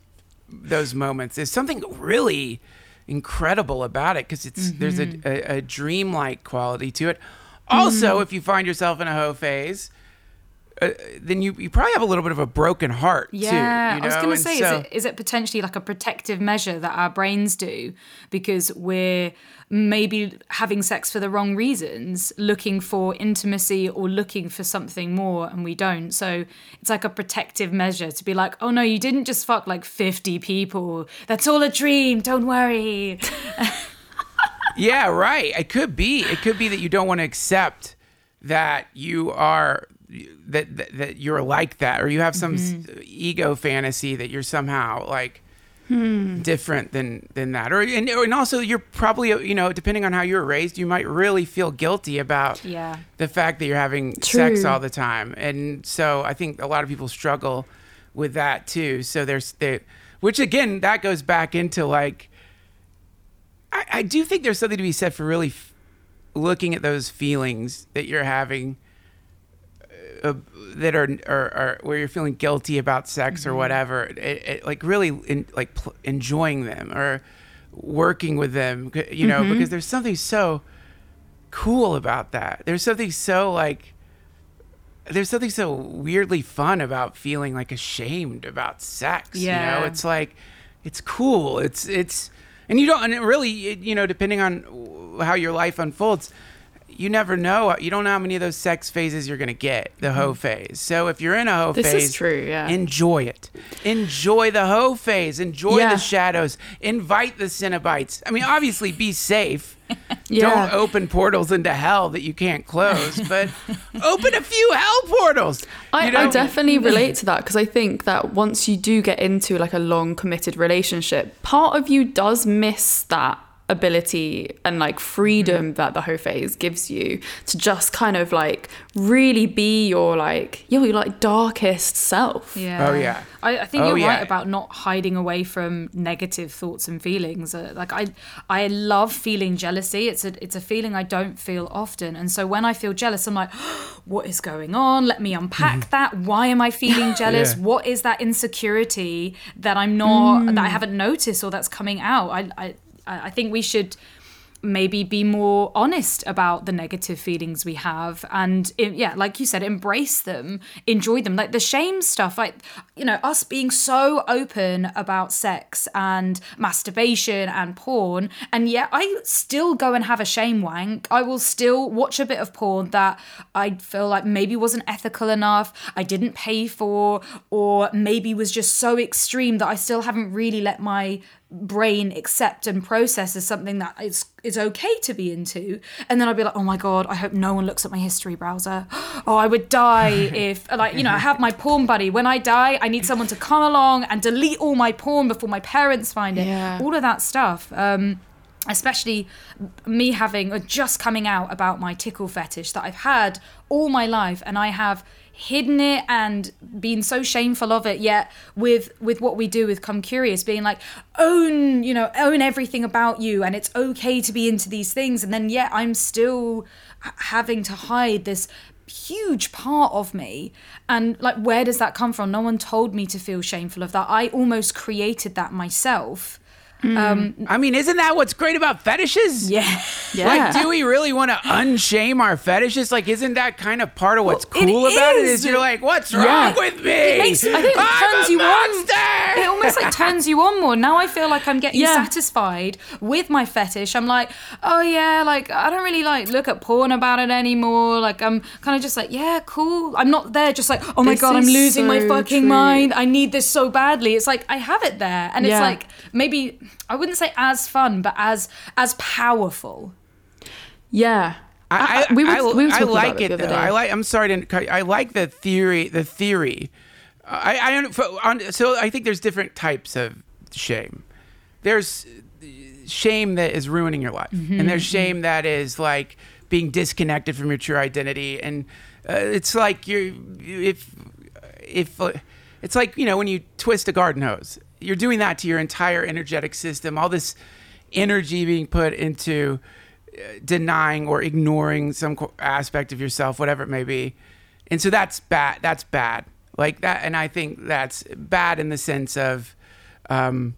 those 0.49 0.95
moments. 0.95 1.35
There's 1.35 1.51
something 1.51 1.83
really 1.99 2.59
incredible 3.07 3.83
about 3.83 4.17
it 4.17 4.27
because 4.27 4.45
it's 4.45 4.71
there's 4.71 4.99
a, 4.99 5.07
Mm-hmm. 5.07 5.27
a, 5.27 5.57
a 5.57 5.61
dreamlike 5.61 6.43
quality 6.43 6.91
to 6.91 7.09
it. 7.09 7.19
Also, 7.69 8.19
if 8.19 8.33
you 8.33 8.41
find 8.41 8.65
yourself 8.67 8.99
in 9.01 9.07
a 9.07 9.13
hoe 9.13 9.33
phase. 9.33 9.91
Uh, 10.81 10.91
then 11.19 11.41
you, 11.41 11.53
you 11.57 11.69
probably 11.69 11.91
have 11.91 12.01
a 12.01 12.05
little 12.05 12.23
bit 12.23 12.31
of 12.31 12.39
a 12.39 12.45
broken 12.45 12.89
heart 12.89 13.27
Yeah, 13.33 13.49
too. 13.49 13.97
You 13.97 14.03
I 14.03 14.05
was 14.05 14.15
going 14.15 14.29
to 14.29 14.37
say, 14.37 14.59
so- 14.59 14.77
is, 14.77 14.85
it, 14.85 14.93
is 14.93 15.05
it 15.05 15.17
potentially 15.17 15.61
like 15.61 15.75
a 15.75 15.81
protective 15.81 16.39
measure 16.39 16.79
that 16.79 16.97
our 16.97 17.09
brains 17.09 17.57
do 17.57 17.91
because 18.29 18.73
we're 18.75 19.33
maybe 19.69 20.37
having 20.47 20.81
sex 20.81 21.11
for 21.11 21.19
the 21.19 21.29
wrong 21.29 21.53
reasons, 21.53 22.31
looking 22.37 22.79
for 22.79 23.13
intimacy 23.15 23.89
or 23.89 24.07
looking 24.07 24.47
for 24.47 24.63
something 24.63 25.13
more, 25.13 25.47
and 25.49 25.65
we 25.65 25.75
don't? 25.75 26.11
So 26.13 26.45
it's 26.79 26.89
like 26.89 27.03
a 27.03 27.09
protective 27.09 27.73
measure 27.73 28.09
to 28.09 28.23
be 28.23 28.33
like, 28.33 28.55
oh 28.61 28.69
no, 28.71 28.81
you 28.81 28.99
didn't 28.99 29.25
just 29.25 29.45
fuck 29.45 29.67
like 29.67 29.83
50 29.83 30.39
people. 30.39 31.09
That's 31.27 31.45
all 31.45 31.61
a 31.61 31.67
dream. 31.69 32.21
Don't 32.21 32.47
worry. 32.47 33.19
Yeah, 34.77 35.07
right. 35.07 35.53
It 35.57 35.69
could 35.69 35.95
be. 35.95 36.21
It 36.21 36.41
could 36.41 36.57
be 36.57 36.67
that 36.67 36.79
you 36.79 36.89
don't 36.89 37.07
want 37.07 37.19
to 37.19 37.25
accept 37.25 37.95
that 38.41 38.87
you 38.93 39.31
are 39.31 39.87
that 40.47 40.77
that, 40.77 40.97
that 40.97 41.17
you're 41.17 41.41
like 41.41 41.77
that, 41.77 42.01
or 42.01 42.09
you 42.09 42.21
have 42.21 42.35
some 42.35 42.55
s 42.55 42.71
mm-hmm. 42.71 42.99
ego 43.03 43.55
fantasy 43.55 44.15
that 44.15 44.29
you're 44.29 44.43
somehow 44.43 45.07
like 45.07 45.41
hmm. 45.87 46.41
different 46.41 46.91
than 46.91 47.27
than 47.33 47.51
that, 47.51 47.71
or 47.71 47.81
and, 47.81 48.09
and 48.09 48.33
also 48.33 48.59
you're 48.59 48.79
probably 48.79 49.29
you 49.29 49.53
know 49.53 49.71
depending 49.71 50.05
on 50.05 50.13
how 50.13 50.21
you 50.21 50.35
were 50.35 50.45
raised, 50.45 50.77
you 50.77 50.87
might 50.87 51.07
really 51.07 51.45
feel 51.45 51.71
guilty 51.71 52.17
about 52.17 52.63
Yeah. 52.65 52.97
the 53.17 53.27
fact 53.27 53.59
that 53.59 53.65
you're 53.65 53.77
having 53.77 54.19
sex 54.21 54.65
all 54.65 54.79
the 54.79 54.89
time, 54.89 55.33
and 55.37 55.85
so 55.85 56.23
I 56.23 56.33
think 56.33 56.61
a 56.61 56.67
lot 56.67 56.83
of 56.83 56.89
people 56.89 57.07
struggle 57.07 57.67
with 58.13 58.33
that 58.33 58.65
too. 58.67 59.03
So 59.03 59.25
there's 59.25 59.51
they, 59.53 59.81
which 60.21 60.39
again 60.39 60.79
that 60.79 61.01
goes 61.01 61.21
back 61.21 61.53
into 61.53 61.85
like 61.85 62.28
I, 63.71 63.85
I 63.91 64.01
do 64.01 64.23
think 64.23 64.43
there's 64.43 64.59
something 64.59 64.77
to 64.77 64.83
be 64.83 64.91
said 64.91 65.13
for 65.13 65.25
really 65.25 65.47
f- 65.47 65.73
looking 66.33 66.75
at 66.75 66.81
those 66.81 67.09
feelings 67.09 67.87
that 67.93 68.05
you're 68.05 68.23
having 68.23 68.77
uh, 70.23 70.29
uh 70.29 70.33
that 70.75 70.95
are, 70.95 71.17
are, 71.27 71.53
are 71.53 71.79
where 71.81 71.97
you're 71.97 72.07
feeling 72.07 72.35
guilty 72.35 72.77
about 72.77 73.07
sex 73.07 73.45
or 73.45 73.49
mm-hmm. 73.49 73.57
whatever 73.57 74.03
it, 74.03 74.17
it, 74.17 74.65
like 74.65 74.83
really 74.83 75.09
in, 75.27 75.45
like 75.55 75.73
pl- 75.73 75.95
enjoying 76.03 76.65
them 76.65 76.91
or 76.93 77.21
working 77.73 78.37
with 78.37 78.53
them 78.53 78.91
you 79.11 79.27
know 79.27 79.41
mm-hmm. 79.41 79.53
because 79.53 79.69
there's 79.69 79.85
something 79.85 80.15
so 80.15 80.61
cool 81.51 81.95
about 81.95 82.31
that. 82.31 82.63
There's 82.65 82.83
something 82.83 83.11
so 83.11 83.51
like 83.51 83.93
there's 85.05 85.29
something 85.29 85.49
so 85.49 85.73
weirdly 85.73 86.41
fun 86.41 86.81
about 86.81 87.17
feeling 87.17 87.55
like 87.55 87.71
ashamed 87.71 88.45
about 88.45 88.81
sex 88.81 89.39
you 89.39 89.47
know? 89.47 89.53
Yeah. 89.53 89.85
it's 89.85 90.03
like 90.03 90.35
it's 90.83 91.01
cool. 91.01 91.59
It's 91.59 91.87
it's 91.87 92.31
and 92.69 92.79
you 92.79 92.87
don't 92.87 93.11
and 93.11 93.25
really 93.25 93.49
you 93.49 93.95
know 93.95 94.05
depending 94.05 94.39
on 94.39 94.63
how 95.21 95.33
your 95.33 95.51
life 95.51 95.79
unfolds 95.79 96.31
you 96.99 97.09
never 97.09 97.37
know. 97.37 97.75
You 97.79 97.89
don't 97.89 98.03
know 98.03 98.09
how 98.09 98.19
many 98.19 98.35
of 98.35 98.41
those 98.41 98.57
sex 98.57 98.89
phases 98.89 99.27
you're 99.27 99.37
gonna 99.37 99.53
get. 99.53 99.93
The 99.99 100.11
hoe 100.13 100.33
phase. 100.33 100.79
So 100.81 101.07
if 101.07 101.21
you're 101.21 101.35
in 101.35 101.47
a 101.47 101.55
hoe 101.55 101.69
Mm-hmm. 101.71 101.81
This 101.81 101.87
is 101.87 101.93
phase, 101.93 102.13
true, 102.13 102.45
yeah. 102.47 102.67
enjoy 102.67 103.23
it. 103.23 103.49
Enjoy 103.85 104.51
the 104.51 104.65
hoe 104.67 104.95
phase. 104.95 105.39
Enjoy 105.39 105.77
Yeah. 105.77 105.93
the 105.93 105.97
shadows. 105.99 106.57
Invite 106.81 107.37
the 107.37 107.45
Cenobites. 107.45 108.21
I 108.25 108.31
mean, 108.31 108.43
obviously, 108.43 108.91
be 108.91 109.11
safe. 109.13 109.77
Yeah. 110.31 110.69
Don't 110.69 110.73
open 110.73 111.07
portals 111.07 111.51
into 111.51 111.73
hell 111.73 112.09
that 112.09 112.21
you 112.21 112.35
can't 112.35 112.63
close, 112.63 113.19
but 113.27 113.49
open 114.03 114.35
a 114.35 114.41
few 114.41 114.71
hell 114.73 115.01
portals. 115.07 115.65
I. 115.91 116.15
I 116.15 116.27
definitely 116.29 116.77
relate 116.91 117.15
to 117.15 117.25
that 117.25 117.37
because 117.37 117.55
I 117.55 117.65
think 117.65 118.03
that 118.03 118.31
once 118.35 118.67
you 118.67 118.77
do 118.77 119.01
get 119.01 119.17
into 119.17 119.57
like 119.57 119.73
a 119.73 119.79
long 119.79 120.15
committed 120.15 120.55
relationship, 120.55 121.41
part 121.41 121.75
of 121.75 121.89
you 121.89 122.05
does 122.05 122.45
miss 122.45 123.01
that 123.03 123.39
ability 123.69 124.57
and 124.65 124.79
like 124.79 124.99
freedom 124.99 125.67
mm-hmm. 125.67 125.73
that 125.75 125.93
the 125.93 126.01
hoe 126.01 126.17
phase 126.17 126.55
gives 126.55 126.89
you 126.89 127.19
to 127.45 127.57
just 127.57 127.93
kind 127.93 128.17
of 128.17 128.31
like 128.31 128.67
really 128.95 129.45
be 129.45 129.87
your 129.87 130.17
like 130.17 130.65
your, 130.69 130.83
your 130.85 130.95
like 130.95 131.19
darkest 131.19 131.95
self. 131.95 132.57
Yeah. 132.57 132.89
Oh, 132.89 132.93
yeah. 132.93 133.23
I, 133.41 133.59
I 133.59 133.65
think 133.65 133.83
Oh, 133.83 133.89
you're 133.89 133.99
yeah. 133.99 134.07
right 134.07 134.23
about 134.23 134.47
not 134.47 134.71
hiding 134.71 135.15
away 135.15 135.43
from 135.43 135.89
negative 135.93 136.51
thoughts 136.51 136.87
and 136.87 137.01
feelings. 137.01 137.53
Uh, 137.55 137.71
like 137.75 137.93
I, 137.93 138.07
I 138.49 138.67
love 138.67 139.13
feeling 139.13 139.55
jealousy. 139.55 140.09
It's 140.09 140.25
a, 140.25 140.43
it's 140.43 140.55
a 140.55 140.61
feeling 140.61 140.95
I 140.95 141.03
don't 141.03 141.39
feel 141.39 141.67
often. 141.71 142.15
And 142.15 142.31
so 142.31 142.45
when 142.47 142.65
I 142.65 142.73
feel 142.73 142.93
jealous, 142.93 143.27
I'm 143.27 143.35
like, 143.35 143.53
what 144.05 144.25
is 144.25 144.41
going 144.41 144.75
on? 144.75 145.05
Let 145.05 145.21
me 145.21 145.33
unpack 145.33 145.81
mm-hmm. 145.81 145.89
that. 145.91 146.17
Why 146.17 146.47
am 146.47 146.61
I 146.61 146.71
feeling 146.71 147.15
jealous? 147.23 147.55
Yeah. 147.55 147.63
What 147.63 147.85
is 147.85 148.01
that 148.01 148.19
insecurity 148.19 149.35
that 149.55 149.77
I'm 149.77 149.95
not, 149.97 150.45
that 150.47 150.57
I 150.57 150.67
mm. 150.67 150.71
haven't 150.71 150.95
noticed 150.97 151.43
or 151.43 151.51
that's 151.51 151.67
coming 151.67 152.01
out? 152.01 152.29
I, 152.31 152.49
I, 152.57 152.75
I 153.09 153.29
think 153.29 153.51
we 153.51 153.61
should 153.61 153.95
maybe 154.61 155.03
be 155.03 155.23
more 155.23 155.71
honest 155.73 156.23
about 156.27 156.65
the 156.65 156.71
negative 156.71 157.19
feelings 157.19 157.63
we 157.63 157.75
have 157.75 158.25
and 158.31 158.73
yeah 158.77 159.13
like 159.15 159.39
you 159.39 159.45
said 159.45 159.63
embrace 159.63 160.21
them 160.21 160.59
enjoy 160.85 161.21
them. 161.21 161.35
Like 161.35 161.51
the 161.51 161.59
shame 161.59 162.01
stuff 162.01 162.37
like 162.37 162.55
you 162.95 163.05
know 163.05 163.19
us 163.23 163.43
being 163.43 163.71
so 163.71 164.23
open 164.27 164.91
about 164.95 165.31
sex 165.31 165.87
and 165.95 166.39
masturbation 166.57 167.47
and 167.49 167.75
porn 167.75 168.29
and 168.51 168.67
yet 168.69 168.89
i 168.91 169.19
still 169.23 169.75
go 169.75 169.93
and 169.93 170.05
have 170.05 170.19
a 170.19 170.25
shame 170.25 170.61
wank. 170.61 171.07
I 171.09 171.21
will 171.21 171.39
still 171.39 171.89
watch 171.89 172.19
a 172.19 172.25
bit 172.25 172.39
of 172.39 172.53
porn 172.53 172.89
that 172.89 173.19
i 173.55 173.71
feel 173.75 174.09
like 174.09 174.25
maybe 174.25 174.55
wasn't 174.55 174.83
ethical 174.87 175.29
enough 175.29 175.71
i 175.95 176.03
didn't 176.03 176.35
pay 176.35 176.67
for 176.67 177.21
or 177.49 177.89
maybe 177.93 178.33
was 178.33 178.51
just 178.51 178.77
so 178.77 178.97
extreme 178.97 179.57
that 179.59 179.67
i 179.67 179.75
still 179.75 180.01
haven't 180.01 180.33
really 180.33 180.61
let 180.61 180.81
my 180.81 181.21
brain 181.51 182.11
accept 182.11 182.67
and 182.67 182.83
process 182.83 183.35
as 183.35 183.45
something 183.45 183.79
that 183.79 183.95
is 184.01 184.25
is 184.43 184.57
okay 184.57 184.99
to 185.01 185.13
be 185.13 185.31
into. 185.31 185.79
And 186.07 186.21
then 186.21 186.27
i'd 186.27 186.37
be 186.37 186.43
like 186.43 186.55
oh 186.55 186.63
my 186.63 186.77
god 186.77 187.07
i 187.07 187.15
hope 187.15 187.33
no 187.33 187.53
one 187.53 187.65
looks 187.65 187.85
at 187.85 187.91
my 187.91 187.97
history 187.97 188.35
browser. 188.35 188.87
Oh 189.27 189.35
i 189.35 189.47
would 189.47 189.67
die 189.69 190.09
if 190.47 190.71
like 190.71 190.95
you 190.95 191.03
know 191.03 191.11
i 191.11 191.17
have 191.17 191.39
my 191.39 191.51
porn 191.51 191.85
buddy. 191.85 192.09
When 192.09 192.27
i 192.27 192.37
die 192.37 192.77
i 192.81 192.87
need 192.87 193.05
someone 193.05 193.27
to 193.27 193.35
come 193.35 193.63
along 193.63 194.03
and 194.05 194.21
delete 194.21 194.59
all 194.59 194.75
my 194.75 194.91
porn 194.91 195.27
before 195.27 195.49
my 195.49 195.59
parents 195.59 196.13
find 196.13 196.37
it. 196.37 196.47
Yeah. 196.47 196.79
all 196.81 196.95
of 196.95 197.01
that 197.01 197.21
stuff 197.21 197.71
um 197.73 198.19
especially 198.67 199.27
me 199.85 200.11
having 200.11 200.51
or 200.53 200.59
just 200.59 200.99
coming 200.99 201.27
out 201.27 201.51
about 201.51 201.79
my 201.79 201.93
tickle 201.93 202.27
fetish 202.27 202.71
that 202.73 202.83
I've 202.83 202.95
had 202.95 203.39
all 203.69 203.89
my 203.89 204.05
life. 204.05 204.43
And 204.45 204.57
I 204.57 204.67
have 204.67 205.03
hidden 205.39 205.79
it 205.79 206.03
and 206.09 206.51
been 206.81 207.01
so 207.01 207.23
shameful 207.23 207.71
of 207.71 207.85
it 207.85 208.01
yet 208.01 208.29
with 208.57 208.91
with 208.99 209.21
what 209.21 209.37
we 209.37 209.47
do 209.47 209.65
with 209.65 209.81
come 209.81 210.01
curious 210.01 210.43
being 210.43 210.63
like 210.63 210.79
own 211.17 211.81
you 211.81 211.93
know 211.93 212.11
own 212.17 212.41
everything 212.41 212.83
about 212.83 213.21
you 213.21 213.41
and 213.41 213.55
it's 213.55 213.73
okay 213.73 214.19
to 214.19 214.33
be 214.33 214.49
into 214.49 214.67
these 214.67 214.93
things. 214.93 215.23
And 215.23 215.33
then 215.33 215.49
yet 215.49 215.69
I'm 215.71 215.93
still 215.93 216.65
having 216.99 217.63
to 217.63 217.73
hide 217.73 218.25
this 218.25 218.49
huge 218.85 219.53
part 219.53 219.93
of 219.93 220.13
me. 220.13 220.51
And 220.89 221.15
like 221.21 221.37
where 221.37 221.63
does 221.63 221.77
that 221.77 221.95
come 221.95 222.11
from? 222.11 222.31
No 222.31 222.41
one 222.41 222.57
told 222.57 222.93
me 222.93 223.05
to 223.05 223.17
feel 223.17 223.41
shameful 223.41 223.81
of 223.81 223.93
that. 223.93 224.07
I 224.09 224.27
almost 224.27 224.75
created 224.75 225.35
that 225.35 225.53
myself 225.53 226.38
Um, 226.81 227.35
I 227.47 227.57
mean, 227.57 227.75
isn't 227.75 227.97
that 227.97 228.15
what's 228.15 228.33
great 228.33 228.55
about 228.55 228.81
fetishes? 228.81 229.51
yeah 229.51 229.81
Yeah. 230.13 230.27
Like, 230.27 230.61
do 230.61 230.69
we 230.69 230.81
really 230.83 231.11
want 231.11 231.29
to 231.29 231.35
unshame 231.47 232.21
our 232.21 232.37
fetishes? 232.37 232.89
Like, 232.91 233.07
isn't 233.09 233.33
that 233.33 233.57
kind 233.57 233.81
of 233.81 233.93
part 233.95 234.17
of 234.17 234.23
what's 234.25 234.45
Well, 234.53 234.63
it 234.63 234.65
cool 234.71 234.87
about 234.87 235.15
it? 235.15 235.25
is. 235.25 235.39
Is 235.41 235.45
you're 235.45 235.59
like, 235.59 235.81
what's 235.81 236.13
wrong 236.13 236.53
with 236.55 236.81
me? 236.81 236.91
It 236.91 237.19
makes, 237.19 237.43
I 237.43 237.61
think 237.61 237.75
it 237.75 237.77
I'm 237.77 238.13
turns 238.15 238.29
you 238.29 238.37
monster! 238.37 238.93
on. 238.95 239.39
It 239.39 239.47
almost 239.47 239.81
like 239.81 239.93
turns 239.93 240.27
you 240.27 240.39
on 240.41 240.61
more. 240.61 240.75
Now 240.77 240.95
I 240.97 241.07
feel 241.07 241.29
like 241.29 241.47
I'm 241.49 241.59
getting 241.59 241.81
Yeah. 241.81 241.95
satisfied 242.03 242.77
with 243.01 243.29
my 243.29 243.45
fetish. 243.45 243.93
I'm 243.95 244.07
like, 244.07 244.31
oh 244.63 244.81
yeah, 244.81 245.23
like 245.25 245.51
I 245.51 245.69
don't 245.69 245.83
really 245.83 246.03
like 246.03 246.29
look 246.29 246.47
at 246.47 246.61
porn 246.61 246.91
about 246.93 247.19
it 247.19 247.29
anymore. 247.29 247.99
Like 247.99 248.21
I'm 248.21 248.39
kind 248.61 248.75
of 248.77 248.81
just 248.81 248.95
like, 248.95 249.11
yeah, 249.11 249.41
cool. 249.45 249.95
I'm 249.97 250.09
not 250.09 250.31
there 250.33 250.53
just 250.53 250.69
like, 250.69 250.81
oh 250.97 251.03
my 251.03 251.11
This 251.11 251.21
god, 251.21 251.35
I'm 251.35 251.43
is 251.43 251.49
losing 251.53 251.87
my 251.87 252.07
fucking 252.07 252.41
true. 252.43 252.49
mind. 252.49 252.93
I 252.93 253.03
need 253.05 253.31
this 253.33 253.45
so 253.47 253.69
badly. 253.69 254.15
It's 254.15 254.27
like 254.27 254.45
I 254.49 254.57
have 254.57 254.81
it 254.83 254.97
there, 254.99 255.29
and 255.33 255.45
it's 255.45 255.59
like 255.59 255.85
maybe 256.13 256.57
I 256.89 256.95
wouldn't 256.95 257.17
say 257.17 257.31
as 257.37 257.67
fun, 257.67 258.01
but 258.01 258.13
as 258.17 258.49
as 258.77 258.93
powerful. 258.95 259.93
Yeah. 260.91 261.35
I, 261.71 262.07
I, 262.09 262.13
we 262.13 262.23
were, 262.23 262.29
I, 262.31 262.41
we 262.41 262.65
were 262.65 262.73
I 262.73 262.79
like 262.79 263.09
about 263.17 263.21
it 263.21 263.29
the 263.29 263.37
though. 263.37 263.47
day. 263.49 263.53
I 263.55 263.69
like. 263.69 263.91
I'm 263.91 264.01
sorry 264.03 264.29
to. 264.29 264.45
cut 264.45 264.67
I 264.69 264.81
like 264.81 265.13
the 265.13 265.27
theory. 265.27 265.87
The 265.87 266.03
theory. 266.03 266.71
I. 267.23 267.59
I 267.59 267.71
don't- 267.81 267.93
for- 267.93 268.25
on, 268.25 268.39
so 268.51 268.75
I 268.75 268.89
think 268.89 269.05
there's 269.05 269.19
different 269.19 269.55
types 269.55 269.95
of 269.95 270.15
shame. 270.51 271.03
There's 271.61 272.07
shame 272.87 273.35
that 273.35 273.51
is 273.51 273.69
ruining 273.69 274.01
your 274.01 274.11
life, 274.11 274.31
and 274.31 274.67
there's 274.67 274.81
shame 274.83 275.21
that 275.21 275.45
is 275.45 275.77
like 275.77 276.17
being 276.49 276.71
disconnected 276.71 277.35
from 277.35 277.49
your 277.49 277.57
true 277.59 277.77
identity, 277.77 278.41
and 278.41 278.65
uh, 279.07 279.13
it's 279.13 279.53
like 279.53 279.87
you're 279.87 280.11
if 280.39 280.89
if 281.61 282.01
uh, 282.01 282.13
it's 282.63 282.75
like 282.75 282.97
you 282.97 283.05
know 283.05 283.15
when 283.17 283.27
you 283.27 283.41
twist 283.57 283.87
a 283.87 283.91
garden 283.91 284.23
hose, 284.23 284.57
you're 284.79 284.95
doing 284.95 285.19
that 285.19 285.37
to 285.39 285.47
your 285.47 285.59
entire 285.59 286.03
energetic 286.03 286.53
system. 286.55 286.97
All 286.97 287.09
this 287.09 287.35
energy 287.91 288.45
being 288.45 288.67
put 288.67 288.93
into 288.93 289.59
uh, 290.17 290.39
denying 290.43 291.07
or 291.07 291.21
ignoring 291.21 291.93
some 291.93 292.17
aspect 292.39 292.91
of 292.91 293.01
yourself, 293.01 293.39
whatever 293.39 293.63
it 293.63 293.69
may 293.69 293.83
be, 293.83 294.15
and 294.67 294.81
so 294.81 294.89
that's 294.89 295.19
bad. 295.19 295.59
That's 295.61 295.83
bad. 295.83 296.25
Like 296.57 296.81
that, 296.81 297.01
and 297.03 297.15
I 297.15 297.27
think 297.27 297.65
that's 297.65 298.03
bad 298.15 298.59
in 298.59 298.69
the 298.69 298.77
sense 298.77 299.17
of. 299.17 299.55
Um, 300.09 300.55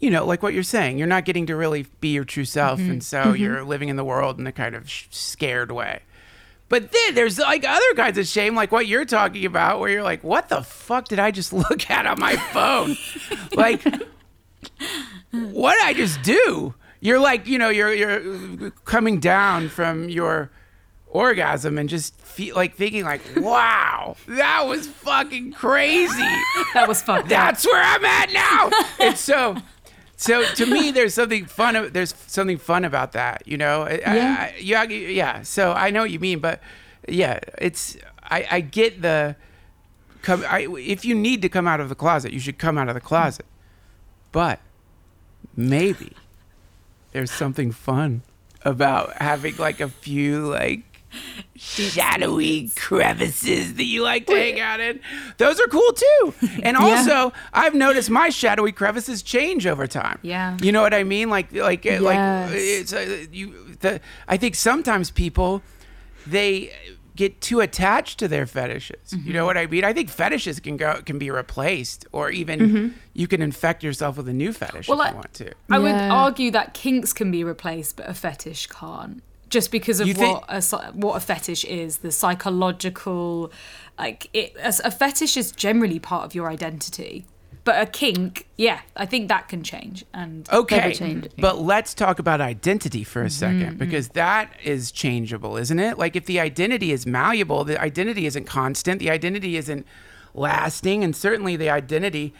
you 0.00 0.10
know, 0.10 0.24
like 0.24 0.44
what 0.44 0.54
you're 0.54 0.62
saying, 0.62 0.96
you're 0.96 1.08
not 1.08 1.24
getting 1.24 1.46
to 1.46 1.56
really 1.56 1.84
be 2.00 2.10
your 2.10 2.24
true 2.24 2.44
self, 2.44 2.78
and 2.78 3.02
so 3.02 3.32
you're 3.32 3.64
living 3.64 3.88
in 3.88 3.96
the 3.96 4.04
world 4.04 4.38
in 4.38 4.46
a 4.46 4.52
kind 4.52 4.76
of 4.76 4.88
sh- 4.88 5.06
scared 5.10 5.72
way. 5.72 6.00
But 6.68 6.92
then 6.92 7.14
there's 7.14 7.38
like 7.38 7.64
other 7.66 7.94
kinds 7.96 8.18
of 8.18 8.26
shame, 8.26 8.54
like 8.54 8.70
what 8.72 8.86
you're 8.86 9.06
talking 9.06 9.44
about, 9.46 9.80
where 9.80 9.88
you're 9.90 10.02
like, 10.02 10.22
"What 10.22 10.48
the 10.48 10.62
fuck 10.62 11.08
did 11.08 11.18
I 11.18 11.30
just 11.30 11.52
look 11.54 11.90
at 11.90 12.06
on 12.06 12.18
my 12.20 12.36
phone? 12.36 12.96
like, 13.54 13.82
what 15.30 15.74
did 15.74 15.84
I 15.84 15.92
just 15.94 16.22
do?" 16.22 16.74
You're 17.00 17.20
like, 17.20 17.46
you 17.46 17.58
know, 17.58 17.68
you're 17.68 17.94
you're 17.94 18.70
coming 18.84 19.20
down 19.20 19.68
from 19.68 20.08
your 20.08 20.50
orgasm 21.06 21.78
and 21.78 21.88
just 21.88 22.14
feel 22.20 22.54
like 22.56 22.74
thinking 22.74 23.04
like, 23.04 23.22
"Wow, 23.36 24.16
that 24.26 24.66
was 24.66 24.86
fucking 24.88 25.52
crazy." 25.52 26.12
That 26.74 26.86
was 26.86 27.00
fun. 27.00 27.26
that's 27.28 27.64
where 27.66 27.82
I'm 27.82 28.04
at 28.04 28.30
now. 28.32 28.70
and 29.00 29.16
so, 29.16 29.56
so 30.18 30.44
to 30.44 30.66
me, 30.66 30.90
there's 30.96 31.14
something 31.14 31.46
fun. 31.46 31.90
There's 31.92 32.12
something 32.26 32.58
fun 32.58 32.84
about 32.84 33.12
that, 33.12 33.44
you 33.46 33.56
know. 33.56 33.88
Yeah. 33.88 34.36
I, 34.40 34.54
yeah, 34.60 34.82
yeah. 34.82 35.42
So 35.42 35.72
I 35.72 35.90
know 35.90 36.00
what 36.00 36.10
you 36.10 36.18
mean, 36.18 36.40
but 36.40 36.60
yeah, 37.08 37.38
it's 37.58 37.96
I, 38.24 38.46
I 38.50 38.60
get 38.60 39.00
the 39.00 39.36
come. 40.22 40.44
I, 40.46 40.66
if 40.78 41.04
you 41.04 41.14
need 41.14 41.40
to 41.42 41.48
come 41.48 41.68
out 41.68 41.80
of 41.80 41.88
the 41.88 41.94
closet, 41.94 42.32
you 42.32 42.40
should 42.40 42.58
come 42.58 42.76
out 42.76 42.88
of 42.88 42.94
the 42.94 43.00
closet. 43.00 43.46
But 44.32 44.60
maybe 45.56 46.12
there's 47.12 47.30
something 47.30 47.70
fun 47.70 48.22
about 48.62 49.22
having 49.22 49.56
like 49.56 49.78
a 49.80 49.88
few 49.88 50.48
like 50.48 50.87
shadowy 51.56 52.68
crevices 52.76 53.74
that 53.74 53.84
you 53.84 54.02
like 54.02 54.26
to 54.26 54.34
hang 54.34 54.60
out 54.60 54.80
in. 54.80 55.00
Those 55.38 55.60
are 55.60 55.66
cool 55.66 55.92
too. 55.92 56.34
And 56.62 56.76
also, 56.76 57.32
I've 57.52 57.74
noticed 57.74 58.10
my 58.10 58.28
shadowy 58.30 58.72
crevices 58.72 59.22
change 59.22 59.66
over 59.66 59.86
time. 59.86 60.18
Yeah. 60.22 60.56
You 60.60 60.72
know 60.72 60.82
what 60.82 60.92
I 60.94 61.04
mean? 61.04 61.30
Like 61.30 61.52
like 61.52 61.86
uh, 61.86 62.00
like 62.00 62.16
Yes. 62.16 62.52
it's 62.54 62.92
uh, 62.92 63.26
you 63.32 63.76
the 63.80 64.00
I 64.26 64.36
think 64.36 64.54
sometimes 64.54 65.10
people 65.10 65.62
they 66.26 66.72
get 67.16 67.40
too 67.40 67.58
attached 67.60 68.18
to 68.20 68.28
their 68.28 68.46
fetishes. 68.46 69.14
You 69.24 69.32
know 69.32 69.44
what 69.44 69.56
I 69.56 69.66
mean? 69.66 69.84
I 69.84 69.92
think 69.92 70.08
fetishes 70.10 70.60
can 70.60 70.76
go 70.76 71.00
can 71.04 71.18
be 71.18 71.30
replaced 71.30 72.06
or 72.12 72.30
even 72.30 72.94
you 73.14 73.26
can 73.26 73.42
infect 73.42 73.82
yourself 73.82 74.16
with 74.16 74.28
a 74.28 74.32
new 74.32 74.52
fetish 74.52 74.88
Well, 74.88 75.00
if 75.00 75.06
I- 75.06 75.10
you 75.10 75.16
want 75.16 75.34
to. 75.34 75.52
I 75.70 75.78
would 75.78 75.94
argue 75.94 76.50
that 76.52 76.74
kinks 76.74 77.12
can 77.12 77.30
be 77.30 77.42
replaced, 77.44 77.96
but 77.96 78.08
a 78.08 78.14
fetish 78.14 78.66
can't. 78.68 79.22
Just 79.50 79.70
because 79.70 80.00
of 80.00 80.06
You 80.08 80.14
think- 80.14 80.40
what 80.48 80.72
a 80.72 80.92
what 80.92 81.16
a 81.16 81.20
fetish 81.20 81.64
is, 81.64 81.98
the 81.98 82.12
psychological, 82.12 83.50
like 83.98 84.28
it, 84.32 84.54
a, 84.62 84.74
a 84.84 84.90
fetish 84.90 85.36
is 85.36 85.52
generally 85.52 85.98
part 85.98 86.24
of 86.24 86.34
your 86.34 86.48
identity. 86.50 87.24
but 87.64 87.82
a 87.82 87.86
kink, 87.86 88.46
yeah, 88.56 88.80
I 88.96 89.04
think 89.04 89.28
that 89.28 89.48
can 89.48 89.62
change. 89.62 90.02
And 90.14 90.48
Okay, 90.50 90.76
Ever-changing. 90.78 91.32
but 91.38 91.58
let's 91.60 91.92
talk 91.92 92.18
about 92.18 92.40
identity 92.40 93.04
for 93.04 93.22
a 93.22 93.26
2nd 93.28 93.76
because 93.76 94.08
that 94.10 94.50
is 94.64 94.90
changeable, 94.90 95.58
isn't 95.58 95.78
it? 95.78 95.98
Like 95.98 96.16
if 96.16 96.24
the 96.24 96.40
identity 96.40 96.92
is 96.92 97.06
malleable, 97.06 97.64
the 97.64 97.78
identity 97.78 98.24
isn't 98.24 98.46
constant, 98.46 99.00
the 99.00 99.10
identity 99.10 99.56
isn't 99.58 99.84
lasting, 100.34 101.04
and 101.04 101.14
certainly 101.14 101.56
the 101.56 101.68
identity, 101.68 102.32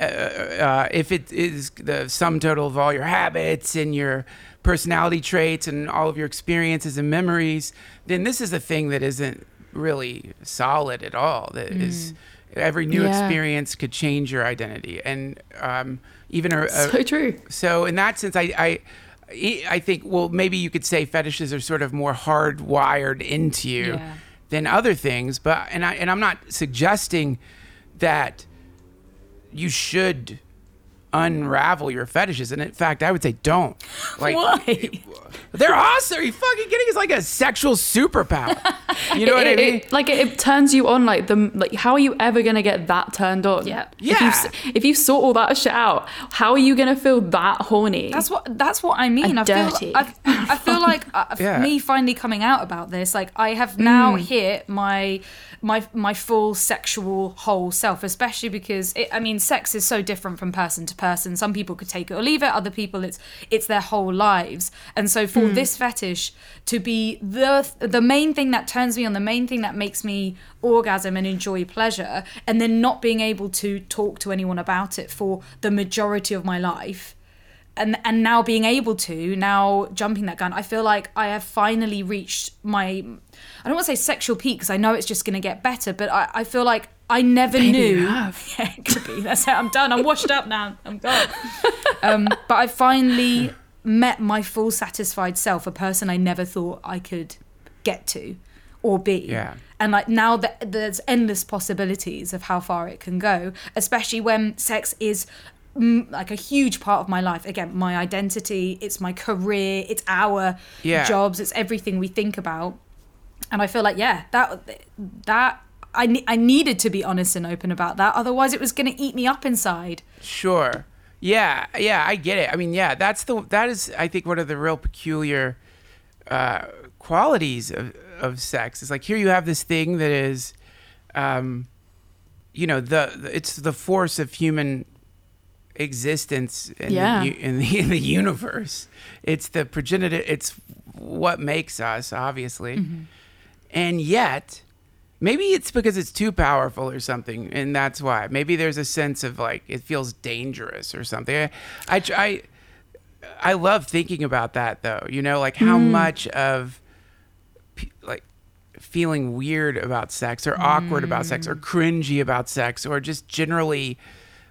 uh, 0.00 0.04
uh, 0.04 0.88
if 0.92 1.10
it 1.10 1.32
is 1.32 1.70
the 1.82 2.08
sum 2.08 2.38
total 2.38 2.66
of 2.68 2.78
all 2.78 2.92
your 2.92 3.04
habits 3.04 3.74
and 3.74 3.92
your 3.94 4.24
personality 4.66 5.20
traits 5.20 5.68
and 5.68 5.88
all 5.88 6.08
of 6.08 6.16
your 6.16 6.26
experiences 6.26 6.98
and 6.98 7.08
memories, 7.08 7.72
then 8.06 8.24
this 8.24 8.40
is 8.40 8.52
a 8.52 8.58
thing 8.60 8.88
that 8.90 9.02
isn't 9.02 9.46
really 9.72 10.32
solid 10.42 11.02
at 11.04 11.14
all. 11.14 11.50
That 11.54 11.70
is 11.70 12.14
every 12.54 12.84
new 12.86 13.02
Yeah. 13.02 13.08
experience 13.08 13.74
could 13.76 13.92
change 13.92 14.32
your 14.32 14.44
identity, 14.44 15.00
and 15.04 15.40
um, 15.60 16.00
even 16.30 16.52
a, 16.52 16.64
a 16.64 16.68
so 16.68 17.02
true. 17.02 17.36
so 17.48 17.84
in 17.84 17.94
that 17.94 18.18
sense, 18.18 18.34
I, 18.34 18.52
I, 18.58 18.80
I 19.76 19.78
think 19.78 20.02
well 20.04 20.28
maybe 20.30 20.56
you 20.56 20.70
could 20.70 20.84
say 20.84 21.04
fetishes 21.04 21.52
are 21.52 21.60
sort 21.60 21.82
of 21.82 21.92
more 21.92 22.14
hardwired 22.14 23.20
into 23.22 23.68
you 23.68 23.94
Yeah. 23.94 24.14
than 24.48 24.66
other 24.66 24.94
things. 24.94 25.38
But 25.38 25.68
and 25.70 25.84
I 25.84 25.94
and 25.94 26.10
I'm 26.10 26.20
not 26.20 26.38
suggesting 26.48 27.38
that 27.98 28.46
you 29.52 29.68
should 29.68 30.40
unravel 31.24 31.90
your 31.90 32.06
fetishes. 32.06 32.52
And 32.52 32.60
in 32.62 32.72
fact, 32.72 33.02
I 33.02 33.12
would 33.12 33.22
say 33.22 33.32
don't. 33.42 33.76
Like 34.18 34.36
Why? 34.36 34.90
they're 35.52 35.74
awesome. 35.74 36.18
Are 36.18 36.22
you 36.22 36.32
fucking 36.32 36.64
kidding? 36.64 36.86
It's 36.88 36.96
like 36.96 37.10
a 37.10 37.22
sexual 37.22 37.74
superpower. 37.74 38.56
You 39.16 39.26
know 39.26 39.34
what 39.40 39.46
I 39.46 39.56
mean? 39.56 39.74
it- 39.76 39.92
like 39.92 40.08
it, 40.08 40.18
it 40.18 40.38
turns 40.38 40.74
you 40.74 40.88
on. 40.88 41.04
Like 41.06 41.26
the 41.26 41.36
like, 41.54 41.74
how 41.74 41.92
are 41.92 41.98
you 41.98 42.14
ever 42.20 42.42
gonna 42.42 42.62
get 42.62 42.86
that 42.88 43.12
turned 43.12 43.46
on? 43.46 43.66
Yeah. 43.66 43.88
If 43.98 44.20
you 44.20 44.26
s- 44.28 44.44
Yeah. 44.64 44.72
if 44.74 44.84
you 44.84 44.94
sort 44.94 45.22
all 45.24 45.32
that 45.34 45.56
shit 45.56 45.72
out, 45.72 46.08
how 46.32 46.52
are 46.52 46.58
you 46.58 46.74
gonna 46.76 46.96
feel 46.96 47.20
that 47.20 47.62
horny? 47.62 48.10
That's 48.12 48.30
what 48.30 48.46
that's 48.58 48.82
what 48.82 48.98
I 48.98 49.08
mean. 49.08 49.38
I 49.38 49.44
dirty. 49.44 49.86
feel 49.86 49.96
I, 49.96 50.14
I 50.24 50.56
feel 50.58 50.80
like 50.80 51.04
uh, 51.14 51.34
Yeah. 51.40 51.58
me 51.60 51.78
finally 51.78 52.14
coming 52.14 52.42
out 52.42 52.62
about 52.62 52.90
this. 52.90 53.14
Like 53.14 53.30
I 53.36 53.54
have 53.54 53.78
now 53.78 54.16
Mm. 54.16 54.20
hit 54.20 54.68
my 54.68 55.20
my 55.62 55.82
my 55.92 56.14
full 56.14 56.54
sexual 56.54 57.30
whole 57.30 57.70
self, 57.70 58.02
especially 58.04 58.48
because 58.50 58.92
it, 58.94 59.08
I 59.12 59.20
mean, 59.20 59.38
sex 59.38 59.74
is 59.74 59.84
so 59.84 60.02
different 60.02 60.38
from 60.38 60.52
person 60.52 60.86
to 60.86 60.94
person. 60.94 61.05
And 61.26 61.38
some 61.38 61.52
people 61.52 61.74
could 61.76 61.88
take 61.88 62.10
it 62.10 62.14
or 62.14 62.22
leave 62.22 62.42
it. 62.42 62.50
Other 62.60 62.70
people, 62.70 63.04
it's 63.04 63.18
it's 63.50 63.66
their 63.66 63.80
whole 63.80 64.12
lives. 64.12 64.70
And 64.96 65.10
so 65.10 65.24
Mm. 65.26 65.28
for 65.34 65.48
this 65.54 65.76
fetish 65.76 66.32
to 66.66 66.78
be 66.80 67.18
the 67.22 67.66
the 67.78 68.00
main 68.00 68.34
thing 68.34 68.50
that 68.50 68.66
turns 68.66 68.96
me 68.96 69.04
on, 69.06 69.12
the 69.12 69.20
main 69.20 69.46
thing 69.46 69.60
that 69.62 69.74
makes 69.74 70.04
me 70.04 70.36
orgasm 70.62 71.16
and 71.16 71.26
enjoy 71.26 71.64
pleasure, 71.64 72.24
and 72.46 72.60
then 72.60 72.80
not 72.80 73.00
being 73.00 73.20
able 73.20 73.48
to 73.62 73.80
talk 73.80 74.18
to 74.20 74.32
anyone 74.32 74.58
about 74.58 74.98
it 74.98 75.10
for 75.10 75.42
the 75.60 75.70
majority 75.70 76.34
of 76.34 76.44
my 76.44 76.58
life 76.58 77.14
and 77.78 77.98
and 78.04 78.22
now 78.22 78.42
being 78.42 78.64
able 78.64 78.94
to 78.94 79.36
now 79.36 79.86
jumping 79.92 80.24
that 80.24 80.38
gun 80.38 80.50
i 80.60 80.62
feel 80.62 80.82
like 80.82 81.10
i 81.14 81.26
have 81.26 81.44
finally 81.44 82.02
reached 82.02 82.54
my 82.62 82.84
i 82.86 83.64
don't 83.68 83.74
want 83.74 83.80
to 83.80 83.84
say 83.84 83.94
sexual 83.94 84.34
peak 84.34 84.56
because 84.58 84.70
i 84.70 84.78
know 84.78 84.94
it's 84.94 85.06
just 85.06 85.26
going 85.26 85.34
to 85.34 85.40
get 85.40 85.62
better 85.62 85.92
but 85.92 86.08
i, 86.10 86.22
I 86.40 86.42
feel 86.44 86.64
like 86.64 86.88
i 87.08 87.22
never 87.22 87.58
knew 87.58 87.96
you 88.00 88.06
have. 88.08 88.54
yeah 88.58 88.72
it 88.76 88.84
could 88.84 89.04
be. 89.06 89.20
That's 89.20 89.46
it. 89.46 89.52
I'm 89.54 89.68
done. 89.68 89.92
I'm 89.92 90.02
washed 90.02 90.30
up 90.30 90.46
now. 90.48 90.76
I'm 90.84 90.98
gone. 90.98 91.28
Um, 92.02 92.28
but 92.46 92.54
i 92.54 92.66
finally 92.66 93.52
met 93.82 94.20
my 94.20 94.42
full 94.42 94.70
satisfied 94.70 95.38
self 95.38 95.66
a 95.66 95.72
person 95.72 96.10
i 96.10 96.16
never 96.16 96.44
thought 96.44 96.78
i 96.84 96.98
could 96.98 97.36
get 97.84 98.06
to 98.08 98.36
or 98.82 98.98
be. 98.98 99.16
Yeah. 99.26 99.54
and 99.80 99.90
like 99.92 100.08
now 100.08 100.36
that 100.36 100.72
there's 100.72 101.00
endless 101.08 101.42
possibilities 101.42 102.32
of 102.34 102.42
how 102.42 102.60
far 102.60 102.86
it 102.86 103.00
can 103.00 103.18
go 103.18 103.52
especially 103.74 104.20
when 104.20 104.56
sex 104.58 104.94
is 105.00 105.26
mm, 105.76 106.08
like 106.10 106.30
a 106.30 106.34
huge 106.36 106.78
part 106.80 107.00
of 107.00 107.08
my 107.08 107.20
life. 107.20 107.44
Again 107.46 107.74
my 107.74 107.96
identity 107.96 108.78
it's 108.80 109.00
my 109.00 109.12
career 109.12 109.84
it's 109.88 110.04
our 110.06 110.58
Yeah. 110.82 111.04
jobs 111.04 111.40
it's 111.40 111.52
everything 111.52 111.98
we 111.98 112.08
think 112.08 112.36
about. 112.38 112.78
And 113.50 113.62
i 113.62 113.66
feel 113.66 113.82
like 113.82 113.96
yeah 113.96 114.24
that 114.32 114.46
that 115.24 115.62
I, 115.96 116.06
ne- 116.06 116.24
I 116.28 116.36
needed 116.36 116.78
to 116.80 116.90
be 116.90 117.02
honest 117.02 117.34
and 117.36 117.46
open 117.46 117.70
about 117.72 117.96
that 117.96 118.14
otherwise 118.14 118.52
it 118.52 118.60
was 118.60 118.72
going 118.72 118.86
to 118.94 119.00
eat 119.00 119.14
me 119.14 119.26
up 119.26 119.44
inside 119.46 120.02
Sure. 120.20 120.84
Yeah, 121.18 121.66
yeah, 121.78 122.04
I 122.06 122.16
get 122.16 122.36
it. 122.38 122.50
I 122.52 122.56
mean, 122.56 122.74
yeah, 122.74 122.94
that's 122.94 123.24
the 123.24 123.40
that 123.48 123.68
is 123.70 123.90
I 123.98 124.06
think 124.06 124.26
one 124.26 124.38
of 124.38 124.48
the 124.48 124.56
real 124.58 124.76
peculiar 124.76 125.56
uh, 126.30 126.66
qualities 126.98 127.70
of 127.70 127.96
of 128.20 128.38
sex. 128.38 128.82
Is 128.82 128.90
like 128.90 129.02
here 129.04 129.16
you 129.16 129.28
have 129.28 129.46
this 129.46 129.62
thing 129.62 129.96
that 129.96 130.10
is, 130.10 130.52
um, 131.14 131.68
you 132.52 132.66
know, 132.66 132.80
the, 132.80 133.30
it's 133.32 133.56
the 133.56 133.72
force 133.72 134.18
of 134.18 134.34
human 134.34 134.84
existence 135.74 136.70
in, 136.78 136.92
Yeah. 136.92 137.22
the, 137.22 137.30
in 137.30 137.58
the 137.58 137.78
in 137.78 137.88
the 137.88 137.98
universe. 137.98 138.88
It's 139.22 139.48
the 139.48 139.64
progenitor. 139.64 140.22
It's 140.26 140.50
what 140.92 141.40
makes 141.40 141.80
us, 141.80 142.12
obviously, 142.12 142.84
and 143.70 144.00
yet 144.00 144.62
maybe 145.20 145.44
it's 145.44 145.70
because 145.70 145.96
it's 145.96 146.12
too 146.12 146.32
powerful 146.32 146.90
or 146.90 147.00
something 147.00 147.52
and 147.52 147.74
that's 147.74 148.00
why. 148.00 148.28
Maybe 148.30 148.56
there's 148.56 148.76
a 148.76 148.84
sense 148.84 149.24
of 149.24 149.38
like 149.38 149.62
it 149.68 149.82
feels 149.82 150.12
dangerous 150.12 150.94
or 150.94 151.04
something. 151.04 151.50
I 151.88 151.96
i 151.96 152.02
i, 152.16 152.42
I 153.40 153.52
love 153.54 153.86
thinking 153.86 154.22
about 154.22 154.54
that 154.54 154.82
though 154.82 155.06
you 155.10 155.22
know 155.22 155.40
like 155.40 155.56
how 155.56 155.78
mm. 155.78 155.90
much 155.90 156.26
of 156.28 156.80
like 158.02 158.22
feeling 158.78 159.34
weird 159.34 159.76
about 159.76 160.12
sex 160.12 160.46
or 160.46 160.58
awkward 160.60 161.04
about 161.04 161.26
sex 161.26 161.46
or 161.46 161.56
mm. 161.56 161.60
cringy 161.60 162.20
about 162.20 162.48
sex 162.48 162.86
or 162.86 163.00
just 163.00 163.26
generally 163.28 163.98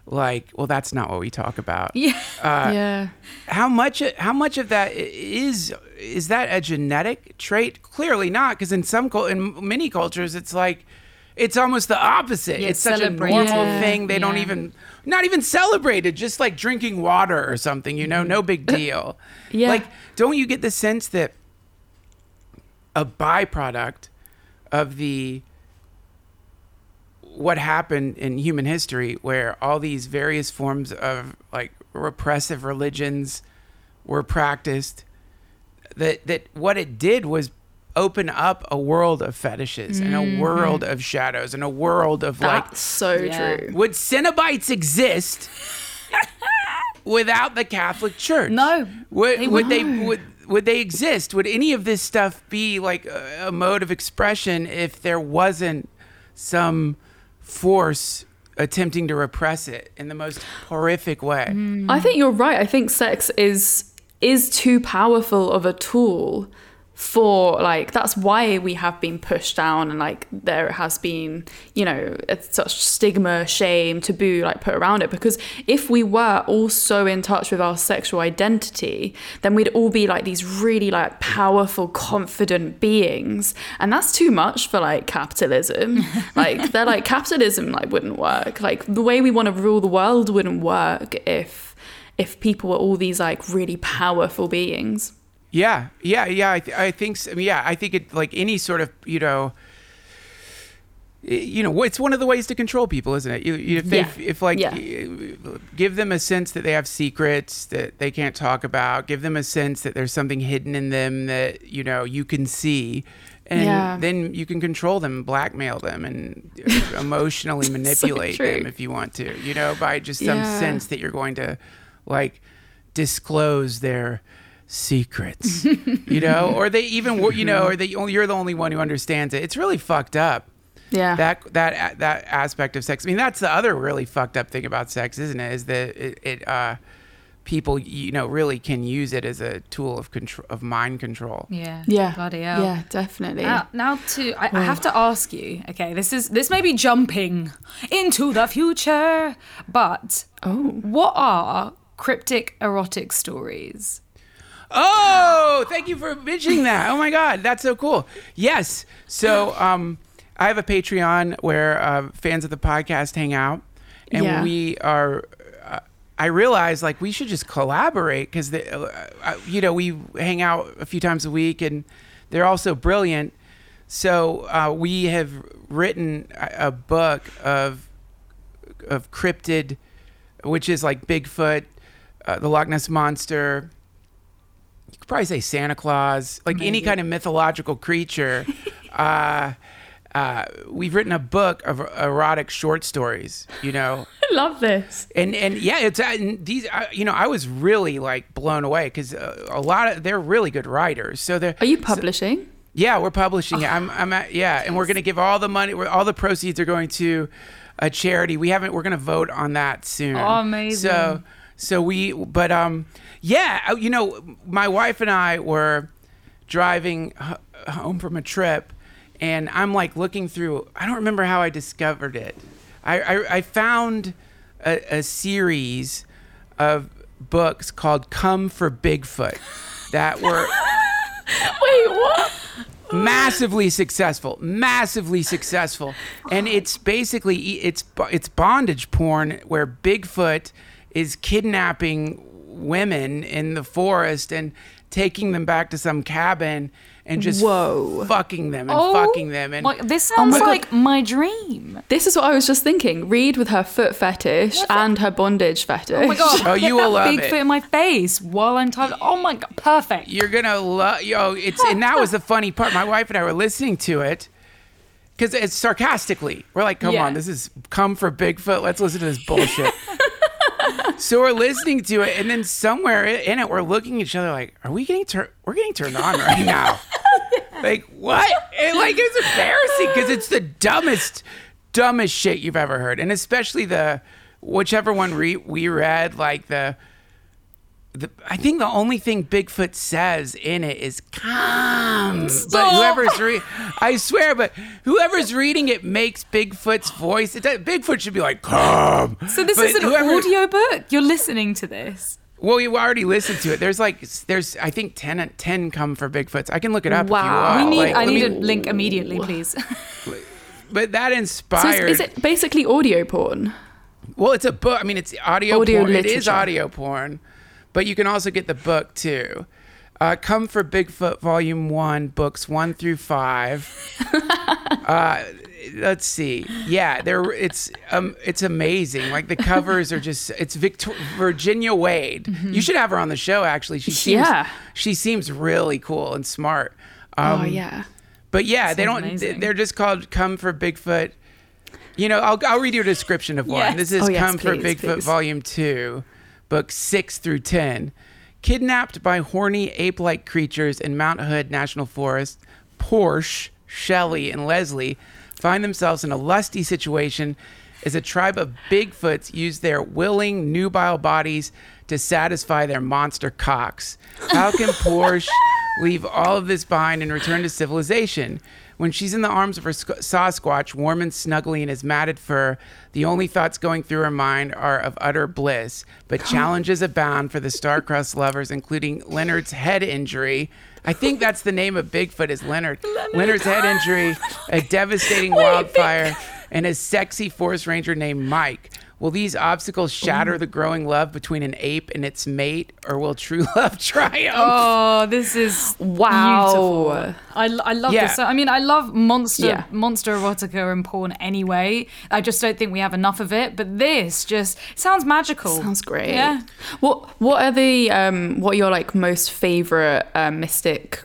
like 0.07 0.49
well 0.55 0.67
that's 0.67 0.93
not 0.93 1.09
what 1.09 1.19
we 1.19 1.29
talk 1.29 1.57
about. 1.57 1.91
Yeah. 1.95 2.11
Uh, 2.41 2.71
yeah. 2.73 3.07
how 3.47 3.67
much 3.67 4.03
how 4.17 4.33
much 4.33 4.57
of 4.57 4.69
that 4.69 4.91
is 4.93 5.73
is 5.97 6.27
that 6.27 6.47
a 6.51 6.61
genetic 6.61 7.37
trait? 7.37 7.81
Clearly 7.81 8.29
not 8.29 8.57
because 8.57 8.71
in 8.71 8.83
some 8.83 9.09
in 9.29 9.67
many 9.67 9.89
cultures 9.89 10.35
it's 10.35 10.53
like 10.53 10.85
it's 11.35 11.57
almost 11.57 11.87
the 11.89 11.99
opposite. 12.01 12.61
Yeah, 12.61 12.69
it's 12.69 12.79
such 12.79 13.01
a 13.01 13.09
normal 13.09 13.43
Yeah. 13.43 13.81
thing. 13.81 14.07
They 14.07 14.19
don't 14.19 14.37
even 14.37 14.73
not 15.05 15.25
even 15.25 15.41
celebrated 15.41 16.15
just 16.15 16.39
like 16.39 16.55
drinking 16.55 17.01
water 17.01 17.49
or 17.51 17.57
something 17.57 17.97
you 17.97 18.07
know 18.07 18.23
no 18.23 18.41
big 18.41 18.65
deal. 18.77 19.17
Yeah. 19.51 19.69
like 19.69 19.85
don't 20.15 20.37
you 20.37 20.45
get 20.45 20.61
the 20.61 20.71
sense 20.71 21.07
that 21.09 21.33
a 22.95 23.05
byproduct 23.05 24.09
of 24.71 24.97
the 24.97 25.41
what 27.35 27.57
happened 27.57 28.17
in 28.17 28.37
human 28.37 28.65
history 28.65 29.13
where 29.21 29.55
all 29.63 29.79
these 29.79 30.07
various 30.07 30.49
forms 30.49 30.91
of 30.91 31.35
like 31.51 31.71
repressive 31.93 32.63
religions 32.63 33.41
were 34.05 34.23
practiced 34.23 35.03
that 35.95 36.25
that 36.27 36.47
what 36.53 36.77
it 36.77 36.97
did 36.97 37.25
was 37.25 37.51
open 37.95 38.29
up 38.29 38.65
a 38.69 38.77
world 38.77 39.21
of 39.21 39.35
fetishes 39.35 39.99
and 39.99 40.13
a 40.13 40.17
mm-hmm. 40.17 40.39
world 40.39 40.83
of 40.83 41.01
shadows 41.03 41.53
and 41.53 41.63
a 41.63 41.69
world 41.69 42.23
of 42.23 42.41
like 42.41 42.75
so 42.75 43.13
Yeah. 43.15 43.57
true. 43.57 43.69
would 43.73 43.91
Cenobites 43.91 44.69
exist 44.69 45.49
without 47.05 47.55
the 47.55 47.63
Catholic 47.63 48.17
Church? 48.17 48.51
No, 48.51 48.87
Would, 49.11 49.39
they 49.39 49.47
would 49.47 49.69
they 49.69 49.83
wouldn't. 49.83 50.05
would 50.07 50.21
would 50.47 50.65
they 50.65 50.79
exist? 50.79 51.33
Would 51.33 51.47
any 51.47 51.73
of 51.73 51.85
this 51.85 52.01
stuff 52.01 52.43
be 52.49 52.79
like 52.79 53.05
a, 53.05 53.47
a 53.47 53.51
mode 53.51 53.81
of 53.81 53.89
expression 53.91 54.67
if 54.67 55.01
there 55.01 55.19
wasn't 55.19 55.89
some 56.35 56.97
force 57.45 58.25
attempting 58.57 59.07
to 59.07 59.15
repress 59.15 59.67
it 59.67 59.91
in 59.95 60.07
the 60.09 60.15
most 60.15 60.43
horrific 60.67 61.21
way? 61.21 61.47
Mm. 61.49 61.89
I 61.89 61.99
think 61.99 62.17
you're 62.17 62.31
right. 62.31 62.59
I 62.59 62.65
think 62.65 62.89
sex 62.89 63.29
is 63.37 63.91
is 64.21 64.49
too 64.49 64.79
powerful 64.79 65.51
of 65.51 65.65
a 65.65 65.73
tool 65.73 66.49
for 66.95 67.61
like 67.61 67.91
that's 67.91 68.15
why 68.15 68.57
we 68.57 68.73
have 68.73 68.99
been 69.01 69.19
pushed 69.19 69.57
down 69.57 69.89
and 69.89 69.99
like 69.99 70.27
there 70.31 70.71
has 70.71 70.97
been 70.97 71.43
you 71.73 71.83
know 71.83 72.15
it's 72.29 72.55
such 72.55 72.81
stigma 72.81 73.45
shame 73.45 73.99
taboo 73.99 74.41
like 74.43 74.61
put 74.61 74.73
around 74.73 75.03
it. 75.03 75.11
Because 75.11 75.37
if 75.67 75.89
we 75.89 76.03
were 76.03 76.43
all 76.47 76.69
so 76.69 77.05
in 77.05 77.21
touch 77.21 77.51
with 77.51 77.59
our 77.59 77.75
sexual 77.75 78.21
identity 78.21 79.13
then 79.41 79.55
we'd 79.55 79.67
all 79.69 79.89
be 79.89 80.07
like 80.07 80.23
these 80.23 80.45
really 80.45 80.89
like 80.89 81.19
powerful 81.19 81.89
confident 81.89 82.79
beings. 82.79 83.53
And 83.79 83.91
that's 83.91 84.13
too 84.13 84.31
much 84.31 84.67
for 84.67 84.79
like 84.79 85.05
capitalism. 85.05 86.03
Like 86.35 86.71
they're 86.71 86.85
like 86.85 87.05
capitalism 87.05 87.71
like 87.71 87.91
wouldn't 87.91 88.17
work. 88.17 88.59
Like 88.59 88.85
the 88.85 89.01
way 89.01 89.21
we 89.21 89.31
want 89.31 89.47
to 89.47 89.51
rule 89.51 89.79
the 89.79 89.87
world 89.87 90.29
wouldn't 90.29 90.61
work 90.61 91.15
if 91.27 91.75
if 92.17 92.39
people 92.39 92.69
were 92.69 92.77
all 92.77 92.95
these 92.95 93.19
like 93.19 93.47
really 93.49 93.77
powerful 93.77 94.47
beings. 94.47 95.13
Yeah, 95.55 95.87
yeah, 96.01 96.25
yeah. 96.25 96.51
I, 96.51 96.59
th- 96.59 96.77
I 96.77 96.91
think, 96.91 97.15
so. 97.17 97.31
yeah, 97.39 97.61
I 97.65 97.75
think 97.75 97.93
it 97.93 98.13
like 98.13 98.31
any 98.33 98.57
sort 98.57 98.81
of 98.81 98.89
you 99.05 99.19
know, 99.19 99.53
eh, 101.25 101.35
you 101.35 101.63
know, 101.63 101.83
it's 101.83 101.99
one 101.99 102.11
of 102.13 102.19
the 102.19 102.25
ways 102.25 102.45
to 102.47 102.55
control 102.55 102.87
people, 102.87 103.15
isn't 103.15 103.31
it? 103.31 103.45
You, 103.45 103.55
you 103.55 103.77
if, 103.77 103.85
they, 103.85 103.99
Yeah. 103.99 104.11
if 104.19 104.41
like, 104.41 104.59
Yeah. 104.59 104.75
Eh, 104.75 105.07
give 105.75 105.95
them 105.95 106.11
a 106.11 106.19
sense 106.19 106.51
that 106.51 106.63
they 106.63 106.73
have 106.73 106.87
secrets 106.87 107.65
that 107.67 107.99
they 107.99 108.11
can't 108.11 108.35
talk 108.35 108.63
about. 108.65 109.07
Give 109.07 109.21
them 109.21 109.37
a 109.37 109.43
sense 109.43 109.81
that 109.83 109.93
there's 109.93 110.11
something 110.11 110.41
hidden 110.41 110.75
in 110.75 110.89
them 110.89 111.27
that 111.27 111.61
you 111.67 111.83
know 111.85 112.03
you 112.03 112.25
can 112.25 112.45
see, 112.45 113.05
and 113.47 113.63
Yeah. 113.63 113.97
then 113.97 114.33
you 114.33 114.45
can 114.45 114.59
control 114.59 114.99
them, 114.99 115.23
blackmail 115.23 115.79
them, 115.79 116.03
and 116.03 116.51
uh, 116.67 116.97
emotionally 116.99 117.69
manipulate 117.69 118.35
true. 118.35 118.51
them 118.57 118.65
if 118.65 118.79
you 118.81 118.91
want 118.91 119.13
to. 119.15 119.39
You 119.39 119.53
know, 119.53 119.73
by 119.79 119.99
just 119.99 120.19
some 120.23 120.43
sense 120.43 120.87
that 120.87 120.99
you're 120.99 121.11
going 121.11 121.35
to 121.35 121.57
like 122.05 122.41
disclose 122.93 123.79
their 123.79 124.21
secrets. 124.67 125.65
you 125.65 126.19
know, 126.19 126.53
or 126.55 126.69
they 126.69 126.81
even 126.81 127.21
you 127.33 127.45
know, 127.45 127.65
or 127.65 127.75
they 127.75 127.85
you're 127.85 128.27
the 128.27 128.33
only 128.33 128.53
one 128.53 128.71
who 128.71 128.79
understands 128.79 129.33
it. 129.33 129.43
It's 129.43 129.57
really 129.57 129.77
fucked 129.77 130.15
up 130.15 130.47
Yeah. 130.91 131.15
that 131.15 131.53
that 131.53 131.99
that 131.99 132.25
aspect 132.25 132.75
of 132.75 132.83
sex. 132.83 133.05
I 133.05 133.07
mean, 133.07 133.17
that's 133.17 133.39
the 133.39 133.51
other 133.51 133.75
really 133.75 134.05
fucked 134.05 134.37
up 134.37 134.49
thing 134.49 134.65
about 134.65 134.89
sex, 134.89 135.19
isn't 135.19 135.39
it? 135.39 135.53
Is 135.53 135.65
that 135.65 135.95
it, 135.97 136.19
it 136.23 136.47
uh, 136.47 136.75
people 137.43 137.77
you 137.77 138.11
know 138.11 138.25
really 138.25 138.57
can 138.57 138.83
use 138.83 139.13
it 139.13 139.23
as 139.23 139.39
a 139.39 139.59
tool 139.69 139.97
of 139.97 140.11
control 140.11 140.45
of 140.49 140.61
mind 140.61 140.99
control. 140.99 141.47
Yeah. 141.49 141.83
yeah. 141.87 142.13
Bloody 142.15 142.41
hell. 142.41 142.63
Yeah, 142.63 142.83
definitely. 142.89 143.43
Now, 143.43 143.69
now 143.71 143.99
to 144.09 144.33
I, 144.33 144.49
I 144.51 144.63
have 144.63 144.81
to 144.81 144.97
ask 144.97 145.31
you. 145.31 145.61
Okay, 145.69 145.93
this 145.93 146.11
is 146.11 146.29
this 146.29 146.49
may 146.49 146.61
be 146.61 146.73
jumping 146.73 147.51
into 147.91 148.33
the 148.33 148.47
future, 148.47 149.35
but 149.67 150.25
oh. 150.43 150.63
what 150.81 151.13
are 151.15 151.73
cryptic 151.97 152.55
erotic 152.59 153.13
stories? 153.13 154.01
Oh, 154.71 155.65
thank 155.69 155.87
you 155.87 155.95
for 155.95 156.15
mentioning 156.15 156.63
that. 156.63 156.89
Oh 156.89 156.97
my 156.97 157.09
God, 157.09 157.43
that's 157.43 157.61
so 157.61 157.75
cool. 157.75 158.07
Yes. 158.35 158.85
So 159.07 159.53
um, 159.57 159.97
I 160.37 160.47
have 160.47 160.57
a 160.57 160.63
Patreon 160.63 161.41
where 161.41 161.81
uh, 161.81 162.09
fans 162.13 162.43
of 162.43 162.49
the 162.49 162.57
podcast 162.57 163.15
hang 163.15 163.33
out, 163.33 163.61
and 164.11 164.23
Yeah. 164.25 164.43
we 164.43 164.77
are. 164.79 165.23
Uh, 165.63 165.79
I 166.17 166.25
realize 166.27 166.81
like 166.83 166.99
we 167.01 167.11
should 167.11 167.27
just 167.27 167.47
collaborate 167.47 168.31
because 168.31 168.53
uh, 168.53 169.09
uh, 169.23 169.35
you 169.45 169.61
know 169.61 169.73
we 169.73 169.97
hang 170.17 170.41
out 170.41 170.73
a 170.79 170.85
few 170.85 170.99
times 170.99 171.25
a 171.25 171.31
week, 171.31 171.61
and 171.61 171.83
they're 172.29 172.45
also 172.45 172.73
brilliant. 172.75 173.33
So 173.87 174.47
uh, 174.49 174.73
we 174.75 175.05
have 175.05 175.31
written 175.69 176.27
a, 176.35 176.67
a 176.67 176.71
book 176.71 177.21
of 177.43 177.87
of 178.89 179.11
cryptid, 179.11 179.77
which 180.43 180.69
is 180.69 180.83
like 180.83 181.05
Bigfoot, 181.07 181.65
uh, 182.25 182.39
the 182.39 182.49
Loch 182.49 182.67
Ness 182.67 182.89
monster. 182.89 183.69
Probably 185.07 185.25
say 185.25 185.39
Santa 185.39 185.75
Claus, 185.75 186.41
like 186.45 186.61
any 186.61 186.81
kind 186.81 186.99
of 186.99 187.05
mythological 187.05 187.75
creature. 187.75 188.45
uh, 188.93 189.53
uh, 190.15 190.45
we've 190.69 190.95
written 190.95 191.11
a 191.11 191.19
book 191.19 191.61
of 191.67 191.81
erotic 191.81 192.49
short 192.49 192.85
stories, 192.85 193.47
you 193.61 193.71
know, 193.73 194.07
I 194.23 194.27
love 194.33 194.61
this. 194.61 195.07
and 195.13 195.35
and 195.35 195.57
yeah, 195.57 195.79
it's 195.79 195.99
uh, 195.99 196.03
and 196.17 196.43
these. 196.45 196.65
Uh, 196.71 196.85
you 196.93 197.03
know, 197.03 197.11
I 197.11 197.27
was 197.27 197.47
really 197.49 197.99
like 197.99 198.33
blown 198.33 198.63
away 198.63 198.85
because 198.85 199.13
uh, 199.13 199.45
a 199.51 199.59
lot 199.59 199.91
of 199.91 200.03
they're 200.03 200.19
really 200.19 200.51
good 200.51 200.65
writers. 200.67 201.19
So 201.19 201.37
they're 201.37 201.55
Are 201.59 201.65
you 201.65 201.77
publishing? 201.77 202.49
yeah, 202.73 202.97
we're 202.97 203.11
publishing 203.11 203.61
it. 203.61 203.71
I'm, 203.71 203.89
I'm 203.89 204.13
at, 204.13 204.33
yeah, 204.33 204.63
and 204.65 204.75
we're 204.75 204.85
gonna 204.85 205.01
give 205.01 205.19
all 205.19 205.37
the 205.37 205.49
money. 205.49 205.73
All 205.73 206.05
the 206.05 206.13
proceeds 206.13 206.59
are 206.61 206.65
going 206.65 206.87
to 206.89 207.27
a 207.77 207.89
charity. 207.89 208.37
We 208.37 208.49
haven't. 208.49 208.71
We're 208.71 208.83
gonna 208.83 208.95
vote 208.97 209.29
on 209.29 209.53
that 209.53 209.83
soon. 209.85 210.15
Oh, 210.15 210.39
amazing. 210.39 210.89
So, 210.89 211.23
so 211.57 211.81
we, 211.81 212.11
but 212.13 212.51
um, 212.51 212.85
yeah, 213.21 213.61
uh, 213.69 213.75
you 213.75 213.89
know, 213.89 214.37
my 214.45 214.67
wife 214.67 215.01
and 215.01 215.09
I 215.09 215.39
were 215.39 215.89
driving 216.47 217.13
h- 217.21 217.37
home 217.73 217.99
from 217.99 218.17
a 218.17 218.21
trip, 218.21 218.73
and 219.21 219.49
I'm 219.49 219.73
like 219.73 219.95
looking 219.95 220.27
through. 220.27 220.67
I 220.75 220.85
don't 220.85 220.95
remember 220.95 221.23
how 221.23 221.41
I 221.41 221.49
discovered 221.49 222.15
it. 222.15 222.35
I 222.83 222.99
I, 223.01 223.35
I 223.37 223.41
found 223.41 224.13
a, 224.65 224.97
a 224.97 225.03
series 225.03 226.05
of 226.59 226.89
books 227.19 227.71
called 227.71 228.09
"Cum 228.09 228.49
for 228.49 228.69
Bigfoot" 228.69 229.37
that 229.91 230.21
were 230.21 230.45
Wait, 231.61 231.89
what? 231.89 232.31
massively 232.93 233.69
successful 233.69 234.37
massively 234.39 235.23
successful 235.23 235.95
and 236.31 236.47
it's 236.47 236.77
basically 236.77 237.35
it's 237.61 237.83
it's 238.11 238.29
bondage 238.29 238.91
porn 238.91 239.41
where 239.45 239.65
bigfoot 239.65 240.51
is 240.95 241.15
kidnapping 241.15 242.23
women 242.47 243.23
in 243.23 243.53
the 243.53 243.63
forest 243.63 244.31
and 244.33 244.51
taking 244.89 245.33
them 245.33 245.43
back 245.45 245.69
to 245.71 245.77
some 245.77 246.01
cabin 246.01 246.71
and 247.05 247.21
just 247.21 247.43
Whoa. 247.43 248.05
fucking 248.07 248.51
them 248.51 248.69
and 248.69 248.79
Oh, 248.81 248.93
fucking 248.93 249.29
them 249.29 249.53
and 249.53 249.63
my- 249.65 249.77
this 249.83 250.09
oh 250.13 250.15
sounds 250.15 250.31
my 250.31 250.39
God. 250.39 250.47
like 250.47 250.71
my 250.71 251.01
dream. 251.01 251.81
This 251.89 252.07
is 252.07 252.15
what 252.15 252.23
I 252.25 252.33
was 252.33 252.47
just 252.47 252.63
thinking. 252.63 253.09
Read 253.09 253.35
with 253.37 253.49
her 253.49 253.63
foot 253.63 253.93
fetish 253.95 254.57
and 254.69 254.97
her 254.99 255.11
bondage 255.11 255.65
fetish. 255.65 255.95
Oh 255.95 256.07
my 256.07 256.15
god! 256.15 256.41
Oh, 256.47 256.53
you 256.53 256.75
will 256.77 256.91
love 256.91 257.09
Big 257.11 257.19
it. 257.19 257.29
foot 257.29 257.41
in 257.41 257.47
my 257.47 257.59
face 257.59 258.21
while 258.21 258.55
I'm 258.57 258.71
typing. 258.71 258.97
Oh 259.01 259.17
my 259.17 259.35
god! 259.35 259.53
Perfect. 259.57 260.07
you're 260.07 260.29
gonna 260.29 260.57
love 260.59 261.03
yo 261.03 261.33
it's 261.33 261.61
and 261.65 261.83
that 261.83 261.99
was 261.99 262.11
the 262.11 262.19
funny 262.21 262.51
part 262.51 262.73
my 262.73 262.85
wife 262.85 263.09
and 263.09 263.17
i 263.17 263.23
were 263.23 263.33
listening 263.33 263.75
to 263.77 263.99
it 264.01 264.29
because 265.17 265.33
it's 265.33 265.53
sarcastically 265.53 266.45
we're 266.53 266.63
like 266.63 266.79
come 266.79 266.93
Yeah. 266.93 267.05
on 267.05 267.13
this 267.13 267.27
is 267.27 267.49
come 267.69 267.95
for 267.95 268.09
bigfoot 268.11 268.61
let's 268.61 268.79
listen 268.81 268.99
to 269.01 269.05
this 269.05 269.23
bullshit 269.25 269.73
so 270.97 271.19
we're 271.21 271.31
listening 271.31 271.81
to 271.83 272.01
it 272.01 272.17
and 272.19 272.29
then 272.29 272.43
somewhere 272.43 273.05
in 273.05 273.39
it 273.39 273.49
we're 273.49 273.61
looking 273.61 274.01
at 274.01 274.07
each 274.07 274.15
other 274.15 274.31
like 274.31 274.55
are 274.63 274.71
we 274.71 274.85
getting 274.85 275.05
turned 275.05 275.29
we're 275.45 275.53
getting 275.53 275.73
turned 275.73 275.95
on 275.97 276.17
right 276.19 276.45
now. 276.45 276.79
Like 277.63 277.85
what? 277.85 278.29
And 278.61 278.77
like 278.77 278.95
it's 278.97 279.15
embarrassing 279.31 279.87
because 279.95 280.09
it's 280.09 280.27
the 280.27 280.41
dumbest 280.41 281.23
dumbest 281.73 282.13
shit 282.13 282.39
you've 282.39 282.55
ever 282.55 282.77
heard 282.77 282.99
and 282.99 283.11
especially 283.11 283.65
the 283.65 284.01
whichever 284.41 284.93
one 284.93 285.13
re- 285.15 285.37
we 285.37 285.67
read 285.67 286.15
like 286.15 286.47
the 286.47 286.77
the, 287.95 288.09
I 288.29 288.37
think 288.37 288.59
the 288.59 288.67
only 288.67 288.97
thing 288.97 289.23
Bigfoot 289.23 289.75
says 289.75 290.35
in 290.35 290.63
it 290.63 290.77
is 290.77 291.01
"come." 291.11 292.27
But 292.51 292.69
whoever's 292.75 293.19
re- 293.19 293.41
I 293.79 293.97
swear, 293.97 294.35
but 294.35 294.51
whoever's 294.83 295.33
reading 295.33 295.67
it 295.69 295.83
makes 295.83 296.23
Bigfoot's 296.25 296.91
voice. 296.91 297.35
It 297.35 297.43
does, 297.43 297.59
Bigfoot 297.59 297.99
should 298.01 298.13
be 298.13 298.21
like 298.21 298.41
"come." 298.41 299.17
So 299.29 299.43
this 299.43 299.57
But 299.57 299.65
is 299.67 299.75
an 299.75 299.81
whoever- 299.83 300.11
audio 300.15 300.47
book. 300.47 300.85
You're 300.89 301.01
listening 301.01 301.53
to 301.55 301.67
this. 301.67 302.19
Well, 302.37 302.59
you 302.59 302.77
already 302.77 303.05
listened 303.05 303.39
to 303.41 303.53
it. 303.53 303.59
There's 303.59 303.79
like 303.79 304.01
there's 304.27 304.55
I 304.57 304.69
think 304.69 304.93
10, 304.95 305.31
10 305.37 305.71
come 305.71 305.95
for 305.95 306.09
Bigfoots. 306.09 306.49
I 306.51 306.59
can 306.59 306.73
look 306.73 306.85
it 306.85 306.93
up. 306.93 307.07
Wow. 307.07 307.21
If 307.21 307.25
you 307.25 307.35
want. 307.35 307.69
We 307.69 307.69
need. 307.77 307.93
Like, 307.93 307.95
I 307.95 308.05
need 308.05 308.13
me- 308.31 308.37
a 308.37 308.39
link 308.41 308.67
immediately, 308.67 309.19
please. 309.19 309.55
But 310.71 310.91
that 310.93 311.11
So 311.11 311.17
inspired. 311.17 311.89
is, 311.89 311.99
is 311.99 312.07
it 312.07 312.21
basically 312.21 312.65
audio 312.65 313.05
porn? 313.05 313.53
Well, 314.17 314.33
it's 314.33 314.45
a 314.45 314.51
book. 314.51 314.79
I 314.79 314.83
mean, 314.83 314.97
it's 314.97 315.13
audio, 315.25 315.61
Audio 315.61 315.81
porn. 315.81 315.95
It 315.95 316.05
is 316.05 316.27
audio 316.27 316.67
porn, 316.67 317.19
but 317.75 317.85
you 317.85 317.93
can 317.93 318.07
also 318.07 318.31
get 318.31 318.47
the 318.47 318.53
book 318.55 318.95
too. 318.95 319.45
Uh, 320.01 320.15
Cum 320.15 320.47
for 320.47 320.63
Bigfoot, 320.63 321.19
Volume 321.21 321.69
One, 321.69 322.07
books 322.07 322.49
one 322.49 322.73
through 322.73 322.97
five. 322.97 323.61
uh, 324.87 325.23
let's 325.75 326.05
see. 326.05 326.45
Yeah, 326.67 327.01
there. 327.01 327.31
It's 327.31 327.71
um, 327.91 328.15
it's 328.25 328.41
amazing. 328.41 329.09
Like 329.11 329.27
the 329.27 329.35
covers 329.35 329.91
are 329.91 329.99
just. 329.99 330.31
It's 330.31 330.55
Victor- 330.55 330.95
Virginia 331.17 331.73
Wade. 331.73 332.27
You 332.43 332.61
should 332.61 332.75
have 332.75 332.89
her 332.89 332.97
on 332.97 333.09
the 333.09 333.15
show. 333.15 333.43
Actually, 333.43 333.79
she 333.79 333.91
seems, 333.91 334.27
Yeah. 334.27 334.49
She 334.73 334.93
seems 334.93 335.31
really 335.31 335.79
cool 335.79 336.13
and 336.13 336.25
smart. 336.25 336.73
Um, 337.17 337.41
oh 337.41 337.45
yeah. 337.45 337.83
but 338.31 338.43
yeah, 338.45 338.73
they 338.73 338.83
don't. 338.85 339.03
Amazing. 339.03 339.39
They're 339.39 339.53
just 339.53 339.75
called 339.75 340.11
"Cum 340.11 340.35
for 340.37 340.51
Bigfoot." 340.51 341.11
You 341.95 342.09
know, 342.09 342.19
I'll 342.19 342.39
I'll 342.45 342.59
read 342.59 342.73
you 342.73 342.81
a 342.81 342.83
description 342.83 343.39
of 343.39 343.47
one. 343.47 343.59
Yes. 343.59 343.75
This 343.77 343.91
is 343.93 344.03
Oh, 344.03 344.09
yes, 344.09 344.19
"Cum 344.19 344.37
for 344.37 344.55
Bigfoot" 344.57 344.95
please. 344.95 345.05
Volume 345.05 345.41
Two, 345.41 346.03
Book 346.49 346.71
Six 346.71 347.17
through 347.17 347.39
Ten. 347.39 347.91
Kidnapped 348.41 349.01
by 349.01 349.19
horny 349.19 349.69
ape-like 349.71 350.25
creatures 350.25 350.79
in 350.79 350.97
Mount 350.97 351.21
Hood 351.21 351.49
National 351.49 351.85
Forest, 351.85 352.39
Porsche, 352.77 353.49
Shelley, 353.65 354.31
and 354.31 354.45
Leslie 354.45 354.97
find 355.35 355.63
themselves 355.63 356.03
in 356.03 356.11
a 356.11 356.17
lusty 356.17 356.61
situation 356.63 357.35
as 357.83 357.95
a 357.95 358.01
tribe 358.01 358.37
of 358.37 358.55
Bigfoots 358.69 359.33
use 359.33 359.59
their 359.59 359.81
willing, 359.81 360.51
nubile 360.51 360.97
bodies 360.97 361.51
to 361.87 361.99
satisfy 361.99 362.65
their 362.65 362.81
monster 362.81 363.29
cocks. 363.29 363.97
How 364.29 364.51
can 364.51 364.69
Porsche 364.83 365.29
leave 365.81 366.05
all 366.05 366.37
of 366.37 366.47
this 366.47 366.65
behind 366.65 367.03
and 367.03 367.13
return 367.13 367.43
to 367.43 367.49
civilization? 367.49 368.41
When 368.77 368.91
she's 368.91 369.13
in 369.13 369.21
the 369.21 369.29
arms 369.29 369.57
of 369.57 369.63
her 369.63 369.71
squ- 369.71 369.99
Sasquatch, 369.99 370.75
warm 370.75 371.01
and 371.01 371.11
snuggly 371.11 371.61
in 371.61 371.69
his 371.69 371.83
matted 371.83 372.19
fur, 372.19 372.57
the 372.91 373.05
only 373.05 373.27
thoughts 373.27 373.57
going 373.57 373.83
through 373.83 374.01
her 374.01 374.11
mind 374.11 374.53
are 374.53 374.77
of 374.77 374.97
utter 374.99 375.27
bliss. 375.27 375.85
But 376.07 376.25
challenges 376.25 376.81
abound 376.81 377.31
for 377.31 377.39
the 377.39 377.49
star-crossed 377.51 378.15
lovers, 378.15 378.51
including 378.51 379.03
Leonard's 379.07 379.51
head 379.51 379.81
injury. 379.83 380.49
I 380.83 380.93
think 380.93 381.19
that's 381.19 381.41
the 381.41 381.51
name 381.51 381.77
of 381.77 381.87
Bigfoot 381.87 382.29
is 382.29 382.43
Leonard. 382.43 382.79
Leonard's 383.13 383.43
head 383.43 383.65
injury, 383.65 384.15
a 384.49 384.61
devastating 384.69 385.33
wildfire, 385.33 386.15
and 386.51 386.65
a 386.65 386.75
sexy 386.75 387.29
forest 387.29 387.65
ranger 387.65 387.95
named 387.95 388.21
Mike. 388.27 388.69
Will 388.99 389.11
these 389.11 389.35
obstacles 389.35 389.91
shatter 389.91 390.37
the 390.37 390.47
growing 390.47 390.87
love 390.87 391.11
between 391.11 391.43
an 391.43 391.53
ape 391.57 391.91
and 391.93 392.05
its 392.05 392.25
mate, 392.25 392.71
or 392.87 392.97
will 392.97 393.13
true 393.13 393.45
love 393.55 393.77
triumph? 393.77 394.35
Oh, 394.37 395.05
this 395.07 395.35
is 395.35 395.75
Wow. 395.79 396.45
beautiful. 396.45 397.15
I, 397.35 397.45
I 397.69 397.73
love 397.73 397.93
Yeah. 397.93 398.05
this. 398.07 398.15
So, 398.15 398.23
I 398.23 398.33
mean, 398.33 398.47
I 398.47 398.59
love 398.59 398.93
monster 398.95 399.47
Yeah. 399.47 399.63
monster 399.69 400.15
erotica 400.17 400.71
and 400.71 400.85
porn 400.85 401.11
anyway. 401.13 401.87
I 402.09 402.21
just 402.21 402.41
don't 402.41 402.57
think 402.57 402.71
we 402.71 402.79
have 402.79 402.93
enough 402.93 403.19
of 403.19 403.33
it. 403.33 403.57
But 403.57 403.77
this 403.79 404.23
just 404.23 404.57
sounds 404.75 405.03
magical. 405.03 405.61
Sounds 405.61 405.81
great. 405.81 406.13
Yeah. 406.13 406.41
What 406.79 407.09
What 407.19 407.43
are 407.43 407.51
the 407.51 407.91
um 407.91 408.39
What 408.39 408.51
are 408.53 408.57
your 408.57 408.71
like 408.71 408.95
most 408.95 409.29
favorite 409.31 410.07
um, 410.15 410.39
mystic 410.39 411.03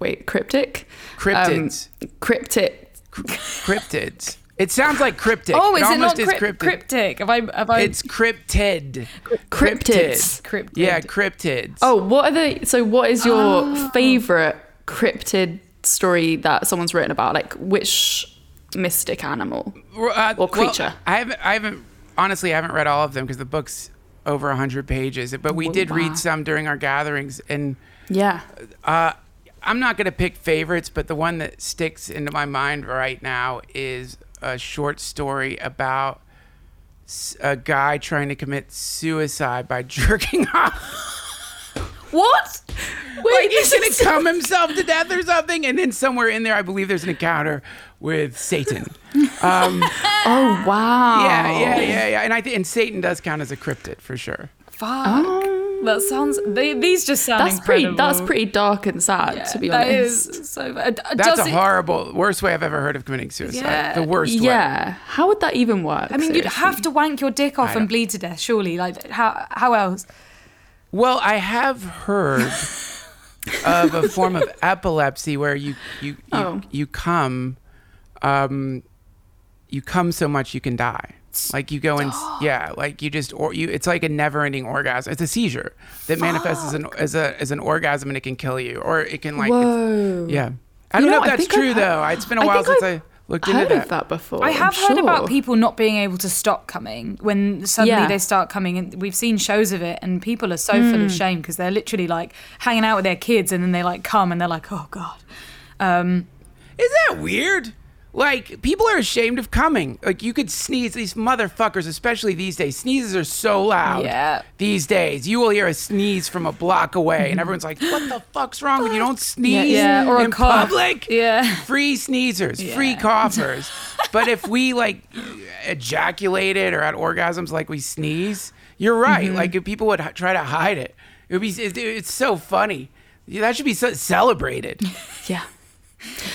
wait, 0.00 0.26
cryptic, 0.26 0.88
Cryptids. 1.18 1.88
um, 2.02 2.08
cryptic. 2.20 2.92
Cryptids. 3.12 4.36
It 4.58 4.72
sounds 4.72 4.98
like 4.98 5.16
cryptic. 5.16 5.54
Oh, 5.56 5.76
is 5.76 5.82
it, 5.82 5.84
almost 5.84 6.16
not 6.16 6.18
is 6.18 6.28
cryp- 6.28 6.38
cryptic. 6.38 6.58
cryptic? 6.58 7.18
Have 7.20 7.30
I? 7.30 7.56
Have 7.56 7.70
I? 7.70 7.80
It's 7.80 8.02
cryptid. 8.02 9.06
Cryptids. 9.50 10.42
Cryptid. 10.42 10.70
Yeah, 10.74 11.00
cryptids. 11.00 11.78
Oh, 11.80 12.02
what 12.02 12.32
are 12.32 12.34
the? 12.58 12.66
So, 12.66 12.82
what 12.84 13.10
is 13.10 13.24
your 13.24 13.74
favorite 13.90 14.56
cryptid 14.86 15.60
story 15.84 16.36
that 16.36 16.66
someone's 16.66 16.92
written 16.92 17.10
about? 17.12 17.34
Like, 17.34 17.52
which 17.54 18.36
mystic 18.74 19.22
animal? 19.22 19.72
Uh, 19.96 20.00
or 20.00 20.34
well, 20.36 20.48
creature. 20.48 20.94
I 21.06 21.18
haven't. 21.18 21.40
I 21.44 21.52
haven't. 21.54 21.84
Honestly, 22.16 22.52
I 22.52 22.56
haven't 22.56 22.72
read 22.72 22.88
all 22.88 23.04
of 23.04 23.14
them 23.14 23.24
because 23.24 23.36
the 23.38 23.44
book's 23.44 23.90
over 24.26 24.52
hundred 24.54 24.88
pages. 24.88 25.36
But 25.40 25.54
we 25.54 25.66
Whoa, 25.66 25.72
did 25.72 25.90
wow. 25.90 25.96
read 25.96 26.18
some 26.18 26.42
during 26.42 26.66
our 26.66 26.76
gatherings, 26.76 27.40
and 27.48 27.76
Yeah. 28.08 28.40
uh, 28.82 29.12
I'm 29.62 29.78
not 29.78 29.96
gonna 29.96 30.10
pick 30.12 30.36
favorites, 30.36 30.88
but 30.90 31.06
the 31.06 31.14
one 31.14 31.38
that 31.38 31.62
sticks 31.62 32.10
into 32.10 32.32
my 32.32 32.44
mind 32.44 32.86
right 32.86 33.22
now 33.22 33.60
is 33.72 34.18
a 34.42 34.58
short 34.58 35.00
story 35.00 35.56
about 35.58 36.20
a 37.40 37.56
guy 37.56 37.98
trying 37.98 38.28
to 38.28 38.34
commit 38.34 38.70
suicide 38.72 39.66
by 39.68 39.82
jerking 39.84 40.46
off. 40.48 40.94
What? 42.10 42.62
Wait, 43.22 43.32
like 43.34 43.50
he's 43.50 43.70
this 43.70 43.74
gonna 43.74 43.86
is- 43.86 44.00
cum 44.00 44.26
himself 44.26 44.74
to 44.74 44.82
death 44.82 45.10
or 45.12 45.22
something, 45.22 45.66
and 45.66 45.78
then 45.78 45.92
somewhere 45.92 46.28
in 46.28 46.42
there, 46.42 46.54
I 46.54 46.62
believe 46.62 46.88
there's 46.88 47.02
an 47.04 47.10
encounter 47.10 47.62
with 48.00 48.38
Satan. 48.38 48.86
Um, 49.42 49.82
Oh 50.30 50.62
wow. 50.66 51.24
yeah, 51.24 51.50
yeah, 51.60 51.80
yeah, 51.80 52.06
yeah, 52.08 52.20
and 52.22 52.32
I 52.34 52.40
think 52.40 52.56
and 52.56 52.66
Satan 52.66 53.00
does 53.00 53.20
count 53.20 53.40
as 53.42 53.50
a 53.50 53.56
cryptid 53.56 54.00
for 54.00 54.16
sure. 54.16 54.50
Fuck. 54.70 55.44
That 55.84 56.02
sounds. 56.02 56.38
They, 56.46 56.74
these 56.74 57.04
just 57.04 57.24
sound 57.24 57.46
That's 57.50 57.60
pretty. 57.60 57.94
That's 57.94 58.20
pretty 58.20 58.44
dark 58.46 58.86
and 58.86 59.02
sad, 59.02 59.46
to 59.52 59.58
be 59.58 59.68
That 59.68 59.86
honest. 59.86 60.28
is 60.30 60.50
so 60.50 60.72
bad. 60.74 61.00
Uh, 61.04 61.14
That's 61.14 61.28
does 61.28 61.38
a 61.40 61.48
it- 61.48 61.52
horrible, 61.52 62.12
worst 62.14 62.42
way 62.42 62.54
I've 62.54 62.62
ever 62.62 62.80
heard 62.80 62.96
of 62.96 63.04
committing 63.04 63.30
suicide. 63.30 63.60
Yeah. 63.62 63.92
The 63.94 64.02
worst 64.02 64.38
way. 64.40 64.46
Yeah. 64.46 64.92
How 65.06 65.28
would 65.28 65.40
that 65.40 65.54
even 65.54 65.82
work? 65.84 66.10
I 66.10 66.16
mean, 66.16 66.34
you'd 66.34 66.44
have 66.46 66.80
to 66.82 66.90
wank 66.90 67.20
your 67.20 67.30
dick 67.30 67.58
off 67.58 67.76
and 67.76 67.88
bleed 67.88 68.10
to 68.10 68.18
death, 68.18 68.40
surely. 68.40 68.76
Like, 68.78 69.08
how 69.10 69.46
how 69.50 69.72
else? 69.74 70.06
Well, 70.90 71.20
I 71.22 71.34
have 71.36 71.82
heard 71.84 72.42
of 73.66 73.94
a 73.94 74.08
form 74.08 74.36
of 74.36 74.44
epilepsy 74.62 75.36
where 75.36 75.54
you 75.54 75.74
you 76.00 76.12
you, 76.12 76.16
Oh. 76.32 76.60
you 76.70 76.86
come, 76.86 77.56
um, 78.22 78.82
you 79.68 79.82
come 79.82 80.12
so 80.12 80.28
much 80.28 80.54
you 80.54 80.60
can 80.60 80.76
die. 80.76 81.14
Like 81.52 81.70
you 81.70 81.80
go 81.80 81.98
in, 81.98 82.10
yeah, 82.40 82.72
like 82.76 83.02
you 83.02 83.10
just 83.10 83.32
or 83.32 83.52
you. 83.54 83.68
It's 83.68 83.86
like 83.86 84.02
a 84.04 84.08
never-ending 84.08 84.64
orgasm. 84.66 85.12
It's 85.12 85.22
a 85.22 85.26
seizure 85.26 85.74
that 86.06 86.18
manifests 86.20 86.64
as 86.66 86.74
an 86.74 86.86
as 86.98 87.14
a 87.14 87.40
as 87.40 87.50
an 87.50 87.58
orgasm 87.60 88.10
and 88.10 88.16
it 88.16 88.20
can 88.22 88.36
kill 88.36 88.58
you, 88.60 88.76
or 88.78 89.00
it 89.00 89.22
can 89.22 89.36
like, 89.38 89.50
Whoa. 89.50 90.26
yeah. 90.28 90.50
I 90.90 91.00
don't 91.00 91.10
know, 91.10 91.18
know, 91.18 91.24
if 91.24 91.30
that's 91.30 91.40
think 91.42 91.52
I've 91.52 91.58
true 91.58 91.74
heard- 91.74 91.76
though. 91.76 92.08
it's 92.08 92.24
been 92.24 92.38
a 92.38 92.46
while 92.46 92.62
think 92.64 92.78
since 92.78 92.82
I've 92.82 93.00
I 93.00 93.02
looked 93.28 93.46
heard 93.46 93.68
that. 93.68 93.82
of 93.82 93.88
that 93.90 94.08
before. 94.08 94.42
I 94.42 94.48
I'm 94.48 94.54
have 94.54 94.74
heard 94.74 94.96
about 94.98 95.28
people 95.28 95.54
not 95.54 95.76
being 95.76 95.96
able 95.96 96.16
to 96.16 96.30
stop 96.30 96.66
coming 96.66 97.18
when 97.20 97.66
suddenly 97.66 98.00
Yeah. 98.02 98.08
they 98.08 98.16
start 98.18 98.48
coming, 98.48 98.78
and 98.78 98.94
we've 99.02 99.14
seen 99.14 99.36
shows 99.36 99.70
of 99.72 99.82
it, 99.82 99.98
and 100.00 100.22
people 100.22 100.50
are 100.50 100.56
so 100.56 100.72
full 100.72 100.98
Hmm. 100.98 101.04
of 101.04 101.12
shame 101.12 101.38
because 101.42 101.56
they're 101.58 101.70
literally 101.70 102.06
like 102.06 102.32
hanging 102.60 102.84
out 102.86 102.96
with 102.96 103.04
their 103.04 103.16
kids, 103.16 103.52
and 103.52 103.62
then 103.62 103.72
they 103.72 103.82
like 103.82 104.02
come, 104.02 104.32
and 104.32 104.40
they're 104.40 104.48
like, 104.48 104.72
oh 104.72 104.86
god. 104.90 105.18
Um, 105.78 106.26
Is 106.78 106.90
that 107.08 107.18
weird? 107.20 107.74
Like 108.14 108.62
people 108.62 108.86
are 108.88 108.96
ashamed 108.96 109.38
of 109.38 109.50
coming. 109.50 109.98
Like 110.02 110.22
you 110.22 110.32
could 110.32 110.50
sneeze. 110.50 110.94
These 110.94 111.14
motherfuckers, 111.14 111.86
especially 111.86 112.34
these 112.34 112.56
days, 112.56 112.76
sneezes 112.76 113.14
are 113.14 113.22
so 113.24 113.64
loud. 113.66 114.04
Yeah. 114.04 114.42
These 114.56 114.86
days, 114.86 115.28
you 115.28 115.38
will 115.40 115.50
hear 115.50 115.66
a 115.66 115.74
sneeze 115.74 116.28
from 116.28 116.46
a 116.46 116.52
block 116.52 116.94
away, 116.94 117.30
and 117.30 117.38
everyone's 117.38 117.64
like, 117.64 117.80
"What 117.80 118.08
the 118.08 118.20
fuck's 118.32 118.62
wrong 118.62 118.82
with 118.82 118.92
you? 118.92 118.98
Don't 118.98 119.18
sneeze 119.34 119.72
yeah, 119.72 120.06
or 120.08 120.16
a 120.20 120.24
in 120.24 120.30
cough. 120.30 120.68
public." 120.68 121.06
Yeah. 121.10 121.54
Free 121.64 121.96
sneezers, 121.96 122.60
free 122.74 122.96
coughers. 122.96 123.70
but 124.12 124.26
if 124.26 124.48
we 124.48 124.72
like 124.72 125.02
ejaculated 125.66 126.72
or 126.74 126.82
had 126.82 126.94
orgasms 126.94 127.50
like 127.50 127.68
we 127.68 127.78
sneeze, 127.78 128.52
you're 128.78 128.96
right. 128.98 129.26
Mm-hmm. 129.28 129.36
Like 129.36 129.54
if 129.54 129.64
people 129.64 129.86
would 129.88 130.00
h- 130.00 130.14
try 130.14 130.32
to 130.32 130.38
hide 130.42 130.78
it, 130.78 130.94
it 131.28 131.34
would 131.34 131.42
be. 131.42 131.50
it- 131.50 131.76
it's 131.76 132.12
so 132.12 132.36
funny. 132.36 132.90
That 133.28 133.54
should 133.56 133.66
be 133.66 133.74
so 133.74 133.92
celebrated. 133.92 134.80
Yeah. 135.26 135.42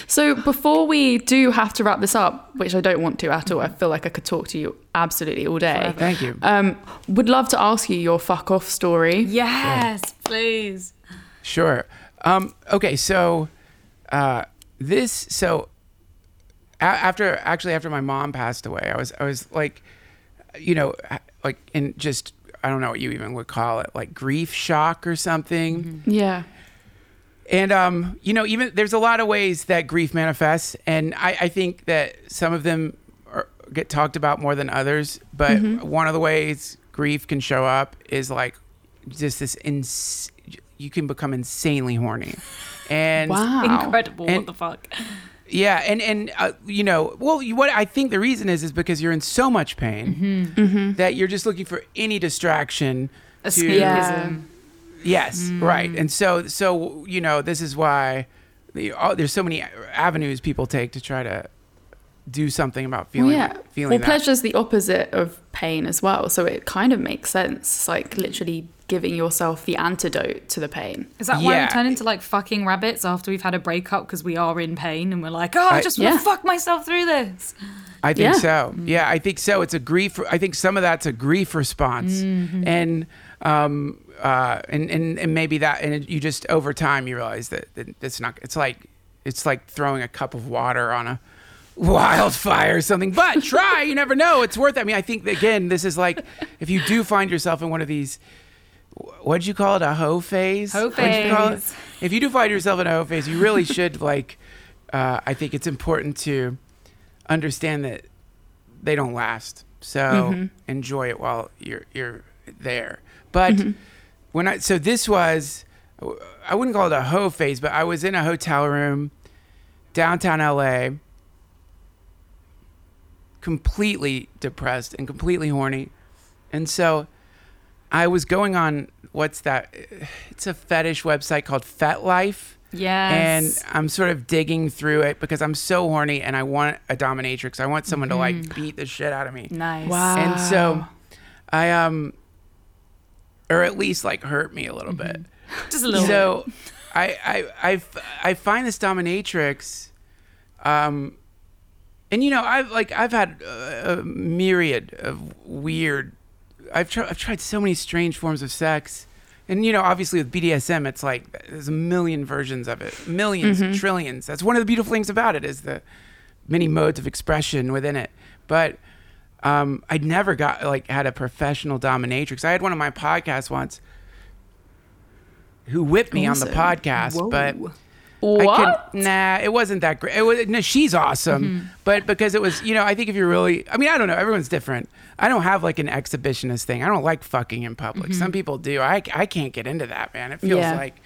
So 0.07 0.35
before 0.35 0.85
we 0.87 1.19
do 1.19 1.51
have 1.51 1.73
to 1.73 1.83
wrap 1.83 2.01
this 2.01 2.15
up, 2.15 2.53
which 2.57 2.75
I 2.75 2.81
don't 2.81 3.01
want 3.01 3.19
to 3.19 3.29
at 3.31 3.49
all, 3.51 3.61
I 3.61 3.69
feel 3.69 3.89
like 3.89 4.05
I 4.05 4.09
could 4.09 4.25
talk 4.25 4.47
to 4.49 4.57
you 4.57 4.75
absolutely 4.93 5.47
all 5.47 5.57
day. 5.59 5.93
Thank 5.97 6.21
you. 6.21 6.37
Um, 6.41 6.77
would 7.07 7.29
love 7.29 7.47
to 7.49 7.59
ask 7.61 7.89
you 7.89 7.97
your 7.97 8.19
fuck 8.19 8.51
off 8.51 8.67
story. 8.67 9.21
yes, 9.21 10.01
please. 10.25 10.93
Sure. 11.41 11.85
Um, 12.25 12.53
okay, 12.71 12.95
so 12.95 13.47
uh, 14.11 14.45
this 14.79 15.11
so 15.29 15.69
a- 16.81 16.83
after 16.85 17.37
actually 17.37 17.73
after 17.73 17.89
my 17.89 18.01
mom 18.01 18.31
passed 18.33 18.65
away, 18.65 18.91
I 18.93 18.97
was 18.97 19.13
I 19.19 19.23
was 19.25 19.49
like, 19.51 19.81
you 20.59 20.75
know, 20.75 20.93
like 21.43 21.57
in 21.73 21.93
just 21.97 22.33
I 22.63 22.69
don't 22.69 22.79
know 22.81 22.89
what 22.91 22.99
you 23.01 23.11
even 23.11 23.33
would 23.33 23.47
call 23.47 23.79
it, 23.81 23.89
like 23.93 24.13
grief 24.13 24.53
shock 24.53 25.05
or 25.07 25.15
something. 25.15 26.03
Yeah. 26.05 26.43
And 27.53 27.71
um, 27.71 28.19
you 28.23 28.33
know, 28.33 28.45
even 28.45 28.71
there's 28.73 28.93
a 28.93 28.97
lot 28.99 29.19
of 29.19 29.27
ways 29.27 29.65
that 29.65 29.87
grief 29.87 30.13
manifests, 30.13 30.75
and 30.87 31.13
I, 31.15 31.37
I 31.41 31.47
think 31.49 31.85
that 31.85 32.15
some 32.31 32.51
of 32.51 32.63
them 32.63 32.97
are, 33.31 33.47
get 33.71 33.89
talked 33.89 34.15
about 34.15 34.39
more 34.41 34.55
than 34.55 34.69
others. 34.69 35.19
But 35.33 35.61
one 35.83 36.07
of 36.07 36.13
the 36.13 36.19
ways 36.19 36.77
grief 36.91 37.27
can 37.27 37.39
show 37.39 37.63
up 37.65 37.95
is 38.09 38.31
like 38.31 38.55
just 39.07 39.39
this. 39.39 39.55
Ins- 39.63 40.31
you 40.77 40.89
can 40.89 41.05
become 41.07 41.33
insanely 41.33 41.95
horny, 41.95 42.33
and 42.89 43.29
Wow. 43.29 43.83
Incredible. 43.85 44.25
And- 44.27 44.37
what 44.37 44.45
the 44.47 44.53
fuck? 44.53 44.87
yeah, 45.47 45.83
and 45.85 46.01
and 46.01 46.31
uh, 46.39 46.53
you 46.65 46.83
know, 46.83 47.15
well, 47.19 47.41
you- 47.43 47.55
what 47.55 47.69
I 47.69 47.85
think 47.85 48.09
the 48.09 48.19
reason 48.19 48.49
is 48.49 48.63
is 48.63 48.71
because 48.71 48.99
you're 49.01 49.11
in 49.13 49.21
so 49.21 49.51
much 49.51 49.77
pain 49.77 50.93
that 50.97 51.13
you're 51.15 51.27
just 51.27 51.45
looking 51.45 51.65
for 51.65 51.83
any 51.95 52.17
distraction. 52.17 53.09
to- 53.43 53.67
Yeah. 53.71 54.31
Yes, 55.03 55.49
right. 55.59 55.91
Mm. 55.91 55.99
And 55.99 56.11
so, 56.11 56.47
so 56.47 57.05
you 57.05 57.21
know, 57.21 57.41
this 57.41 57.61
is 57.61 57.75
why 57.75 58.27
the, 58.73 58.93
oh, 58.93 59.15
there's 59.15 59.33
so 59.33 59.43
many 59.43 59.61
avenues 59.61 60.39
people 60.39 60.65
take 60.65 60.91
to 60.93 61.01
try 61.01 61.23
to 61.23 61.49
do 62.29 62.49
something 62.49 62.85
about 62.85 62.99
Well, 63.07 63.11
feeling, 63.11 63.31
yeah. 63.31 63.53
feeling 63.71 63.89
well, 63.91 63.99
that. 63.99 64.05
pleasure's 64.05 64.41
the 64.41 64.53
opposite 64.53 65.13
of 65.13 65.39
pain 65.51 65.85
as 65.85 66.01
well. 66.01 66.29
So 66.29 66.45
it 66.45 66.65
kind 66.65 66.93
of 66.93 66.99
makes 67.01 67.29
sense. 67.29 67.85
Like 67.87 68.17
literally 68.17 68.65
giving 68.87 69.13
yourself 69.15 69.65
the 69.65 69.75
antidote 69.75 70.47
to 70.49 70.59
the 70.61 70.69
pain. 70.69 71.07
Is 71.19 71.27
that 71.27 71.41
why 71.41 71.53
Yeah. 71.55 71.65
we 71.65 71.71
turn 71.71 71.85
into 71.85 72.03
like 72.05 72.21
fucking 72.21 72.65
rabbits 72.65 73.03
after 73.03 73.29
we've 73.29 73.41
had 73.41 73.53
a 73.53 73.59
breakup 73.59 74.05
because 74.07 74.23
we 74.23 74.37
are 74.37 74.57
in 74.61 74.75
pain 74.75 75.11
and 75.11 75.21
we're 75.21 75.29
like, 75.31 75.55
oh, 75.57 75.67
I, 75.67 75.77
I- 75.77 75.81
just 75.81 75.99
want 75.99 76.11
to 76.11 76.15
Yeah. 76.15 76.23
fuck 76.23 76.45
myself 76.45 76.85
through 76.85 77.05
this? 77.05 77.55
I 78.03 78.13
think 78.13 78.33
Yeah. 78.35 78.39
so. 78.39 78.73
Mm. 78.77 78.87
Yeah, 78.87 79.09
I 79.09 79.19
think 79.19 79.37
so. 79.39 79.61
It's 79.61 79.73
a 79.73 79.79
grief. 79.79 80.19
I 80.31 80.37
think 80.37 80.55
some 80.55 80.77
of 80.77 80.83
that's 80.83 81.05
a 81.05 81.11
grief 81.13 81.55
response, 81.55 82.13
mm-hmm. 82.21 82.67
and 82.67 83.05
um, 83.41 84.02
uh, 84.23 84.61
and 84.69 84.89
and 84.89 85.19
and 85.19 85.33
maybe 85.35 85.59
that, 85.59 85.81
and 85.81 86.09
you 86.09 86.19
just 86.19 86.47
over 86.49 86.73
time 86.73 87.07
you 87.07 87.15
realize 87.15 87.49
that, 87.49 87.65
that 87.75 87.93
it's 88.01 88.19
not. 88.19 88.39
It's 88.41 88.55
like 88.55 88.77
it's 89.25 89.45
like 89.45 89.67
throwing 89.67 90.01
a 90.01 90.07
cup 90.07 90.33
of 90.33 90.47
water 90.47 90.91
on 90.91 91.05
a 91.07 91.19
wildfire 91.75 92.77
or 92.77 92.81
something. 92.81 93.11
But 93.11 93.43
try. 93.43 93.83
you 93.83 93.95
never 93.95 94.15
know. 94.15 94.41
It's 94.41 94.57
worth. 94.57 94.77
it. 94.77 94.81
I 94.81 94.83
mean, 94.83 94.95
I 94.95 95.01
think 95.01 95.27
again, 95.27 95.67
this 95.69 95.85
is 95.85 95.97
like 95.97 96.23
if 96.59 96.69
you 96.69 96.81
do 96.85 97.03
find 97.03 97.29
yourself 97.29 97.61
in 97.61 97.69
one 97.69 97.81
of 97.81 97.87
these. 97.87 98.19
What'd 99.23 99.47
you 99.47 99.55
call 99.55 99.77
it? 99.77 99.81
A 99.81 99.95
hoe 99.95 100.19
phase? 100.19 100.71
Hoe 100.71 100.91
What'd 100.91 101.25
you? 101.25 101.75
If 101.99 102.13
you 102.13 102.19
do 102.19 102.29
find 102.29 102.51
yourself 102.51 102.79
in 102.79 102.85
a 102.85 102.91
hoe 102.91 103.05
phase, 103.05 103.27
you 103.27 103.39
really 103.39 103.63
should 103.63 104.01
like. 104.01 104.37
Uh, 104.91 105.19
I 105.25 105.33
think 105.33 105.55
it's 105.55 105.65
important 105.65 106.15
to 106.17 106.57
understand 107.27 107.83
that 107.85 108.05
they 108.83 108.95
don't 108.95 109.13
last. 109.15 109.65
So 109.81 109.99
Mm-hmm. 109.99 110.45
enjoy 110.67 111.09
it 111.09 111.19
while 111.19 111.49
you're 111.59 111.85
you're 111.93 112.21
there. 112.59 112.99
But 113.31 113.55
Mm-hmm. 113.55 113.71
When 114.33 114.47
I 114.47 114.57
so 114.57 114.77
this 114.77 115.07
was 115.07 115.63
I 116.45 116.53
wouldn't 116.55 116.75
call 116.75 116.87
it 116.87 116.93
a 116.93 117.03
hoe 117.03 117.29
phase, 117.29 117.61
but 117.61 117.71
I 117.71 117.83
was 117.85 118.03
in 118.03 118.13
a 118.15 118.23
hotel 118.23 118.65
room 118.67 119.11
downtown 119.93 120.39
LA 120.39 120.89
completely 123.41 124.29
depressed 124.39 124.95
and 124.97 125.07
completely 125.07 125.49
horny. 125.49 125.89
And 126.51 126.69
so 126.69 127.07
I 127.91 128.07
was 128.07 128.25
going 128.25 128.55
on 128.55 128.89
what's 129.11 129.41
that 129.41 129.73
it's 130.31 130.47
a 130.47 130.53
fetish 130.53 131.03
website 131.03 131.45
called 131.45 131.63
FetLife 131.63 132.55
Yes. 132.75 133.61
and 133.61 133.75
I'm 133.75 133.87
sort 133.87 134.09
of 134.09 134.25
digging 134.25 134.67
through 134.69 135.01
it 135.01 135.19
because 135.19 135.43
I'm 135.43 135.53
so 135.53 135.87
horny 135.87 136.23
and 136.23 136.35
I 136.35 136.41
want 136.41 136.77
a 136.89 136.95
dominatrix. 136.97 137.59
I 137.59 137.67
want 137.67 137.85
someone 137.85 138.09
to 138.09 138.15
like 138.15 138.55
beat 138.55 138.77
the 138.77 138.87
shit 138.87 139.13
out 139.13 139.27
of 139.27 139.33
me. 139.35 139.47
nice. 139.51 139.87
Wow. 139.87 140.15
And 140.17 140.39
so 140.41 140.83
I 141.51 141.69
um 141.71 142.13
or 143.53 143.63
at 143.63 143.77
least 143.77 144.03
like 144.03 144.23
hurt 144.23 144.53
me 144.53 144.67
a 144.67 144.73
little 144.73 144.93
bit. 144.93 145.21
Just 145.69 145.83
a 145.83 145.87
little. 145.87 146.05
So 146.07 146.45
I, 146.93 147.17
I 147.23 147.71
I 147.73 147.81
I 148.23 148.33
find 148.33 148.65
this 148.65 148.77
dominatrix 148.77 149.89
um 150.63 151.17
and 152.11 152.23
you 152.23 152.29
know 152.29 152.41
I've 152.43 152.71
like 152.71 152.91
I've 152.91 153.11
had 153.11 153.41
a, 153.41 153.99
a 153.99 154.03
myriad 154.03 154.95
of 154.99 155.45
weird 155.45 156.13
I've 156.73 156.89
tried 156.89 157.09
I've 157.09 157.17
tried 157.17 157.41
so 157.41 157.59
many 157.59 157.73
strange 157.73 158.17
forms 158.17 158.41
of 158.41 158.51
sex 158.51 159.07
and 159.47 159.65
you 159.65 159.73
know, 159.73 159.81
obviously 159.81 160.19
with 160.19 160.31
BDSM, 160.31 160.87
it's 160.87 161.03
like 161.03 161.47
there's 161.49 161.67
a 161.67 161.71
million 161.71 162.25
versions 162.25 162.67
of 162.67 162.81
it, 162.81 162.93
1000000s 162.93 163.77
trillions. 163.77 164.25
That's 164.25 164.41
one 164.41 164.55
of 164.55 164.61
the 164.61 164.65
beautiful 164.65 164.91
things 164.91 165.09
about 165.09 165.35
it 165.35 165.43
is 165.43 165.61
the 165.61 165.81
many 166.47 166.67
modes 166.67 166.97
of 166.97 167.05
expression 167.05 167.71
within 167.71 167.95
it. 167.95 168.09
But 168.47 168.77
um, 169.43 169.83
I 169.89 169.97
never 169.97 170.35
got 170.35 170.63
like 170.63 170.87
had 170.89 171.05
a 171.05 171.11
professional 171.11 171.79
dominatrix. 171.79 172.43
I 172.45 172.51
had 172.51 172.61
one 172.61 172.71
of 172.71 172.77
my 172.77 172.91
podcasts 172.91 173.49
once 173.49 173.81
who 175.67 175.83
whipped 175.83 176.13
me 176.13 176.25
on 176.25 176.37
the 176.39 176.45
Awesome. 176.47 176.55
podcast, 176.89 177.31
but 177.31 177.55
I 177.55 177.71
What? 178.19 178.89
could, 178.91 179.03
nah, 179.03 179.39
it 179.41 179.51
wasn't 179.53 179.81
that 179.81 179.99
great. 179.99 180.15
It 180.15 180.21
was, 180.23 180.47
no, 180.47 180.61
she's 180.61 180.93
awesome, 180.93 181.43
Mm-hmm. 181.43 181.65
but 181.83 182.05
because 182.05 182.35
it 182.35 182.41
was, 182.41 182.61
you 182.63 182.73
know, 182.73 182.83
I 182.83 182.95
think 182.95 183.09
if 183.09 183.15
you're 183.15 183.27
really, 183.29 183.67
I 183.69 183.77
mean, 183.77 183.89
I 183.89 183.97
don't 183.97 184.07
know, 184.07 184.15
everyone's 184.15 184.49
different. 184.49 184.89
I 185.19 185.29
don't 185.29 185.43
have 185.43 185.63
like 185.63 185.79
an 185.79 185.87
exhibitionist 185.87 186.63
thing. 186.65 186.83
I 186.83 186.87
don't 186.87 187.03
like 187.03 187.23
fucking 187.23 187.63
in 187.63 187.75
public. 187.75 188.13
Some 188.13 188.31
people 188.31 188.57
do. 188.57 188.81
I, 188.81 189.01
I 189.13 189.25
can't 189.25 189.53
get 189.53 189.67
into 189.67 189.87
that, 189.87 190.13
man. 190.13 190.31
It 190.31 190.41
feels 190.41 190.51
Mm-hmm. 190.61 190.73
Yeah. 190.73 190.77
like, 190.77 190.95
it 190.97 191.01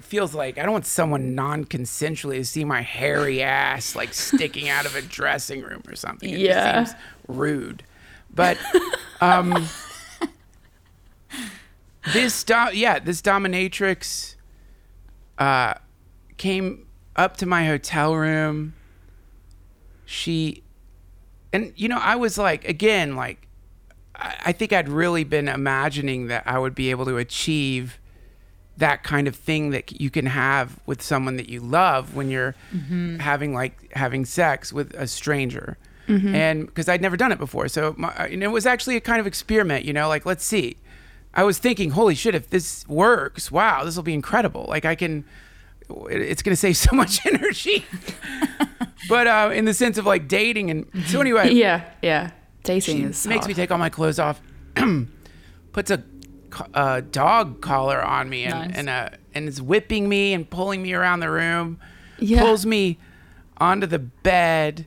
feels 0.00 0.34
like 0.34 0.58
I 0.58 0.62
don't 0.62 0.72
want 0.72 0.86
someone 0.86 1.34
non-consensually 1.34 2.36
to 2.36 2.44
see 2.44 2.64
my 2.64 2.80
hairy 2.82 3.42
ass 3.42 3.94
like 3.94 4.12
sticking 4.14 4.68
out 4.68 4.86
of 4.86 4.94
a 4.96 5.02
dressing 5.16 5.62
room 5.62 5.82
or 5.88 5.94
something. 5.96 6.28
It 6.30 6.38
just 6.38 6.42
Yeah. 6.44 6.84
seems 6.84 6.98
rude. 7.28 7.82
But 8.34 8.58
um, 9.20 9.66
this, 12.12 12.42
do- 12.44 12.70
yeah, 12.74 12.98
this 12.98 13.22
dominatrix 13.22 14.34
uh, 15.38 15.74
came 16.36 16.86
up 17.16 17.36
to 17.38 17.46
my 17.46 17.66
hotel 17.66 18.14
room. 18.16 18.74
She, 20.04 20.62
and 21.52 21.72
you 21.76 21.88
know, 21.88 21.98
I 21.98 22.16
was 22.16 22.38
like, 22.38 22.66
again, 22.68 23.16
like, 23.16 23.46
I, 24.14 24.36
I 24.46 24.52
think 24.52 24.72
I'd 24.72 24.88
really 24.88 25.24
been 25.24 25.48
imagining 25.48 26.26
that 26.26 26.42
I 26.46 26.58
would 26.58 26.74
be 26.74 26.90
able 26.90 27.04
to 27.06 27.16
achieve 27.18 27.98
that 28.76 29.02
kind 29.02 29.28
of 29.28 29.36
thing 29.36 29.70
that 29.70 30.00
you 30.00 30.10
can 30.10 30.26
have 30.26 30.80
with 30.86 31.02
someone 31.02 31.36
that 31.36 31.48
you 31.48 31.60
love 31.60 32.14
when 32.14 32.30
you're 32.30 32.54
mm-hmm. 32.74 33.18
having 33.18 33.52
like 33.54 33.92
having 33.94 34.24
sex 34.24 34.72
with 34.72 34.94
a 34.94 35.06
stranger. 35.06 35.76
Mm-hmm. 36.08 36.34
And 36.34 36.66
because 36.66 36.88
I'd 36.88 37.00
never 37.00 37.16
done 37.16 37.32
it 37.32 37.38
before. 37.38 37.68
So 37.68 37.94
my, 37.96 38.08
uh, 38.08 38.24
and 38.24 38.42
it 38.42 38.48
was 38.48 38.66
actually 38.66 38.96
a 38.96 39.00
kind 39.00 39.20
of 39.20 39.26
experiment, 39.26 39.84
you 39.84 39.92
know, 39.92 40.08
like, 40.08 40.26
let's 40.26 40.44
see. 40.44 40.76
I 41.34 41.44
was 41.44 41.58
thinking, 41.58 41.90
holy 41.90 42.14
shit, 42.14 42.34
if 42.34 42.50
this 42.50 42.86
works, 42.88 43.50
wow, 43.50 43.84
this 43.84 43.96
will 43.96 44.02
be 44.02 44.12
incredible. 44.12 44.66
Like, 44.68 44.84
I 44.84 44.94
can, 44.94 45.24
it's 45.88 46.42
going 46.42 46.52
to 46.52 46.56
save 46.56 46.76
so 46.88 46.94
much 46.94 47.24
energy. 47.26 47.84
but 49.08 49.26
uh, 49.26 49.50
in 49.54 49.64
the 49.64 49.74
sense 49.74 49.96
of 49.96 50.06
like 50.06 50.28
dating. 50.28 50.70
And 50.70 50.86
so, 50.92 50.98
mm-hmm. 51.00 51.20
anyway, 51.20 51.52
Yeah, 51.52 51.84
yeah. 52.02 52.30
Dating 52.64 53.10
is 53.10 53.26
makes 53.26 53.48
me 53.48 53.54
take 53.54 53.70
all 53.70 53.78
my 53.78 53.88
clothes 53.88 54.20
off, 54.20 54.40
puts 55.72 55.90
a, 55.90 56.02
a 56.74 57.02
dog 57.02 57.60
collar 57.60 58.02
on 58.02 58.28
me, 58.28 58.44
and 58.44 58.68
Nice. 58.68 58.76
and, 58.78 58.88
uh, 58.88 59.08
and 59.34 59.48
is 59.48 59.60
whipping 59.62 60.08
me 60.08 60.32
and 60.32 60.48
pulling 60.48 60.82
me 60.82 60.92
around 60.92 61.20
the 61.20 61.30
room. 61.30 61.78
Yeah. 62.18 62.40
Pulls 62.42 62.64
me 62.66 62.98
onto 63.58 63.86
the 63.86 63.98
bed, 63.98 64.86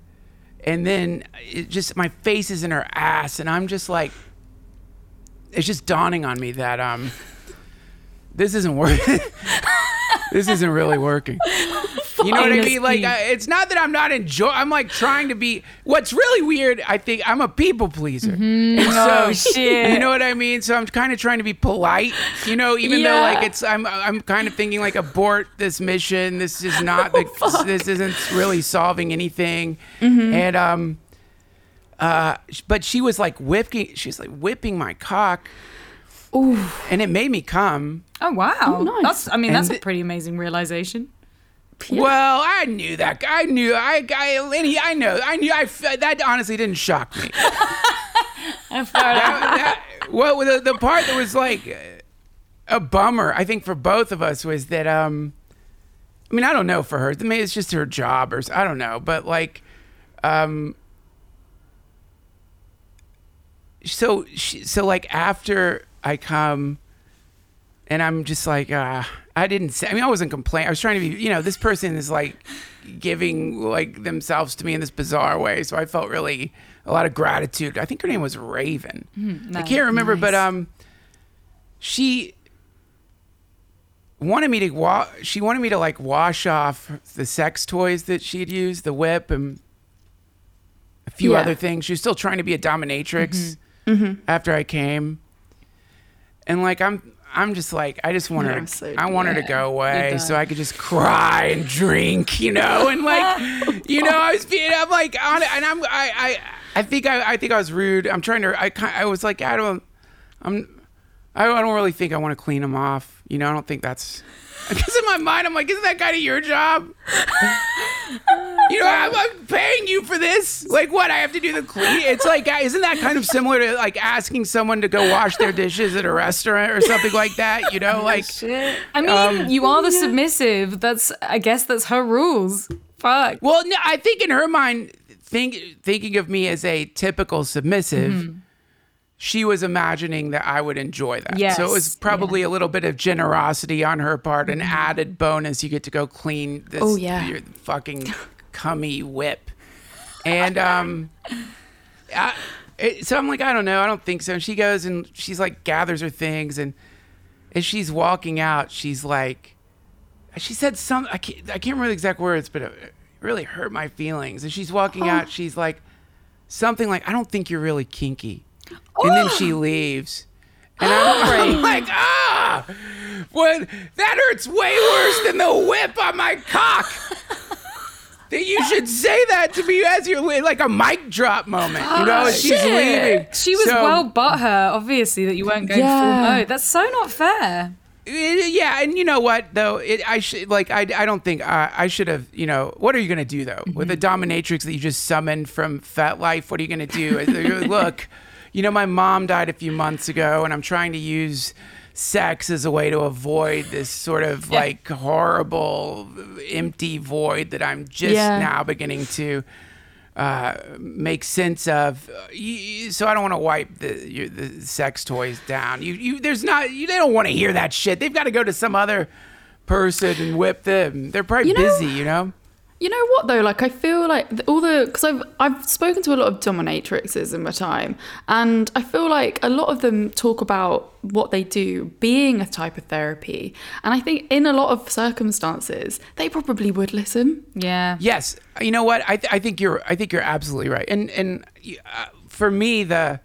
and 0.64 0.86
then 0.86 1.24
it 1.52 1.70
just 1.70 1.96
my 1.96 2.10
face 2.10 2.50
is 2.52 2.64
in 2.64 2.72
her 2.72 2.86
ass, 2.94 3.40
and 3.40 3.50
I'm 3.50 3.68
just 3.68 3.90
like, 3.90 4.12
it's 5.52 5.66
just 5.68 5.86
dawning 5.86 6.26
on 6.26 6.40
me 6.40 6.52
that 6.54 6.80
um, 6.80 7.12
this 8.34 8.54
isn't 8.56 8.76
working. 8.76 9.20
this 10.32 10.48
isn't 10.48 10.70
really 10.70 10.98
working. 10.98 11.40
You 12.26 12.34
know 12.34 12.42
what 12.42 12.52
I 12.52 12.62
mean? 12.62 12.82
Like, 12.82 13.04
I, 13.04 13.20
it's 13.32 13.48
not 13.48 13.70
that 13.70 13.78
I'm 13.80 13.92
not 13.92 14.12
enjoy. 14.12 14.48
I'm 14.50 14.70
like 14.70 14.90
trying 14.90 15.30
to 15.30 15.36
be. 15.36 15.64
What's 15.84 16.12
really 16.14 16.42
weird, 16.42 16.82
I 16.88 16.98
think, 16.98 17.22
I'm 17.28 17.42
a 17.42 17.48
people 17.48 17.88
pleaser. 17.90 18.34
And 18.34 18.80
Oh, 18.80 19.32
so, 19.32 19.52
shit. 19.52 19.92
You 19.92 20.00
know 20.00 20.10
what 20.10 20.22
I 20.22 20.34
mean? 20.34 20.62
So 20.62 20.76
I'm 20.76 20.86
kind 20.86 21.14
of 21.14 21.20
trying 21.20 21.38
to 21.38 21.44
be 21.44 21.54
polite. 21.54 22.14
You 22.46 22.56
know, 22.56 22.78
even 22.78 23.04
though 23.04 23.22
like 23.22 23.44
it's, 23.44 23.64
I'm, 23.64 23.86
I'm 23.86 24.22
kind 24.22 24.48
of 24.48 24.54
thinking 24.56 24.80
like 24.80 24.96
abort 24.96 25.48
this 25.58 25.80
mission. 25.80 26.38
This 26.40 26.64
is 26.64 26.82
not 26.82 27.12
the. 27.14 27.64
this 27.66 27.88
isn't 27.88 28.32
really 28.34 28.62
solving 28.62 29.14
anything. 29.14 29.78
And 30.02 30.56
um, 30.56 30.98
uh, 32.00 32.38
but 32.68 32.84
she 32.84 33.02
was 33.02 33.20
like 33.20 33.38
whipping. 33.40 33.96
She's 33.96 34.20
like 34.20 34.30
whipping 34.30 34.78
my 34.78 34.94
cock. 34.94 35.48
Ooh. 36.36 36.58
And 36.90 37.02
it 37.02 37.10
made 37.10 37.32
me 37.32 37.42
come. 37.42 38.04
Oh 38.20 38.32
wow, 38.32 38.82
nice. 38.84 39.04
that's 39.04 39.30
I 39.30 39.38
mean 39.38 39.56
And 39.56 39.56
that's 39.56 39.78
a 39.78 39.80
pretty 39.82 40.02
amazing 40.02 40.38
realization. 40.38 41.10
Well, 41.92 42.42
I 42.44 42.66
knew 42.66 42.98
that. 42.98 43.24
I 43.28 43.44
knew. 43.44 43.74
I. 43.74 44.06
I. 44.10 44.62
He, 44.64 44.80
I 44.80 44.94
know. 44.94 45.20
I 45.24 45.36
knew. 45.38 45.52
I 45.52 45.66
That 45.66 46.22
honestly 46.26 46.58
didn't 46.58 46.76
shock 46.76 47.16
me. 47.16 47.30
that, 48.72 48.92
that, 48.94 49.84
well, 50.12 50.38
the 50.40 50.62
the 50.62 50.74
part 50.76 51.06
that 51.06 51.16
was 51.16 51.36
like 51.36 52.02
a 52.68 52.80
bummer, 52.80 53.34
I 53.34 53.44
think, 53.44 53.64
for 53.64 53.76
both 53.76 54.12
of 54.12 54.22
us 54.22 54.44
was 54.46 54.68
that. 54.68 54.88
Um, 54.88 55.34
I 56.32 56.36
mean, 56.36 56.44
I 56.44 56.54
don't 56.54 56.68
know 56.68 56.82
for 56.82 56.98
her. 56.98 57.14
Maybe 57.20 57.44
it's 57.44 57.54
just 57.54 57.72
her 57.72 57.86
job, 57.86 58.34
or 58.34 58.42
I 58.52 58.64
don't 58.64 58.80
know. 58.80 59.00
But 59.00 59.26
like, 59.26 59.62
um, 60.24 60.76
so 63.84 64.26
she, 64.34 64.64
so 64.64 64.86
like 64.86 65.14
after 65.14 65.86
I 66.04 66.18
come 66.18 66.80
and 67.88 68.02
I'm 68.02 68.24
just 68.24 68.48
like, 68.48 68.72
uh, 68.72 69.04
I 69.36 69.48
didn't 69.48 69.70
say. 69.70 69.88
I 69.88 69.94
mean, 69.94 70.04
I 70.04 70.08
wasn't 70.08 70.32
complaining. 70.32 70.68
I 70.68 70.72
was 70.72 70.80
trying 70.80 71.00
to 71.02 71.10
be, 71.10 71.22
you 71.22 71.30
know, 71.30 71.42
this 71.42 71.58
person 71.58 71.96
is 71.98 72.10
like 72.10 72.38
giving 73.00 73.62
like 73.62 74.04
themselves 74.04 74.56
to 74.56 74.66
me 74.66 74.74
in 74.74 74.80
this 74.80 74.92
bizarre 74.92 75.38
way. 75.38 75.64
So 75.64 75.76
I 75.76 75.86
felt 75.86 76.10
really 76.10 76.54
a 76.86 76.94
lot 76.94 77.06
of 77.06 77.14
gratitude. 77.14 77.78
I 77.78 77.84
think 77.86 78.02
her 78.02 78.08
name 78.08 78.22
was 78.22 78.38
Raven. 78.38 79.08
I 79.56 79.62
can't 79.64 79.84
remember, 79.86 80.16
but 80.16 80.34
um, 80.34 80.68
she 81.80 82.34
wanted 84.20 84.50
me 84.50 84.60
to 84.62 84.70
wa- 84.72 85.08
She 85.22 85.42
wanted 85.42 85.60
me 85.60 85.70
to 85.70 85.78
like 85.78 86.00
wash 86.00 86.46
off 86.46 86.92
the 87.16 87.26
sex 87.26 87.66
toys 87.66 88.04
that 88.04 88.22
she 88.22 88.40
had 88.40 88.50
used, 88.50 88.84
the 88.84 88.94
whip 88.94 89.32
and 89.32 89.60
a 91.08 91.12
few 91.12 91.34
Yeah. 91.34 91.40
other 91.42 91.56
things. 91.56 91.86
She 91.86 91.94
was 91.94 92.00
still 92.00 92.16
trying 92.16 92.38
to 92.38 92.44
be 92.44 92.54
a 92.54 92.60
dominatrix 92.60 93.58
Mm-hmm. 93.86 94.22
after 94.28 94.52
I 94.54 94.64
came, 94.64 95.20
and 96.48 96.64
like 96.64 96.82
I'm. 96.82 97.12
I'm 97.36 97.54
just 97.54 97.74
like 97.74 98.00
I 98.04 98.14
just 98.14 98.30
want 98.32 98.48
her. 98.48 98.60
To, 98.60 98.68
so- 98.68 98.96
I 98.98 99.10
want 99.12 99.28
her 99.28 99.34
to 99.36 99.42
go 99.44 99.68
away 99.68 100.18
so. 100.18 100.36
I 100.36 100.46
could 100.46 100.58
just 100.58 100.78
cry 100.78 101.46
and 101.48 101.68
drink, 101.68 102.40
you 102.40 102.52
know, 102.52 102.88
and 102.88 103.04
like, 103.04 103.86
you 103.90 104.02
know, 104.04 104.18
I 104.18 104.34
was 104.34 104.46
being, 104.46 104.72
I'm 104.74 104.90
like, 104.90 105.16
on 105.22 105.44
it, 105.44 105.52
and 105.54 105.66
I'm, 105.66 105.84
I, 105.84 105.88
I, 106.16 106.40
I 106.78 106.84
think 106.84 107.06
I, 107.06 107.34
I 107.34 107.38
think 107.38 107.52
I 107.52 107.58
was 107.58 107.72
rude. 107.72 108.08
I'm 108.08 108.22
trying 108.22 108.42
to, 108.44 108.60
I, 108.60 108.72
I 108.82 109.06
was 109.06 109.24
like, 109.24 109.42
I 109.42 109.56
don't, 109.58 109.84
I'm, 110.42 110.82
I 111.36 111.46
don't 111.46 111.74
really 111.74 111.92
think 111.92 112.14
I 112.14 112.18
want 112.18 112.32
to 112.32 112.36
clean 112.36 112.62
them 112.62 112.76
off, 112.76 113.22
you 113.28 113.38
know. 113.38 113.50
I 113.50 113.54
don't 113.54 113.68
think 113.68 113.82
that's, 113.82 114.24
because 114.70 114.96
in 114.96 115.06
my 115.06 115.18
mind, 115.18 115.48
I'm 115.48 115.54
like, 115.54 115.70
isn't 115.70 115.84
that 115.84 116.00
kind 116.00 116.16
of 116.16 116.22
your 116.22 116.42
job? 116.42 116.90
You 118.70 118.80
know, 118.80 118.88
I'm, 118.88 119.16
I'm 119.16 119.46
paying 119.46 119.88
you 119.88 120.04
for 120.04 120.18
this. 120.18 120.68
Like, 120.68 120.92
what? 120.92 121.12
I 121.12 121.18
have 121.18 121.32
to 121.34 121.40
do 121.40 121.54
the 121.54 121.62
clean. 121.62 122.02
It's 122.02 122.26
like, 122.26 122.48
uh, 122.48 122.58
isn't 122.62 122.82
that 122.82 122.98
kind 123.00 123.18
of 123.18 123.26
similar 123.26 123.60
to 123.60 123.74
like 123.76 124.04
asking 124.04 124.46
someone 124.46 124.82
to 124.82 124.88
go 124.88 125.10
wash 125.10 125.38
their 125.38 125.52
dishes 125.52 125.96
at 125.96 126.04
a 126.06 126.12
restaurant 126.12 126.72
or 126.72 126.82
something 126.82 127.14
like 127.14 127.36
that? 127.36 127.74
You 127.74 127.80
know, 127.80 128.02
like, 128.04 128.26
I 128.44 129.02
mean, 129.02 129.50
you 129.52 129.66
are 129.66 129.82
the 129.84 129.92
submissive. 129.92 130.80
That's 130.80 131.12
I 131.22 131.38
guess 131.38 131.66
that's 131.66 131.86
her 131.86 132.04
rules. 132.04 132.68
Fuck. 132.98 133.38
well, 133.42 133.66
no, 133.68 133.76
I 133.84 133.98
think 133.98 134.22
in 134.24 134.32
her 134.32 134.48
mind, 134.48 134.92
think 135.10 135.58
thinking 135.84 136.18
of 136.18 136.28
me 136.30 136.48
as 136.48 136.66
a 136.66 136.86
typical 136.86 137.44
submissive. 137.44 138.34
She 139.18 139.46
was 139.46 139.64
imagining 139.64 140.32
that 140.32 140.46
I 140.46 140.60
would 140.60 140.78
enjoy 140.78 141.22
that. 141.22 141.56
So 141.56 141.64
it 141.66 141.72
was 141.72 141.88
Yes, 141.88 141.96
probably 141.96 142.42
a 142.42 142.50
little 142.50 142.68
bit 142.68 142.84
of 142.84 142.98
generosity 142.98 143.84
on 143.84 144.00
her 144.00 144.18
part, 144.18 144.50
an 144.50 144.62
added 144.62 145.18
bonus. 145.18 145.64
You 145.64 145.70
get 145.70 145.84
to 145.84 145.92
go 145.92 146.06
clean 146.06 146.66
this 146.70 146.82
Oh, 146.84 146.96
yeah. 146.98 147.26
your 147.26 147.40
fucking 147.40 148.14
cummy 148.52 149.04
whip. 149.04 149.52
And 150.26 150.58
um 150.58 151.10
I, 152.14 152.36
it, 152.78 153.08
so 153.08 153.18
I'm 153.18 153.28
like, 153.28 153.40
I 153.42 153.54
don't 153.54 153.64
know, 153.66 153.80
I 153.82 153.88
don't 153.88 154.04
think 154.04 154.22
so. 154.22 154.34
And 154.34 154.44
she 154.44 154.54
goes 154.56 154.84
and 154.86 155.10
she's 155.14 155.40
like 155.40 155.64
gathers 155.64 156.02
her 156.02 156.10
things 156.10 156.58
and 156.58 156.74
as 157.54 157.64
she's 157.64 157.90
walking 157.92 158.40
out, 158.40 158.70
she's 158.70 159.06
like 159.06 159.56
she 160.38 160.54
said 160.54 160.78
some 160.78 161.08
I 161.12 161.18
can't, 161.18 161.50
I 161.50 161.54
can't 161.54 161.68
remember 161.76 161.88
the 161.88 161.94
exact 161.94 162.20
words, 162.20 162.50
but 162.50 162.64
it 162.64 162.94
really 163.22 163.44
hurt 163.44 163.72
my 163.72 163.88
feelings. 163.88 164.44
And 164.44 164.52
she's 164.52 164.74
walking 164.74 165.08
out, 165.08 165.30
she's 165.30 165.56
like 165.56 165.82
something 166.50 166.90
like, 166.90 167.08
I 167.08 167.14
don't 167.14 167.30
think 167.32 167.50
you're 167.50 167.62
really 167.62 167.86
kinky. 167.86 168.45
And 168.98 169.12
then 169.16 169.30
she 169.30 169.54
leaves. 169.54 170.26
And 170.80 170.92
I'm, 170.92 171.56
I'm 171.56 171.62
like, 171.62 171.86
ah, 171.88 172.66
what? 173.32 173.68
That 173.96 174.18
hurts 174.30 174.48
way 174.48 174.78
worse 174.92 175.20
than 175.26 175.38
the 175.38 175.54
whip 175.70 175.98
on 176.04 176.18
my 176.18 176.36
cock. 176.36 176.92
that 178.30 178.46
you 178.46 178.64
should 178.66 178.88
say 178.88 179.24
that 179.30 179.54
to 179.54 179.64
me 179.66 179.84
as 179.86 180.08
you're 180.08 180.22
like 180.42 180.60
a 180.60 180.68
mic 180.70 181.10
drop 181.10 181.48
moment, 181.48 181.86
you 182.00 182.06
know? 182.06 182.26
as 182.26 182.42
she's 182.42 182.60
Shit. 182.60 182.66
leaving. 183.14 183.28
She 183.34 183.56
was 183.56 183.66
So- 183.66 183.84
well 183.84 184.10
butthurt, 184.10 184.74
obviously, 184.74 185.26
that 185.26 185.36
you 185.36 185.46
weren't 185.46 185.68
going 185.70 185.80
full 185.82 185.90
Yeah. 185.90 186.38
mode. 186.38 186.48
That's 186.48 186.64
so 186.66 186.82
not 186.84 187.12
fair. 187.12 187.74
It- 188.06 188.52
yeah, 188.54 188.82
and 188.82 188.98
you 188.98 189.04
know 189.04 189.20
what 189.20 189.46
though? 189.54 189.78
It, 189.78 190.08
I 190.08 190.20
should 190.20 190.48
like 190.50 190.70
I, 190.70 190.82
I 190.82 191.06
don't 191.06 191.24
think 191.24 191.42
I, 191.42 191.72
I 191.76 191.88
should 191.88 192.08
have. 192.08 192.28
You 192.34 192.46
know 192.46 192.74
what 192.78 192.96
are 192.96 193.00
you 193.00 193.08
gonna 193.10 193.26
do 193.26 193.46
though 193.46 193.64
with 193.74 193.90
a 193.90 193.98
dominatrix 193.98 194.64
that 194.64 194.74
you 194.74 194.80
just 194.80 195.06
summoned 195.06 195.50
from 195.50 195.80
FetLife? 195.80 196.52
What 196.52 196.60
are 196.60 196.64
you 196.64 196.70
gonna 196.70 196.86
do? 196.86 197.20
Look, 197.68 198.08
you 198.56 198.62
know, 198.62 198.72
my 198.72 198.86
mom 198.86 199.28
died 199.28 199.50
a 199.50 199.54
few 199.54 199.72
months 199.72 200.08
ago, 200.08 200.44
and 200.46 200.54
I'm 200.54 200.62
trying 200.62 200.94
to 200.94 200.98
use 200.98 201.54
sex 201.94 202.50
as 202.50 202.64
a 202.66 202.72
way 202.72 202.90
to 202.90 203.00
avoid 203.00 203.66
this 203.66 203.90
sort 203.90 204.24
of 204.24 204.50
Yeah. 204.50 204.60
like 204.60 204.88
horrible, 204.88 206.08
empty 206.50 206.98
void 206.98 207.50
that 207.52 207.62
I'm 207.62 207.86
just 207.88 208.14
Yeah. 208.16 208.40
now 208.40 208.64
beginning 208.64 209.06
to 209.20 209.44
uh, 210.16 210.54
make 210.80 211.26
sense 211.26 211.68
of. 211.68 212.10
So 212.92 213.06
I 213.08 213.14
don't 213.14 213.24
want 213.24 213.34
to 213.34 213.38
wipe 213.38 213.80
the 213.80 214.30
the 214.30 214.62
sex 214.66 215.04
toys 215.04 215.42
down. 215.48 215.82
You, 215.82 215.94
you, 215.94 216.20
there's 216.22 216.44
not. 216.44 216.72
You, 216.72 216.88
they 216.88 216.96
don't 216.96 217.14
want 217.14 217.28
to 217.28 217.34
hear 217.34 217.52
that 217.52 217.74
shit. 217.74 218.00
They've 218.00 218.14
got 218.14 218.24
to 218.24 218.32
go 218.32 218.42
to 218.44 218.54
some 218.54 218.76
other 218.76 219.10
person 219.66 220.16
and 220.22 220.38
whip 220.38 220.64
them. 220.64 221.12
They're 221.12 221.26
probably 221.26 221.50
You 221.50 221.56
know- 221.56 221.62
busy, 221.80 221.88
you 221.88 222.06
know. 222.06 222.32
You 222.86 222.92
know 222.92 223.06
what 223.14 223.26
though? 223.26 223.42
Like 223.42 223.64
I 223.64 223.70
feel 223.70 224.08
like 224.08 224.28
all 224.48 224.62
the 224.62 224.84
because 224.86 225.04
I've 225.04 225.24
I've 225.40 225.66
spoken 225.68 226.04
to 226.04 226.14
a 226.14 226.18
lot 226.22 226.28
of 226.32 226.40
dominatrixes 226.40 227.34
in 227.34 227.42
my 227.42 227.50
time, 227.50 227.98
and 228.28 228.70
I 228.76 228.84
feel 228.84 229.10
like 229.10 229.40
a 229.42 229.50
lot 229.50 229.70
of 229.70 229.82
them 229.82 230.12
talk 230.12 230.40
about 230.40 230.94
what 231.02 231.32
they 231.32 231.44
do 231.44 231.86
being 232.00 232.42
a 232.42 232.46
type 232.46 232.78
of 232.78 232.84
therapy, 232.84 233.56
and 233.84 233.92
I 233.96 234.00
think 234.02 234.28
in 234.30 234.46
a 234.46 234.54
lot 234.54 234.70
of 234.70 234.88
circumstances 234.92 236.00
they 236.18 236.30
probably 236.30 236.70
would 236.70 236.94
listen. 236.94 237.44
Yeah. 237.56 237.98
Yes, 238.00 238.36
you 238.62 238.70
know 238.70 238.84
what? 238.84 239.02
I, 239.08 239.18
th- 239.18 239.34
I 239.34 239.40
think 239.40 239.60
you're 239.60 239.82
I 239.88 239.96
think 239.96 240.14
you're 240.14 240.22
absolutely 240.36 240.70
right. 240.70 240.86
And 240.88 241.10
and 241.10 241.44
uh, 241.92 242.06
for 242.28 242.52
me, 242.52 242.84
the 242.84 243.20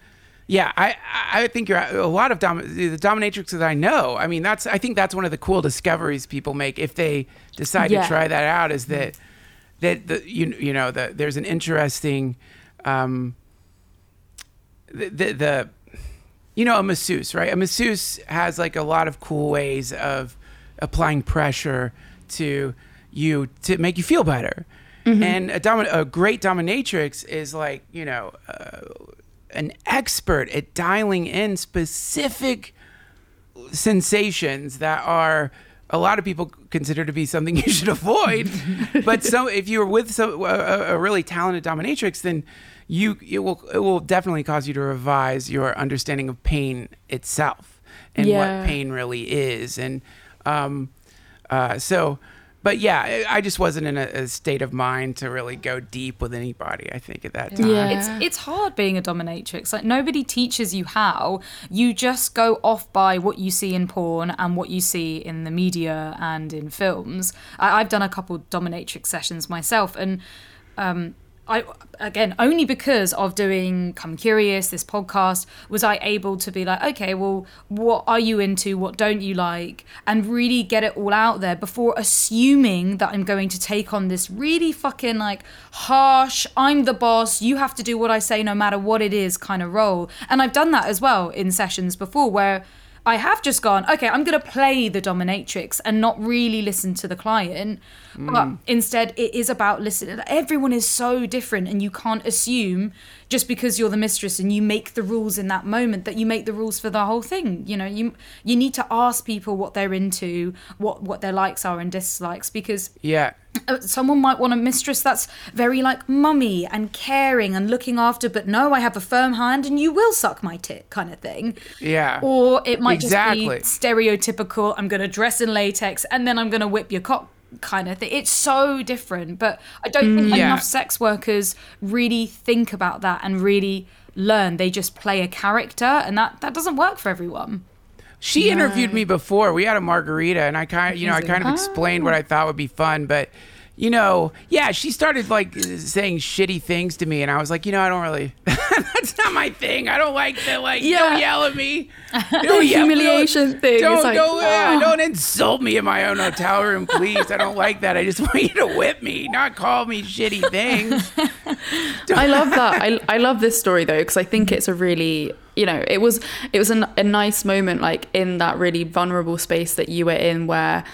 yeah, 0.47 0.73
I 0.79 0.97
I 1.35 1.49
think 1.49 1.69
you're 1.69 1.79
a 1.79 2.07
lot 2.07 2.33
of 2.33 2.39
dom- 2.39 2.63
the 2.77 2.97
dominatrix 2.97 3.51
that 3.51 3.63
I 3.63 3.75
know. 3.75 4.17
I 4.17 4.27
mean, 4.27 4.43
that's 4.43 4.67
I 4.67 4.79
think 4.79 4.97
that's 4.97 5.15
one 5.15 5.27
of 5.27 5.31
the 5.31 5.39
cool 5.39 5.61
discoveries 5.61 6.25
people 6.25 6.55
make 6.55 6.79
if 6.79 6.95
they 6.95 7.27
decide 7.57 7.91
Yeah. 7.91 8.01
to 8.03 8.09
try 8.09 8.27
that 8.27 8.45
out. 8.45 8.73
Is 8.73 8.87
that 8.87 9.19
that 9.81 10.07
the 10.07 10.23
you 10.31 10.55
you 10.59 10.73
know 10.73 10.91
that 10.91 11.17
there's 11.19 11.37
an 11.37 11.45
interesting 11.45 12.37
um 12.85 13.35
the, 14.93 15.09
the 15.09 15.33
the 15.33 15.69
you 16.55 16.65
know 16.65 16.79
a 16.79 16.83
masseuse 16.83 17.35
right? 17.35 17.53
A 17.53 17.57
masseuse 17.57 18.19
has 18.27 18.59
like 18.59 18.77
a 18.77 18.83
lot 18.83 19.09
of 19.09 19.21
cool 19.21 19.51
ways 19.51 19.93
of 19.93 20.37
applying 20.81 21.23
pressure 21.23 21.93
to 22.29 22.75
you 23.13 23.49
to 23.63 23.77
make 23.79 23.99
you 23.99 24.05
feel 24.05 24.25
better. 24.25 24.67
And 25.23 25.51
a, 25.51 25.59
domin- 25.59 25.93
a 25.93 26.05
great 26.05 26.41
dominatrix 26.41 27.27
is 27.27 27.53
like 27.55 27.83
you 27.91 28.05
know 28.05 28.33
uh, 28.47 28.81
an 29.51 29.73
expert 29.87 30.49
at 30.51 30.75
dialing 30.75 31.27
in 31.27 31.57
specific 31.57 32.75
sensations 33.73 34.79
that 34.79 35.03
are 35.05 35.51
a 35.91 35.99
lot 35.99 36.19
of 36.19 36.25
people 36.25 36.47
consider 36.71 37.05
to 37.05 37.13
be 37.13 37.27
something 37.27 37.57
you 37.65 37.71
should 37.73 37.89
avoid. 37.89 38.49
but 39.05 39.23
so 39.25 39.47
if 39.49 39.69
you're 39.69 39.87
with 39.87 40.11
some, 40.11 40.41
a, 40.43 40.95
a 40.95 40.99
really 40.99 41.23
talented 41.23 41.65
dominatrix, 41.65 42.23
then 42.23 42.45
you 42.87 43.17
it 43.27 43.41
will 43.41 43.63
it 43.73 43.79
will 43.79 44.01
definitely 44.01 44.43
cause 44.43 44.67
you 44.67 44.75
to 44.75 44.81
revise 44.81 45.51
your 45.51 45.77
understanding 45.79 46.29
of 46.29 46.43
pain 46.43 46.89
itself 47.09 47.81
and 48.17 48.27
Yeah. 48.27 48.61
what 48.61 48.67
pain 48.67 48.91
really 48.91 49.31
is. 49.31 49.79
And 49.79 50.03
um, 50.47 50.91
uh, 51.51 51.79
so. 51.79 52.19
But 52.63 52.79
yeah, 52.79 53.25
I 53.29 53.37
I 53.37 53.41
just 53.41 53.59
wasn't 53.59 53.87
in 53.87 53.97
a, 53.97 54.07
a 54.07 54.29
state 54.29 54.63
of 54.63 54.73
mind 54.73 55.17
to 55.19 55.31
really 55.31 55.57
go 55.57 55.81
deep 55.81 56.21
with 56.21 56.35
anybody. 56.35 56.93
I 56.93 56.99
think 56.99 57.25
at 57.25 57.33
that 57.33 57.57
time. 57.57 57.69
Yeah. 57.69 57.91
It's 57.91 58.09
it's 58.25 58.37
hard 58.39 58.77
being 58.77 58.99
a 58.99 59.03
dominatrix. 59.03 59.73
Like 59.73 59.85
nobody 59.85 60.23
teaches 60.23 60.75
you 60.75 60.85
how. 60.85 61.41
You 61.71 61.95
just 61.95 62.35
go 62.35 62.61
off 62.63 62.93
by 62.93 63.19
what 63.19 63.39
you 63.39 63.51
see 63.51 63.75
in 63.75 63.89
porn 63.89 64.31
and 64.39 64.57
what 64.57 64.69
you 64.69 64.81
see 64.81 65.17
in 65.17 65.45
the 65.45 65.51
media 65.51 66.17
and 66.21 66.53
in 66.53 66.71
films. 66.71 67.33
I, 67.59 67.81
I've 67.81 67.89
done 67.89 68.03
a 68.03 68.09
couple 68.09 68.39
dominatrix 68.51 69.07
sessions 69.07 69.49
myself, 69.49 69.97
and 69.97 70.21
um, 70.77 71.15
I 71.51 71.65
again 71.99 72.37
only 72.39 72.65
because 72.65 73.13
of 73.13 73.35
doing 73.35 73.93
Come 73.95 74.17
Curious, 74.17 74.69
this 74.69 74.85
podcast, 74.85 75.47
was 75.69 75.83
I 75.83 75.99
able 76.01 76.37
to 76.37 76.53
be 76.53 76.65
like, 76.65 76.83
okay, 76.83 77.13
well, 77.13 77.45
what 77.69 78.05
are 78.07 78.21
you 78.21 78.39
into? 78.39 78.79
What 78.79 78.97
don't 78.97 79.21
you 79.21 79.35
like? 79.35 79.85
And 80.07 80.27
really 80.27 80.63
get 80.63 80.85
it 80.85 80.97
all 80.97 81.13
out 81.13 81.41
there 81.41 81.57
before 81.57 81.93
assuming 81.97 82.99
that 82.99 83.11
I'm 83.11 83.25
going 83.25 83.49
to 83.49 83.59
take 83.59 83.93
on 83.93 84.07
this 84.07 84.31
really 84.31 84.71
fucking 84.71 85.19
like 85.19 85.43
harsh, 85.73 86.47
I'm 86.57 86.85
the 86.85 86.95
boss, 86.95 87.43
you 87.43 87.57
have 87.57 87.75
to 87.75 87.83
do 87.83 87.99
what 87.99 88.13
I 88.13 88.21
say 88.21 88.45
no 88.45 88.55
matter 88.55 88.79
what 88.79 89.03
it 89.03 89.13
is 89.13 89.37
kind 89.37 89.61
of 89.61 89.75
role. 89.75 90.09
And 90.29 90.41
I've 90.41 90.53
done 90.53 90.71
that 90.71 90.87
as 90.87 91.01
well 91.01 91.31
in 91.31 91.51
sessions 91.51 91.97
before 91.97 92.31
where 92.31 92.65
I 93.11 93.17
have 93.17 93.43
just 93.43 93.61
gone, 93.61 93.91
okay, 93.91 94.09
I'm 94.09 94.23
going 94.23 94.41
to 94.41 94.47
play 94.47 94.89
the 94.89 95.03
dominatrix 95.03 95.81
and 95.85 96.01
not 96.01 96.17
really 96.23 96.63
listen 96.63 96.95
to 96.95 97.09
the 97.09 97.17
client. 97.17 97.81
But 98.15 98.45
mm. 98.45 98.59
instead, 98.69 99.13
it 99.17 99.35
is 99.35 99.51
about 99.51 99.83
listening. 99.83 100.21
Everyone 100.29 100.73
is 100.73 100.89
so 100.89 101.27
different, 101.27 101.67
and 101.67 101.83
you 101.83 101.91
can't 101.91 102.25
assume 102.25 102.93
just 103.31 103.49
because 103.49 103.79
you're 103.79 103.89
the 103.89 103.97
mistress 103.97 104.39
and 104.39 104.53
you 104.53 104.61
make 104.61 104.93
the 104.95 105.03
rules 105.03 105.39
in 105.39 105.49
that 105.49 105.65
moment 105.65 106.05
that 106.05 106.17
you 106.19 106.27
make 106.27 106.45
the 106.45 106.53
rules 106.53 106.79
for 106.79 106.91
the 106.91 107.07
whole 107.07 107.23
thing. 107.23 107.63
You 107.67 107.77
know, 107.79 107.87
you 107.87 108.13
you 108.45 108.57
need 108.57 108.75
to 108.75 108.87
ask 108.91 109.25
people 109.25 109.57
what 109.57 109.73
they're 109.73 109.95
into, 109.95 110.53
what 110.77 111.03
what 111.03 111.23
their 111.23 111.33
likes 111.33 111.65
are 111.65 111.81
and 111.81 111.91
dislikes, 111.91 112.51
because 112.51 112.91
Yeah. 113.01 113.33
uh, 113.69 113.81
someone 113.81 114.21
might 114.21 114.39
want 114.39 114.53
a 114.53 114.57
mistress 114.57 115.01
that's 115.03 115.27
very 115.55 115.81
like 115.81 116.09
mummy 116.09 116.67
and 116.67 116.93
caring 116.93 117.55
and 117.57 117.69
looking 117.71 117.99
after 117.99 118.29
but 118.29 118.47
no 118.47 118.73
i 118.73 118.79
have 118.79 118.97
a 118.97 119.01
firm 119.01 119.33
hand 119.35 119.67
and 119.67 119.81
you 119.81 119.91
will 119.93 120.13
suck 120.13 120.41
my 120.45 120.57
tit 120.57 120.89
kind 120.89 121.13
of 121.13 121.19
thing 121.19 121.57
Yeah. 121.81 122.21
or 122.23 122.63
it 122.65 122.81
might 122.81 123.03
Exactly. 123.03 123.47
just 123.59 123.81
be 123.83 123.89
stereotypical 123.89 124.75
i'm 124.79 124.87
going 124.87 125.01
to 125.01 125.09
dress 125.09 125.41
in 125.41 125.53
latex 125.53 126.05
and 126.13 126.29
then 126.29 126.39
i'm 126.39 126.49
going 126.49 126.61
to 126.61 126.69
whip 126.69 126.93
your 126.93 127.01
cock 127.01 127.29
kind 127.61 127.89
of 127.89 127.99
thing 127.99 128.11
it's 128.13 128.31
so 128.31 128.83
different 128.83 129.39
but 129.39 129.61
i 129.85 129.89
don't 129.89 130.15
think 130.17 130.29
mm, 130.29 130.37
Yeah. 130.37 130.47
enough 130.47 130.63
sex 130.63 131.01
workers 131.01 131.57
really 131.83 132.27
think 132.27 132.73
about 132.73 133.01
that 133.01 133.21
and 133.23 133.41
really 133.41 133.87
learn 134.15 134.57
they 134.57 134.71
just 134.71 134.95
play 134.95 135.21
a 135.23 135.29
character 135.29 135.85
and 135.85 136.17
that 136.17 136.41
that 136.41 136.55
doesn't 136.55 136.77
work 136.77 136.99
for 136.99 137.09
everyone 137.09 137.65
She 138.23 138.51
interviewed 138.51 138.93
me 138.93 139.05
before. 139.05 139.55
We 139.55 139.65
had 139.65 139.79
a 139.79 139.81
margarita, 139.81 140.43
and 140.43 140.55
I 140.55 140.67
kind 140.67 140.93
of, 140.95 141.01
you 141.01 141.07
know, 141.09 141.15
I 141.15 141.23
kind 141.23 141.43
of 141.43 141.55
explained 141.55 142.05
what 142.05 142.13
oh. 142.13 142.19
I 142.19 142.23
thought 142.23 142.47
would 142.47 142.57
be 142.57 142.67
fun, 142.67 143.07
but. 143.07 143.31
You 143.81 143.89
know, 143.89 144.33
yeah, 144.51 144.73
she 144.73 144.91
started 144.91 145.31
like 145.31 145.55
saying 145.55 146.19
shitty 146.19 146.63
things 146.63 146.99
to 146.99 147.07
me, 147.07 147.23
and 147.23 147.31
I 147.31 147.39
was 147.39 147.49
like, 147.49 147.65
you 147.65 147.73
know, 147.73 147.81
I 147.81 147.89
don't 147.89 148.03
really. 148.03 148.35
that's 148.45 149.17
not 149.17 149.33
my 149.33 149.49
thing. 149.49 149.89
I 149.89 149.97
don't 149.97 150.13
like 150.13 150.37
the 150.45 150.59
like. 150.59 150.83
Yeah. 150.83 150.99
Don't 151.11 151.19
yell 151.19 151.45
at 151.45 151.57
me. 151.57 151.89
Don't 152.31 152.67
yell- 152.67 152.85
humiliation 152.85 153.53
don't, 153.53 153.61
thing 153.63 153.81
Don't 153.81 154.03
like, 154.03 154.15
don't, 154.17 154.45
ah. 154.45 154.79
don't 154.79 155.01
insult 155.01 155.63
me 155.63 155.79
in 155.79 155.85
my 155.87 156.05
own 156.05 156.19
hotel 156.19 156.63
room, 156.63 156.87
please. 156.87 157.31
I 157.31 157.39
don't 157.39 157.57
like 157.57 157.81
that. 157.81 157.97
I 157.97 158.05
just 158.05 158.21
want 158.21 158.35
you 158.35 158.49
to 158.51 158.67
whip 158.67 159.03
me, 159.03 159.29
not 159.29 159.57
call 159.57 159.87
me 159.87 160.03
shitty 160.03 160.51
things. 160.51 161.11
I 162.15 162.27
love 162.27 162.51
that. 162.51 162.83
I, 162.83 163.01
I 163.09 163.17
love 163.17 163.41
this 163.41 163.59
story 163.59 163.87
though 163.87 164.01
because 164.01 164.19
I 164.19 164.25
think 164.25 164.53
it's 164.53 164.69
a 164.69 164.75
really 164.75 165.33
you 165.57 165.65
know 165.65 165.83
it 165.89 166.03
was 166.03 166.21
it 166.53 166.59
was 166.59 166.71
a, 166.71 166.89
a 166.97 167.03
nice 167.03 167.45
moment 167.45 167.81
like 167.81 168.09
in 168.13 168.39
that 168.39 168.59
really 168.59 168.85
vulnerable 168.85 169.39
space 169.39 169.75
that 169.75 169.89
you 169.89 170.07
were 170.07 170.13
in 170.13 170.47
where 170.47 170.85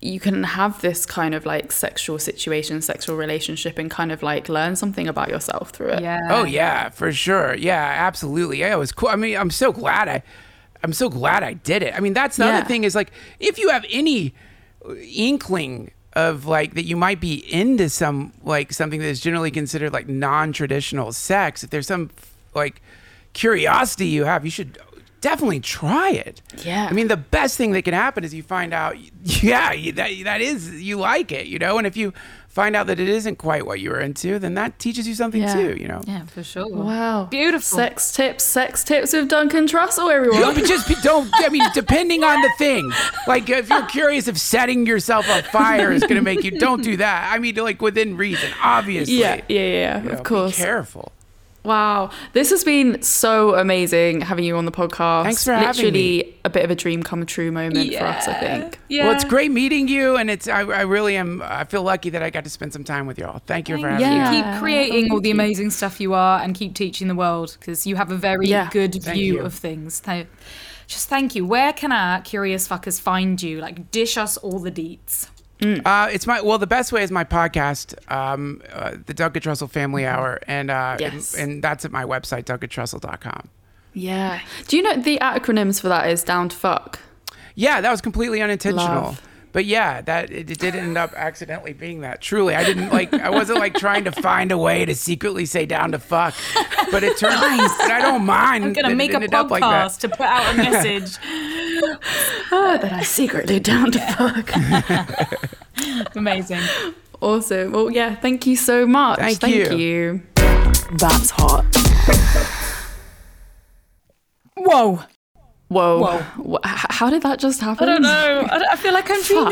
you 0.00 0.20
can 0.20 0.42
have 0.44 0.80
this 0.82 1.06
kind 1.06 1.34
of 1.34 1.46
like 1.46 1.72
sexual 1.72 2.18
situation, 2.18 2.82
sexual 2.82 3.16
relationship, 3.16 3.78
and 3.78 3.90
kind 3.90 4.12
of 4.12 4.22
like 4.22 4.48
learn 4.48 4.76
something 4.76 5.08
about 5.08 5.28
yourself 5.30 5.70
through 5.70 5.88
it. 5.88 6.02
yeah 6.02 6.20
Oh 6.30 6.44
yeah, 6.44 6.90
for 6.90 7.12
sure. 7.12 7.54
Yeah, 7.54 7.82
absolutely. 7.96 8.58
Yeah, 8.60 8.74
it 8.74 8.78
was 8.78 8.92
cool. 8.92 9.08
I 9.08 9.16
mean, 9.16 9.36
I'm 9.36 9.50
so 9.50 9.72
glad 9.72 10.08
I, 10.08 10.22
I'm 10.84 10.92
so 10.92 11.08
glad 11.08 11.42
I 11.42 11.54
did 11.54 11.82
it. 11.82 11.94
I 11.94 12.00
mean, 12.00 12.12
that's 12.12 12.36
the 12.36 12.44
Yeah. 12.44 12.58
other 12.58 12.66
thing 12.66 12.84
is 12.84 12.94
like 12.94 13.10
if 13.40 13.58
you 13.58 13.70
have 13.70 13.84
any 13.90 14.34
inkling 15.14 15.90
of 16.12 16.46
like 16.46 16.74
that 16.74 16.84
you 16.84 16.96
might 16.96 17.20
be 17.20 17.34
into 17.52 17.88
some 17.88 18.32
like 18.42 18.72
something 18.72 19.00
that 19.00 19.06
is 19.08 19.20
generally 19.20 19.50
considered 19.50 19.92
like 19.92 20.08
non-traditional 20.08 21.12
sex, 21.12 21.64
if 21.64 21.70
there's 21.70 21.86
some 21.86 22.10
like 22.54 22.80
curiosity 23.32 24.06
you 24.06 24.24
have, 24.24 24.44
you 24.44 24.50
should 24.50 24.78
definitely 25.26 25.58
try 25.60 26.10
it. 26.10 26.40
Yeah. 26.64 26.86
I 26.88 26.92
mean, 26.92 27.08
the 27.08 27.16
best 27.16 27.56
thing 27.56 27.72
that 27.72 27.82
can 27.82 27.94
happen 27.94 28.22
is 28.22 28.32
you 28.32 28.42
find 28.44 28.72
out, 28.72 28.96
yeah, 29.24 29.74
that 29.92 30.10
that 30.24 30.40
is 30.40 30.80
you 30.82 30.98
like 30.98 31.32
it, 31.32 31.46
you 31.46 31.58
know, 31.58 31.78
and 31.78 31.86
if 31.86 31.96
you 31.96 32.12
find 32.48 32.74
out 32.74 32.86
that 32.86 32.98
it 32.98 33.08
isn't 33.08 33.36
quite 33.36 33.66
what 33.66 33.80
you 33.80 33.90
were 33.90 34.00
into, 34.00 34.38
then 34.38 34.54
that 34.54 34.78
teaches 34.78 35.06
you 35.06 35.14
something 35.14 35.42
Yeah. 35.42 35.52
too, 35.52 35.76
you 35.78 35.88
know. 35.88 36.00
yeah 36.06 36.24
for 36.24 36.42
sure 36.42 36.66
Wow. 36.68 37.24
Beautiful. 37.24 37.76
Sex 37.76 38.12
tips, 38.12 38.44
sex 38.44 38.82
tips 38.84 39.12
with 39.12 39.28
Duncan 39.28 39.66
Trussell, 39.66 40.10
everyone. 40.10 40.40
No, 40.40 40.54
but 40.54 40.64
just 40.64 40.88
be- 40.88 40.94
don't. 41.02 41.28
I 41.34 41.48
mean, 41.50 41.62
depending 41.74 42.22
on 42.24 42.40
the 42.40 42.50
thing. 42.56 42.90
Like, 43.26 43.50
if 43.50 43.68
you're 43.68 43.84
curious 43.86 44.26
if 44.28 44.38
setting 44.38 44.86
yourself 44.86 45.28
on 45.28 45.42
fire 45.42 45.90
is 45.92 46.02
going 46.02 46.14
to 46.16 46.22
make 46.22 46.44
you, 46.44 46.52
don't 46.52 46.82
do 46.82 46.96
that. 46.98 47.30
I 47.34 47.38
mean, 47.40 47.56
like 47.56 47.82
within 47.82 48.16
reason, 48.16 48.50
obviously. 48.62 49.18
yeah, 49.18 49.34
yeah, 49.48 49.60
yeah, 49.60 49.66
yeah, 49.68 50.02
You 50.02 50.08
know, 50.08 50.14
of 50.14 50.22
course. 50.22 50.56
Be 50.56 50.62
careful. 50.64 51.12
Wow, 51.66 52.10
this 52.32 52.50
has 52.50 52.62
been 52.64 53.02
so 53.02 53.54
amazing 53.56 54.20
having 54.20 54.44
you 54.44 54.56
on 54.56 54.64
the 54.64 54.72
podcast. 54.72 55.24
Thanks 55.24 55.44
for 55.44 55.52
having 55.52 55.66
Literally 55.84 56.18
me. 56.18 56.34
a 56.44 56.50
bit 56.50 56.64
of 56.64 56.70
a 56.70 56.74
dream 56.76 57.02
come 57.02 57.26
true 57.26 57.50
moment 57.50 57.92
for 57.92 58.04
us, 58.04 58.28
I 58.28 58.34
think. 58.34 58.78
yeah 58.88 59.06
Well, 59.06 59.14
it's 59.14 59.24
great 59.24 59.50
meeting 59.50 59.88
you, 59.88 60.16
and 60.16 60.30
it's 60.30 60.46
I, 60.48 60.60
I 60.60 60.82
really 60.82 61.16
am. 61.16 61.42
I 61.42 61.64
feel 61.64 61.82
lucky 61.82 62.10
that 62.10 62.22
I 62.22 62.30
got 62.30 62.44
to 62.44 62.50
spend 62.50 62.72
some 62.72 62.84
time 62.84 63.06
with 63.06 63.18
y'all. 63.18 63.40
Thank 63.46 63.68
you 63.68 63.78
for 63.80 63.88
having 63.88 64.06
Yeah. 64.06 64.30
me. 64.30 64.36
keep 64.42 64.60
creating 64.60 65.10
all 65.12 65.20
the 65.20 65.30
amazing 65.32 65.70
stuff 65.70 66.00
you 66.00 66.14
are 66.14 66.40
and 66.40 66.54
keep 66.54 66.74
teaching 66.74 67.08
the 67.08 67.14
world 67.16 67.56
because 67.58 67.86
you 67.86 67.96
have 67.96 68.10
a 68.12 68.16
very 68.16 68.46
Yeah. 68.46 68.68
good 68.70 68.92
Thank 68.94 69.16
view 69.16 69.34
you. 69.34 69.40
of 69.40 69.52
things. 69.52 70.00
Th- 70.00 70.26
Just 70.86 71.08
thank 71.08 71.34
you. 71.34 71.44
Where 71.44 71.72
can 71.72 71.90
our 71.90 72.20
curious 72.20 72.68
fuckers 72.68 73.00
find 73.00 73.42
you? 73.42 73.58
Like, 73.60 73.90
dish 73.90 74.16
us 74.16 74.36
all 74.36 74.60
the 74.60 74.70
deets. 74.70 75.26
Uh, 75.62 76.08
it's 76.12 76.26
my 76.26 76.40
well. 76.42 76.58
The 76.58 76.66
best 76.66 76.92
way 76.92 77.02
is 77.02 77.10
my 77.10 77.24
podcast, 77.24 77.94
um, 78.12 78.60
uh, 78.72 78.96
the 79.06 79.14
Duncan 79.14 79.42
Trussell 79.42 79.70
Family 79.70 80.04
Hour, 80.06 80.38
and 80.46 80.70
uh, 80.70 80.96
Yes. 81.00 81.34
and, 81.34 81.52
and 81.52 81.62
that's 81.64 81.84
at 81.84 81.90
my 81.92 82.04
website, 82.04 82.44
duncantrussell.com. 82.44 83.48
Yeah. 83.94 84.40
Do 84.68 84.76
you 84.76 84.82
know 84.82 84.96
the 84.96 85.18
acronyms 85.20 85.80
for 85.80 85.88
that 85.88 86.10
is 86.10 86.22
down 86.22 86.50
to 86.50 86.56
fuck? 86.56 86.98
Yeah, 87.54 87.80
that 87.80 87.90
was 87.90 88.02
completely 88.02 88.42
unintentional. 88.42 89.02
Love. 89.02 89.22
But 89.56 89.64
yeah, 89.64 90.02
that 90.02 90.30
it, 90.30 90.50
it 90.50 90.58
did 90.58 90.74
end 90.74 90.98
up 90.98 91.14
accidentally 91.14 91.72
being 91.72 92.02
that. 92.02 92.20
Truly, 92.20 92.54
I 92.54 92.62
didn't 92.62 92.90
like. 92.90 93.14
I 93.14 93.30
wasn't 93.30 93.58
like 93.58 93.72
trying 93.72 94.04
to 94.04 94.12
find 94.12 94.52
a 94.52 94.58
way 94.58 94.84
to 94.84 94.94
secretly 94.94 95.46
say 95.46 95.64
down 95.64 95.92
to 95.92 95.98
fuck, 95.98 96.34
but 96.90 97.02
it 97.02 97.16
turned. 97.16 97.36
Out, 97.36 97.82
and 97.82 97.90
I 97.90 98.02
don't 98.02 98.26
mind. 98.26 98.64
I'm 98.64 98.74
gonna 98.74 98.88
that 98.88 98.92
it 98.92 98.96
make 98.96 99.12
a 99.12 99.14
ended 99.14 99.32
up 99.32 99.50
like 99.50 99.62
podcast 99.62 100.00
to 100.00 100.10
put 100.10 100.26
out 100.26 100.52
a 100.52 100.56
message. 100.58 101.16
oh, 102.52 102.76
that 102.82 102.92
I 102.92 103.02
secretly 103.02 103.58
down 103.58 103.92
to 103.92 103.98
fuck. 103.98 104.50
Amazing. 106.16 106.60
Awesome. 107.22 107.72
Well, 107.72 107.90
yeah, 107.90 108.14
thank 108.14 108.46
you 108.46 108.56
so 108.56 108.86
much. 108.86 109.20
Thank 109.20 109.38
thank 109.38 109.70
you. 109.70 109.78
you. 109.78 110.22
That's 110.98 111.30
hot. 111.30 111.64
Whoa. 114.54 115.00
Whoa. 115.68 116.20
Whoa. 116.36 116.58
How 116.64 117.10
did 117.10 117.22
that 117.22 117.38
just 117.40 117.60
happen? 117.60 117.88
I 117.88 117.92
don't 117.92 118.02
know. 118.02 118.46
I, 118.50 118.58
don't- 118.58 118.68
I 118.72 118.76
feel 118.76 118.92
like 118.92 119.10
I'm 119.10 119.22
dreaming. 119.22 119.46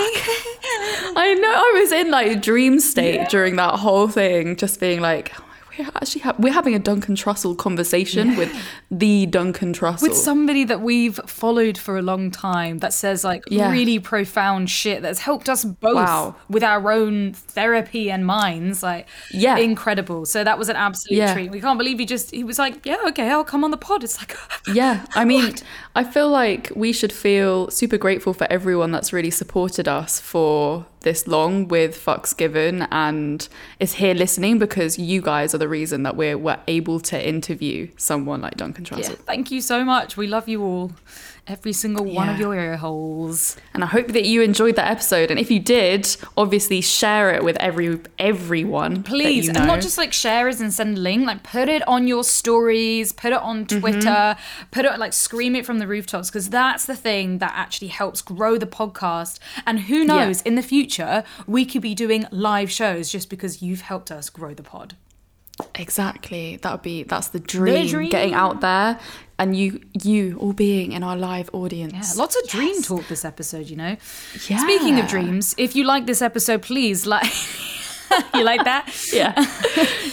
I 1.17 1.35
know. 1.41 1.51
I 1.53 1.81
was 1.81 1.93
in 1.93 2.11
like 2.11 2.41
dream 2.41 2.79
state 2.81 3.29
during 3.29 3.57
that 3.57 3.75
whole 3.81 4.07
thing, 4.09 4.57
just 4.57 4.79
being 4.81 5.01
like, 5.01 5.33
we're 5.79 5.87
actually 5.95 6.20
ha- 6.22 6.35
we're 6.39 6.53
having 6.53 6.75
a 6.75 6.79
Duncan 6.79 7.14
Trussell 7.16 7.57
conversation 7.57 8.37
with 8.37 8.53
the 8.91 9.27
Duncan 9.27 9.72
Trussell. 9.72 10.03
With 10.03 10.16
somebody 10.16 10.64
that 10.64 10.81
we've 10.81 11.18
followed 11.27 11.77
for 11.79 11.97
a 11.99 12.03
long 12.03 12.31
time 12.31 12.79
that 12.79 12.93
says 12.93 13.25
like 13.25 13.45
Yeah. 13.49 13.70
really 13.70 13.99
profound 13.99 14.70
shit 14.70 15.03
that's 15.03 15.20
helped 15.20 15.49
us 15.49 15.64
both 15.64 15.95
Wow. 15.97 16.37
with 16.49 16.62
our 16.62 16.91
own 16.93 17.33
therapy 17.33 18.11
and 18.11 18.27
minds. 18.27 18.83
Like, 18.83 19.07
Yeah. 19.31 19.57
incredible. 19.57 20.27
So 20.27 20.45
that 20.45 20.59
was 20.59 20.68
an 20.68 20.77
absolute 20.77 21.16
Yeah. 21.18 21.35
treat. 21.35 21.51
We 21.51 21.61
can't 21.61 21.79
believe 21.79 21.99
he 21.99 22.07
just, 22.07 22.31
he 22.31 22.45
was 22.45 22.59
like, 22.59 22.85
yeah, 22.85 22.97
okay, 23.09 23.31
I'll 23.31 23.45
come 23.45 23.64
on 23.64 23.70
the 23.70 23.77
pod. 23.77 24.05
It's 24.05 24.18
like, 24.18 24.37
Yeah, 24.72 25.05
I 25.14 25.25
mean, 25.25 25.45
What? 25.51 25.62
I 25.95 26.05
feel 26.05 26.29
like 26.29 26.70
we 26.75 26.93
should 26.93 27.12
feel 27.12 27.70
super 27.70 27.99
grateful 27.99 28.33
for 28.35 28.47
everyone 28.51 28.93
that's 28.93 29.12
really 29.12 29.31
supported 29.31 29.87
us 29.89 30.20
for 30.20 30.87
this 31.05 31.28
long 31.28 31.68
with 31.68 31.96
Fucks 31.96 32.36
Given 32.36 32.82
and 32.90 33.48
is 33.78 33.94
here 33.94 34.14
listening 34.14 34.59
because 34.59 34.98
you 34.98 35.22
guys 35.22 35.55
are 35.55 35.59
the 35.59 35.68
reason 35.68 36.02
that 36.02 36.16
we're, 36.16 36.36
we're 36.36 36.61
able 36.66 36.98
to 37.00 37.28
interview 37.28 37.88
someone 37.96 38.40
like 38.40 38.57
Duncan 38.57 38.84
yeah, 38.98 39.11
thank 39.26 39.50
you 39.50 39.61
so 39.61 39.84
much. 39.84 40.16
We 40.16 40.26
love 40.26 40.48
you 40.48 40.62
all. 40.62 40.92
Every 41.47 41.74
single 41.74 42.07
one 42.07 42.30
of 42.30 42.38
your 42.38 42.55
ear 42.55 42.76
holes. 42.78 43.57
And 43.74 43.84
I 43.84 43.86
hope 43.86 44.09
that 44.09 44.24
you 44.24 44.40
enjoyed 44.40 44.76
that 44.76 44.90
episode. 44.90 45.30
And 45.30 45.38
if 45.38 45.51
you 45.51 45.61
did, 45.61 46.16
obviously 46.38 46.80
share 46.80 47.34
it 47.34 47.45
with 47.45 47.59
every 47.61 48.01
everyone. 48.18 49.03
Please, 49.03 49.47
you 49.47 49.53
and 49.55 49.66
not 49.66 49.82
just 49.82 49.99
like 49.99 50.12
share 50.12 50.49
it 50.49 50.61
and 50.61 50.72
send 50.72 50.97
a 50.97 51.01
link, 51.01 51.26
like 51.26 51.42
put 51.42 51.68
it 51.68 51.86
on 51.86 52.09
your 52.09 52.24
stories, 52.24 53.12
put 53.12 53.32
it 53.32 53.40
on 53.40 53.64
Mm-hmm. 53.64 53.80
Twitter, 53.80 54.36
put 54.70 54.84
it 54.84 54.99
like 54.99 55.12
scream 55.12 55.55
it 55.55 55.64
from 55.66 55.78
the 55.78 55.86
rooftops 55.86 56.30
because 56.30 56.51
that's 56.51 56.86
the 56.86 56.97
thing 56.97 57.38
that 57.38 57.53
actually 57.55 57.88
helps 57.88 58.22
grow 58.22 58.57
the 58.59 58.66
podcast. 58.66 59.38
And 59.66 59.80
who 59.80 60.05
knows, 60.05 60.42
in 60.42 60.55
the 60.55 60.62
future, 60.62 61.24
we 61.47 61.64
could 61.64 61.82
be 61.82 61.95
doing 61.95 62.26
live 62.30 62.70
shows 62.70 63.11
just 63.11 63.30
because 63.30 63.62
you've 63.62 63.82
helped 63.82 64.11
us 64.11 64.30
grow 64.30 64.55
the 64.55 64.62
pod. 64.62 64.97
Exactly. 65.76 66.57
That 66.57 66.72
would 66.72 66.82
be 66.82 67.05
that's 67.05 67.28
the 67.28 67.38
dream, 67.38 67.86
dream. 67.86 68.11
Getting 68.11 68.34
out 68.34 68.61
there 68.61 68.99
and 69.39 69.57
you 69.57 69.80
you 70.03 70.37
all 70.39 70.53
being 70.53 70.93
in 70.93 71.03
our 71.03 71.16
live 71.16 71.51
audience. 71.53 72.14
Yeah, 72.14 72.20
lots 72.20 72.37
of 72.37 72.49
dream 72.49 72.82
talk 72.82 73.07
this 73.09 73.24
episode, 73.24 73.68
you 73.68 73.76
know. 73.76 73.97
Yeah. 74.49 74.59
Speaking 74.59 74.99
of 75.01 75.09
dreams, 75.09 75.55
if 75.59 75.74
you 75.76 75.85
like 75.85 76.07
this 76.07 76.22
episode, 76.22 76.62
please 76.62 77.07
like. 77.14 77.30
you 78.35 78.45
like 78.45 78.64
that? 78.64 78.89
Yeah. 79.12 79.32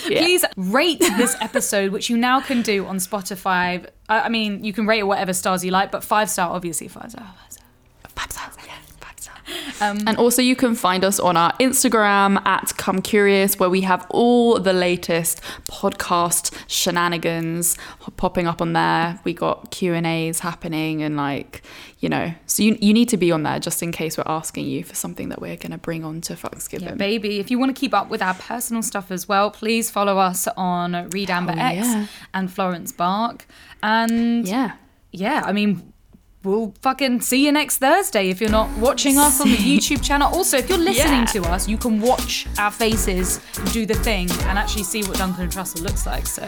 Yeah. 0.10 0.22
Please 0.24 0.44
rate 0.58 1.00
this 1.00 1.36
episode, 1.40 1.92
which 1.92 2.10
you 2.10 2.18
now 2.18 2.40
can 2.42 2.62
do 2.64 2.86
on 2.88 2.98
Spotify. 2.98 3.86
I, 4.10 4.22
I 4.22 4.30
mean, 4.30 4.64
you 4.64 4.74
can 4.74 4.88
rate 4.88 5.00
it 5.00 5.04
whatever 5.04 5.34
stars 5.34 5.64
you 5.64 5.72
like, 5.72 5.92
but 5.92 6.04
five 6.04 6.30
star, 6.30 6.50
obviously, 6.50 6.88
five 6.88 7.12
star. 7.12 7.24
Oh, 7.28 7.36
five 7.38 7.52
star. 7.52 7.66
Five 8.16 8.32
stars, 8.32 8.56
stars. 9.74 10.04
and 10.08 10.18
also, 10.18 10.42
you 10.42 10.56
can 10.56 10.76
find 10.76 11.04
us 11.04 11.20
on 11.20 11.38
our 11.38 11.52
Instagram 11.60 12.46
at 12.46 12.76
Come 12.78 13.02
Curious, 13.02 13.60
where 13.60 13.70
we 13.70 13.82
have 13.82 14.06
all 14.10 14.60
the 14.60 14.74
latest 14.74 15.42
podcast 15.68 16.54
shenanigans 16.68 17.78
popping 18.18 18.48
up 18.48 18.62
on 18.62 18.74
there. 18.74 19.20
We 19.24 19.34
got 19.34 19.72
Q 19.72 19.94
and 19.94 20.06
A's 20.06 20.40
happening, 20.40 21.02
and 21.02 21.18
like 21.18 21.64
you 22.00 22.10
know, 22.10 22.34
so 22.46 22.64
you 22.64 22.78
you 22.82 22.94
need 22.94 23.10
to 23.10 23.18
be 23.18 23.32
on 23.32 23.44
there 23.44 23.60
just 23.60 23.82
in 23.84 23.92
case 23.92 24.18
we're 24.18 24.24
asking 24.28 24.66
you 24.68 24.84
for 24.84 24.96
something 24.96 25.30
that 25.30 25.42
we're 25.42 25.56
gonna 25.58 25.78
bring 25.78 26.04
on 26.04 26.22
to 26.22 26.34
Fucks 26.34 26.70
Given. 26.70 26.88
Yeah, 26.90 26.94
baby. 26.96 27.40
If 27.40 27.52
you 27.52 27.60
want 27.60 27.76
to 27.76 27.80
keep 27.80 27.94
up 27.94 28.10
with 28.10 28.22
our 28.22 28.34
personal 28.34 28.82
stuff 28.84 29.12
as 29.12 29.28
well, 29.28 29.52
please 29.52 29.90
follow 29.92 30.18
us 30.18 30.48
on 30.58 31.10
Read 31.10 31.30
Amber 31.30 31.54
Oh, 31.56 31.60
X 31.62 31.88
yeah. 31.88 32.08
and 32.34 32.52
Florence 32.52 32.92
Bark. 32.92 33.46
And 33.84 34.48
yeah. 34.48 34.74
yeah, 35.12 35.42
I 35.46 35.52
mean, 35.54 35.91
we'll 36.44 36.74
fucking 36.82 37.22
see 37.22 37.46
you 37.46 37.52
next 37.52 37.78
Thursday 37.78 38.30
if 38.30 38.42
you're 38.42 38.50
not 38.50 38.70
watching 38.78 39.18
us 39.18 39.40
on 39.42 39.50
the 39.50 39.58
YouTube 39.72 40.04
channel. 40.04 40.28
Also, 40.34 40.58
if 40.58 40.70
you're 40.70 40.78
listening 40.78 41.22
Yeah. 41.22 41.26
to 41.26 41.44
us, 41.44 41.68
you 41.68 41.78
can 41.78 42.02
watch 42.02 42.48
our 42.58 42.72
faces 42.72 43.40
do 43.72 43.86
the 43.86 43.94
thing 43.96 44.30
and 44.48 44.58
actually 44.58 44.84
see 44.84 45.04
what 45.04 45.18
Duncan 45.18 45.44
and 45.44 45.52
Trussell 45.52 45.82
looks 45.82 46.06
like. 46.06 46.26
So 46.28 46.48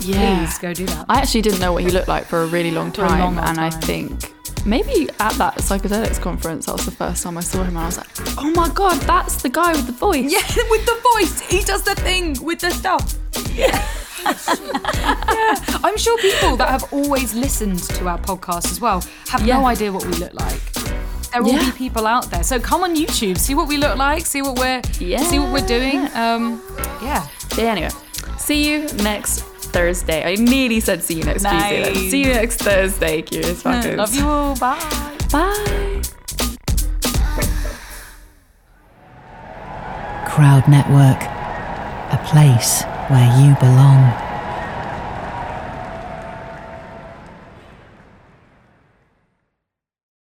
Yeah. 0.00 0.44
please 0.46 0.58
go 0.58 0.72
do 0.72 0.86
that. 0.86 1.06
I 1.08 1.18
actually 1.20 1.42
didn't 1.42 1.60
know 1.60 1.72
what 1.72 1.82
he 1.82 1.90
looked 1.90 2.08
like 2.08 2.26
for 2.26 2.42
a 2.42 2.46
really 2.46 2.70
long 2.70 2.92
time, 2.92 3.18
long, 3.20 3.36
long 3.36 3.44
and 3.48 3.58
I 3.60 3.70
think 3.70 4.32
maybe 4.64 5.08
at 5.20 5.32
that 5.34 5.56
psychedelics 5.58 6.20
conference 6.20 6.66
that 6.66 6.72
was 6.72 6.84
the 6.84 6.90
first 6.90 7.22
time 7.22 7.36
I 7.38 7.40
saw 7.40 7.58
him, 7.62 7.68
and 7.68 7.78
I 7.78 7.86
was 7.86 7.96
like, 7.98 8.08
"Oh 8.38 8.50
my 8.54 8.68
god, 8.68 9.00
that's 9.02 9.40
the 9.42 9.48
guy 9.48 9.72
with 9.72 9.86
the 9.86 9.92
voice." 9.92 10.30
Yeah, 10.36 10.62
with 10.70 10.84
the 10.86 10.98
voice. 11.14 11.40
He 11.40 11.60
does 11.62 11.82
the 11.82 11.94
thing 11.96 12.36
with 12.44 12.60
the 12.60 12.70
stuff. 12.70 13.14
Yeah. 13.54 13.84
yeah. 14.24 15.54
I'm 15.84 15.96
sure 15.96 16.16
people 16.18 16.56
that 16.56 16.68
have 16.68 16.92
always 16.92 17.34
listened 17.34 17.78
to 17.98 18.08
our 18.08 18.18
podcast 18.18 18.70
as 18.70 18.80
well 18.80 19.02
have 19.28 19.42
Yeah. 19.46 19.58
no 19.58 19.66
idea 19.66 19.92
what 19.92 20.04
we 20.04 20.12
look 20.14 20.34
like. 20.34 20.60
There 21.32 21.42
will 21.42 21.52
Yeah. 21.52 21.66
be 21.70 21.72
people 21.72 22.06
out 22.06 22.30
there. 22.30 22.42
So 22.42 22.58
come 22.58 22.82
on 22.82 22.96
YouTube, 22.96 23.36
see 23.38 23.54
what 23.54 23.68
we 23.68 23.76
look 23.76 23.96
like, 23.96 24.24
see 24.26 24.42
what 24.42 24.58
we're 24.58 24.82
see 24.94 25.38
what 25.38 25.52
we're 25.52 25.66
doing. 25.66 26.08
Um 26.14 26.62
yeah. 27.02 27.26
Yeah, 27.56 27.72
anyway, 27.72 27.90
see 28.38 28.68
you 28.68 28.86
next 29.02 29.40
Thursday. 29.72 30.24
I 30.24 30.36
nearly 30.36 30.80
said 30.80 31.02
see 31.02 31.14
you 31.14 31.24
next 31.24 31.42
Tuesday. 31.44 31.82
then. 31.82 31.94
See 32.10 32.20
you 32.24 32.32
next 32.32 32.56
Thursday, 32.62 33.22
curious 33.22 33.62
fuckers. 33.62 33.96
Love 33.96 34.14
you 34.14 34.26
all. 34.28 34.56
Bye. 34.56 34.78
Bye. 35.30 36.02
Crowd 40.26 40.68
Network, 40.68 41.20
a 42.12 42.18
place 42.30 42.82
where 43.08 43.40
you 43.40 43.54
belong. 43.56 44.27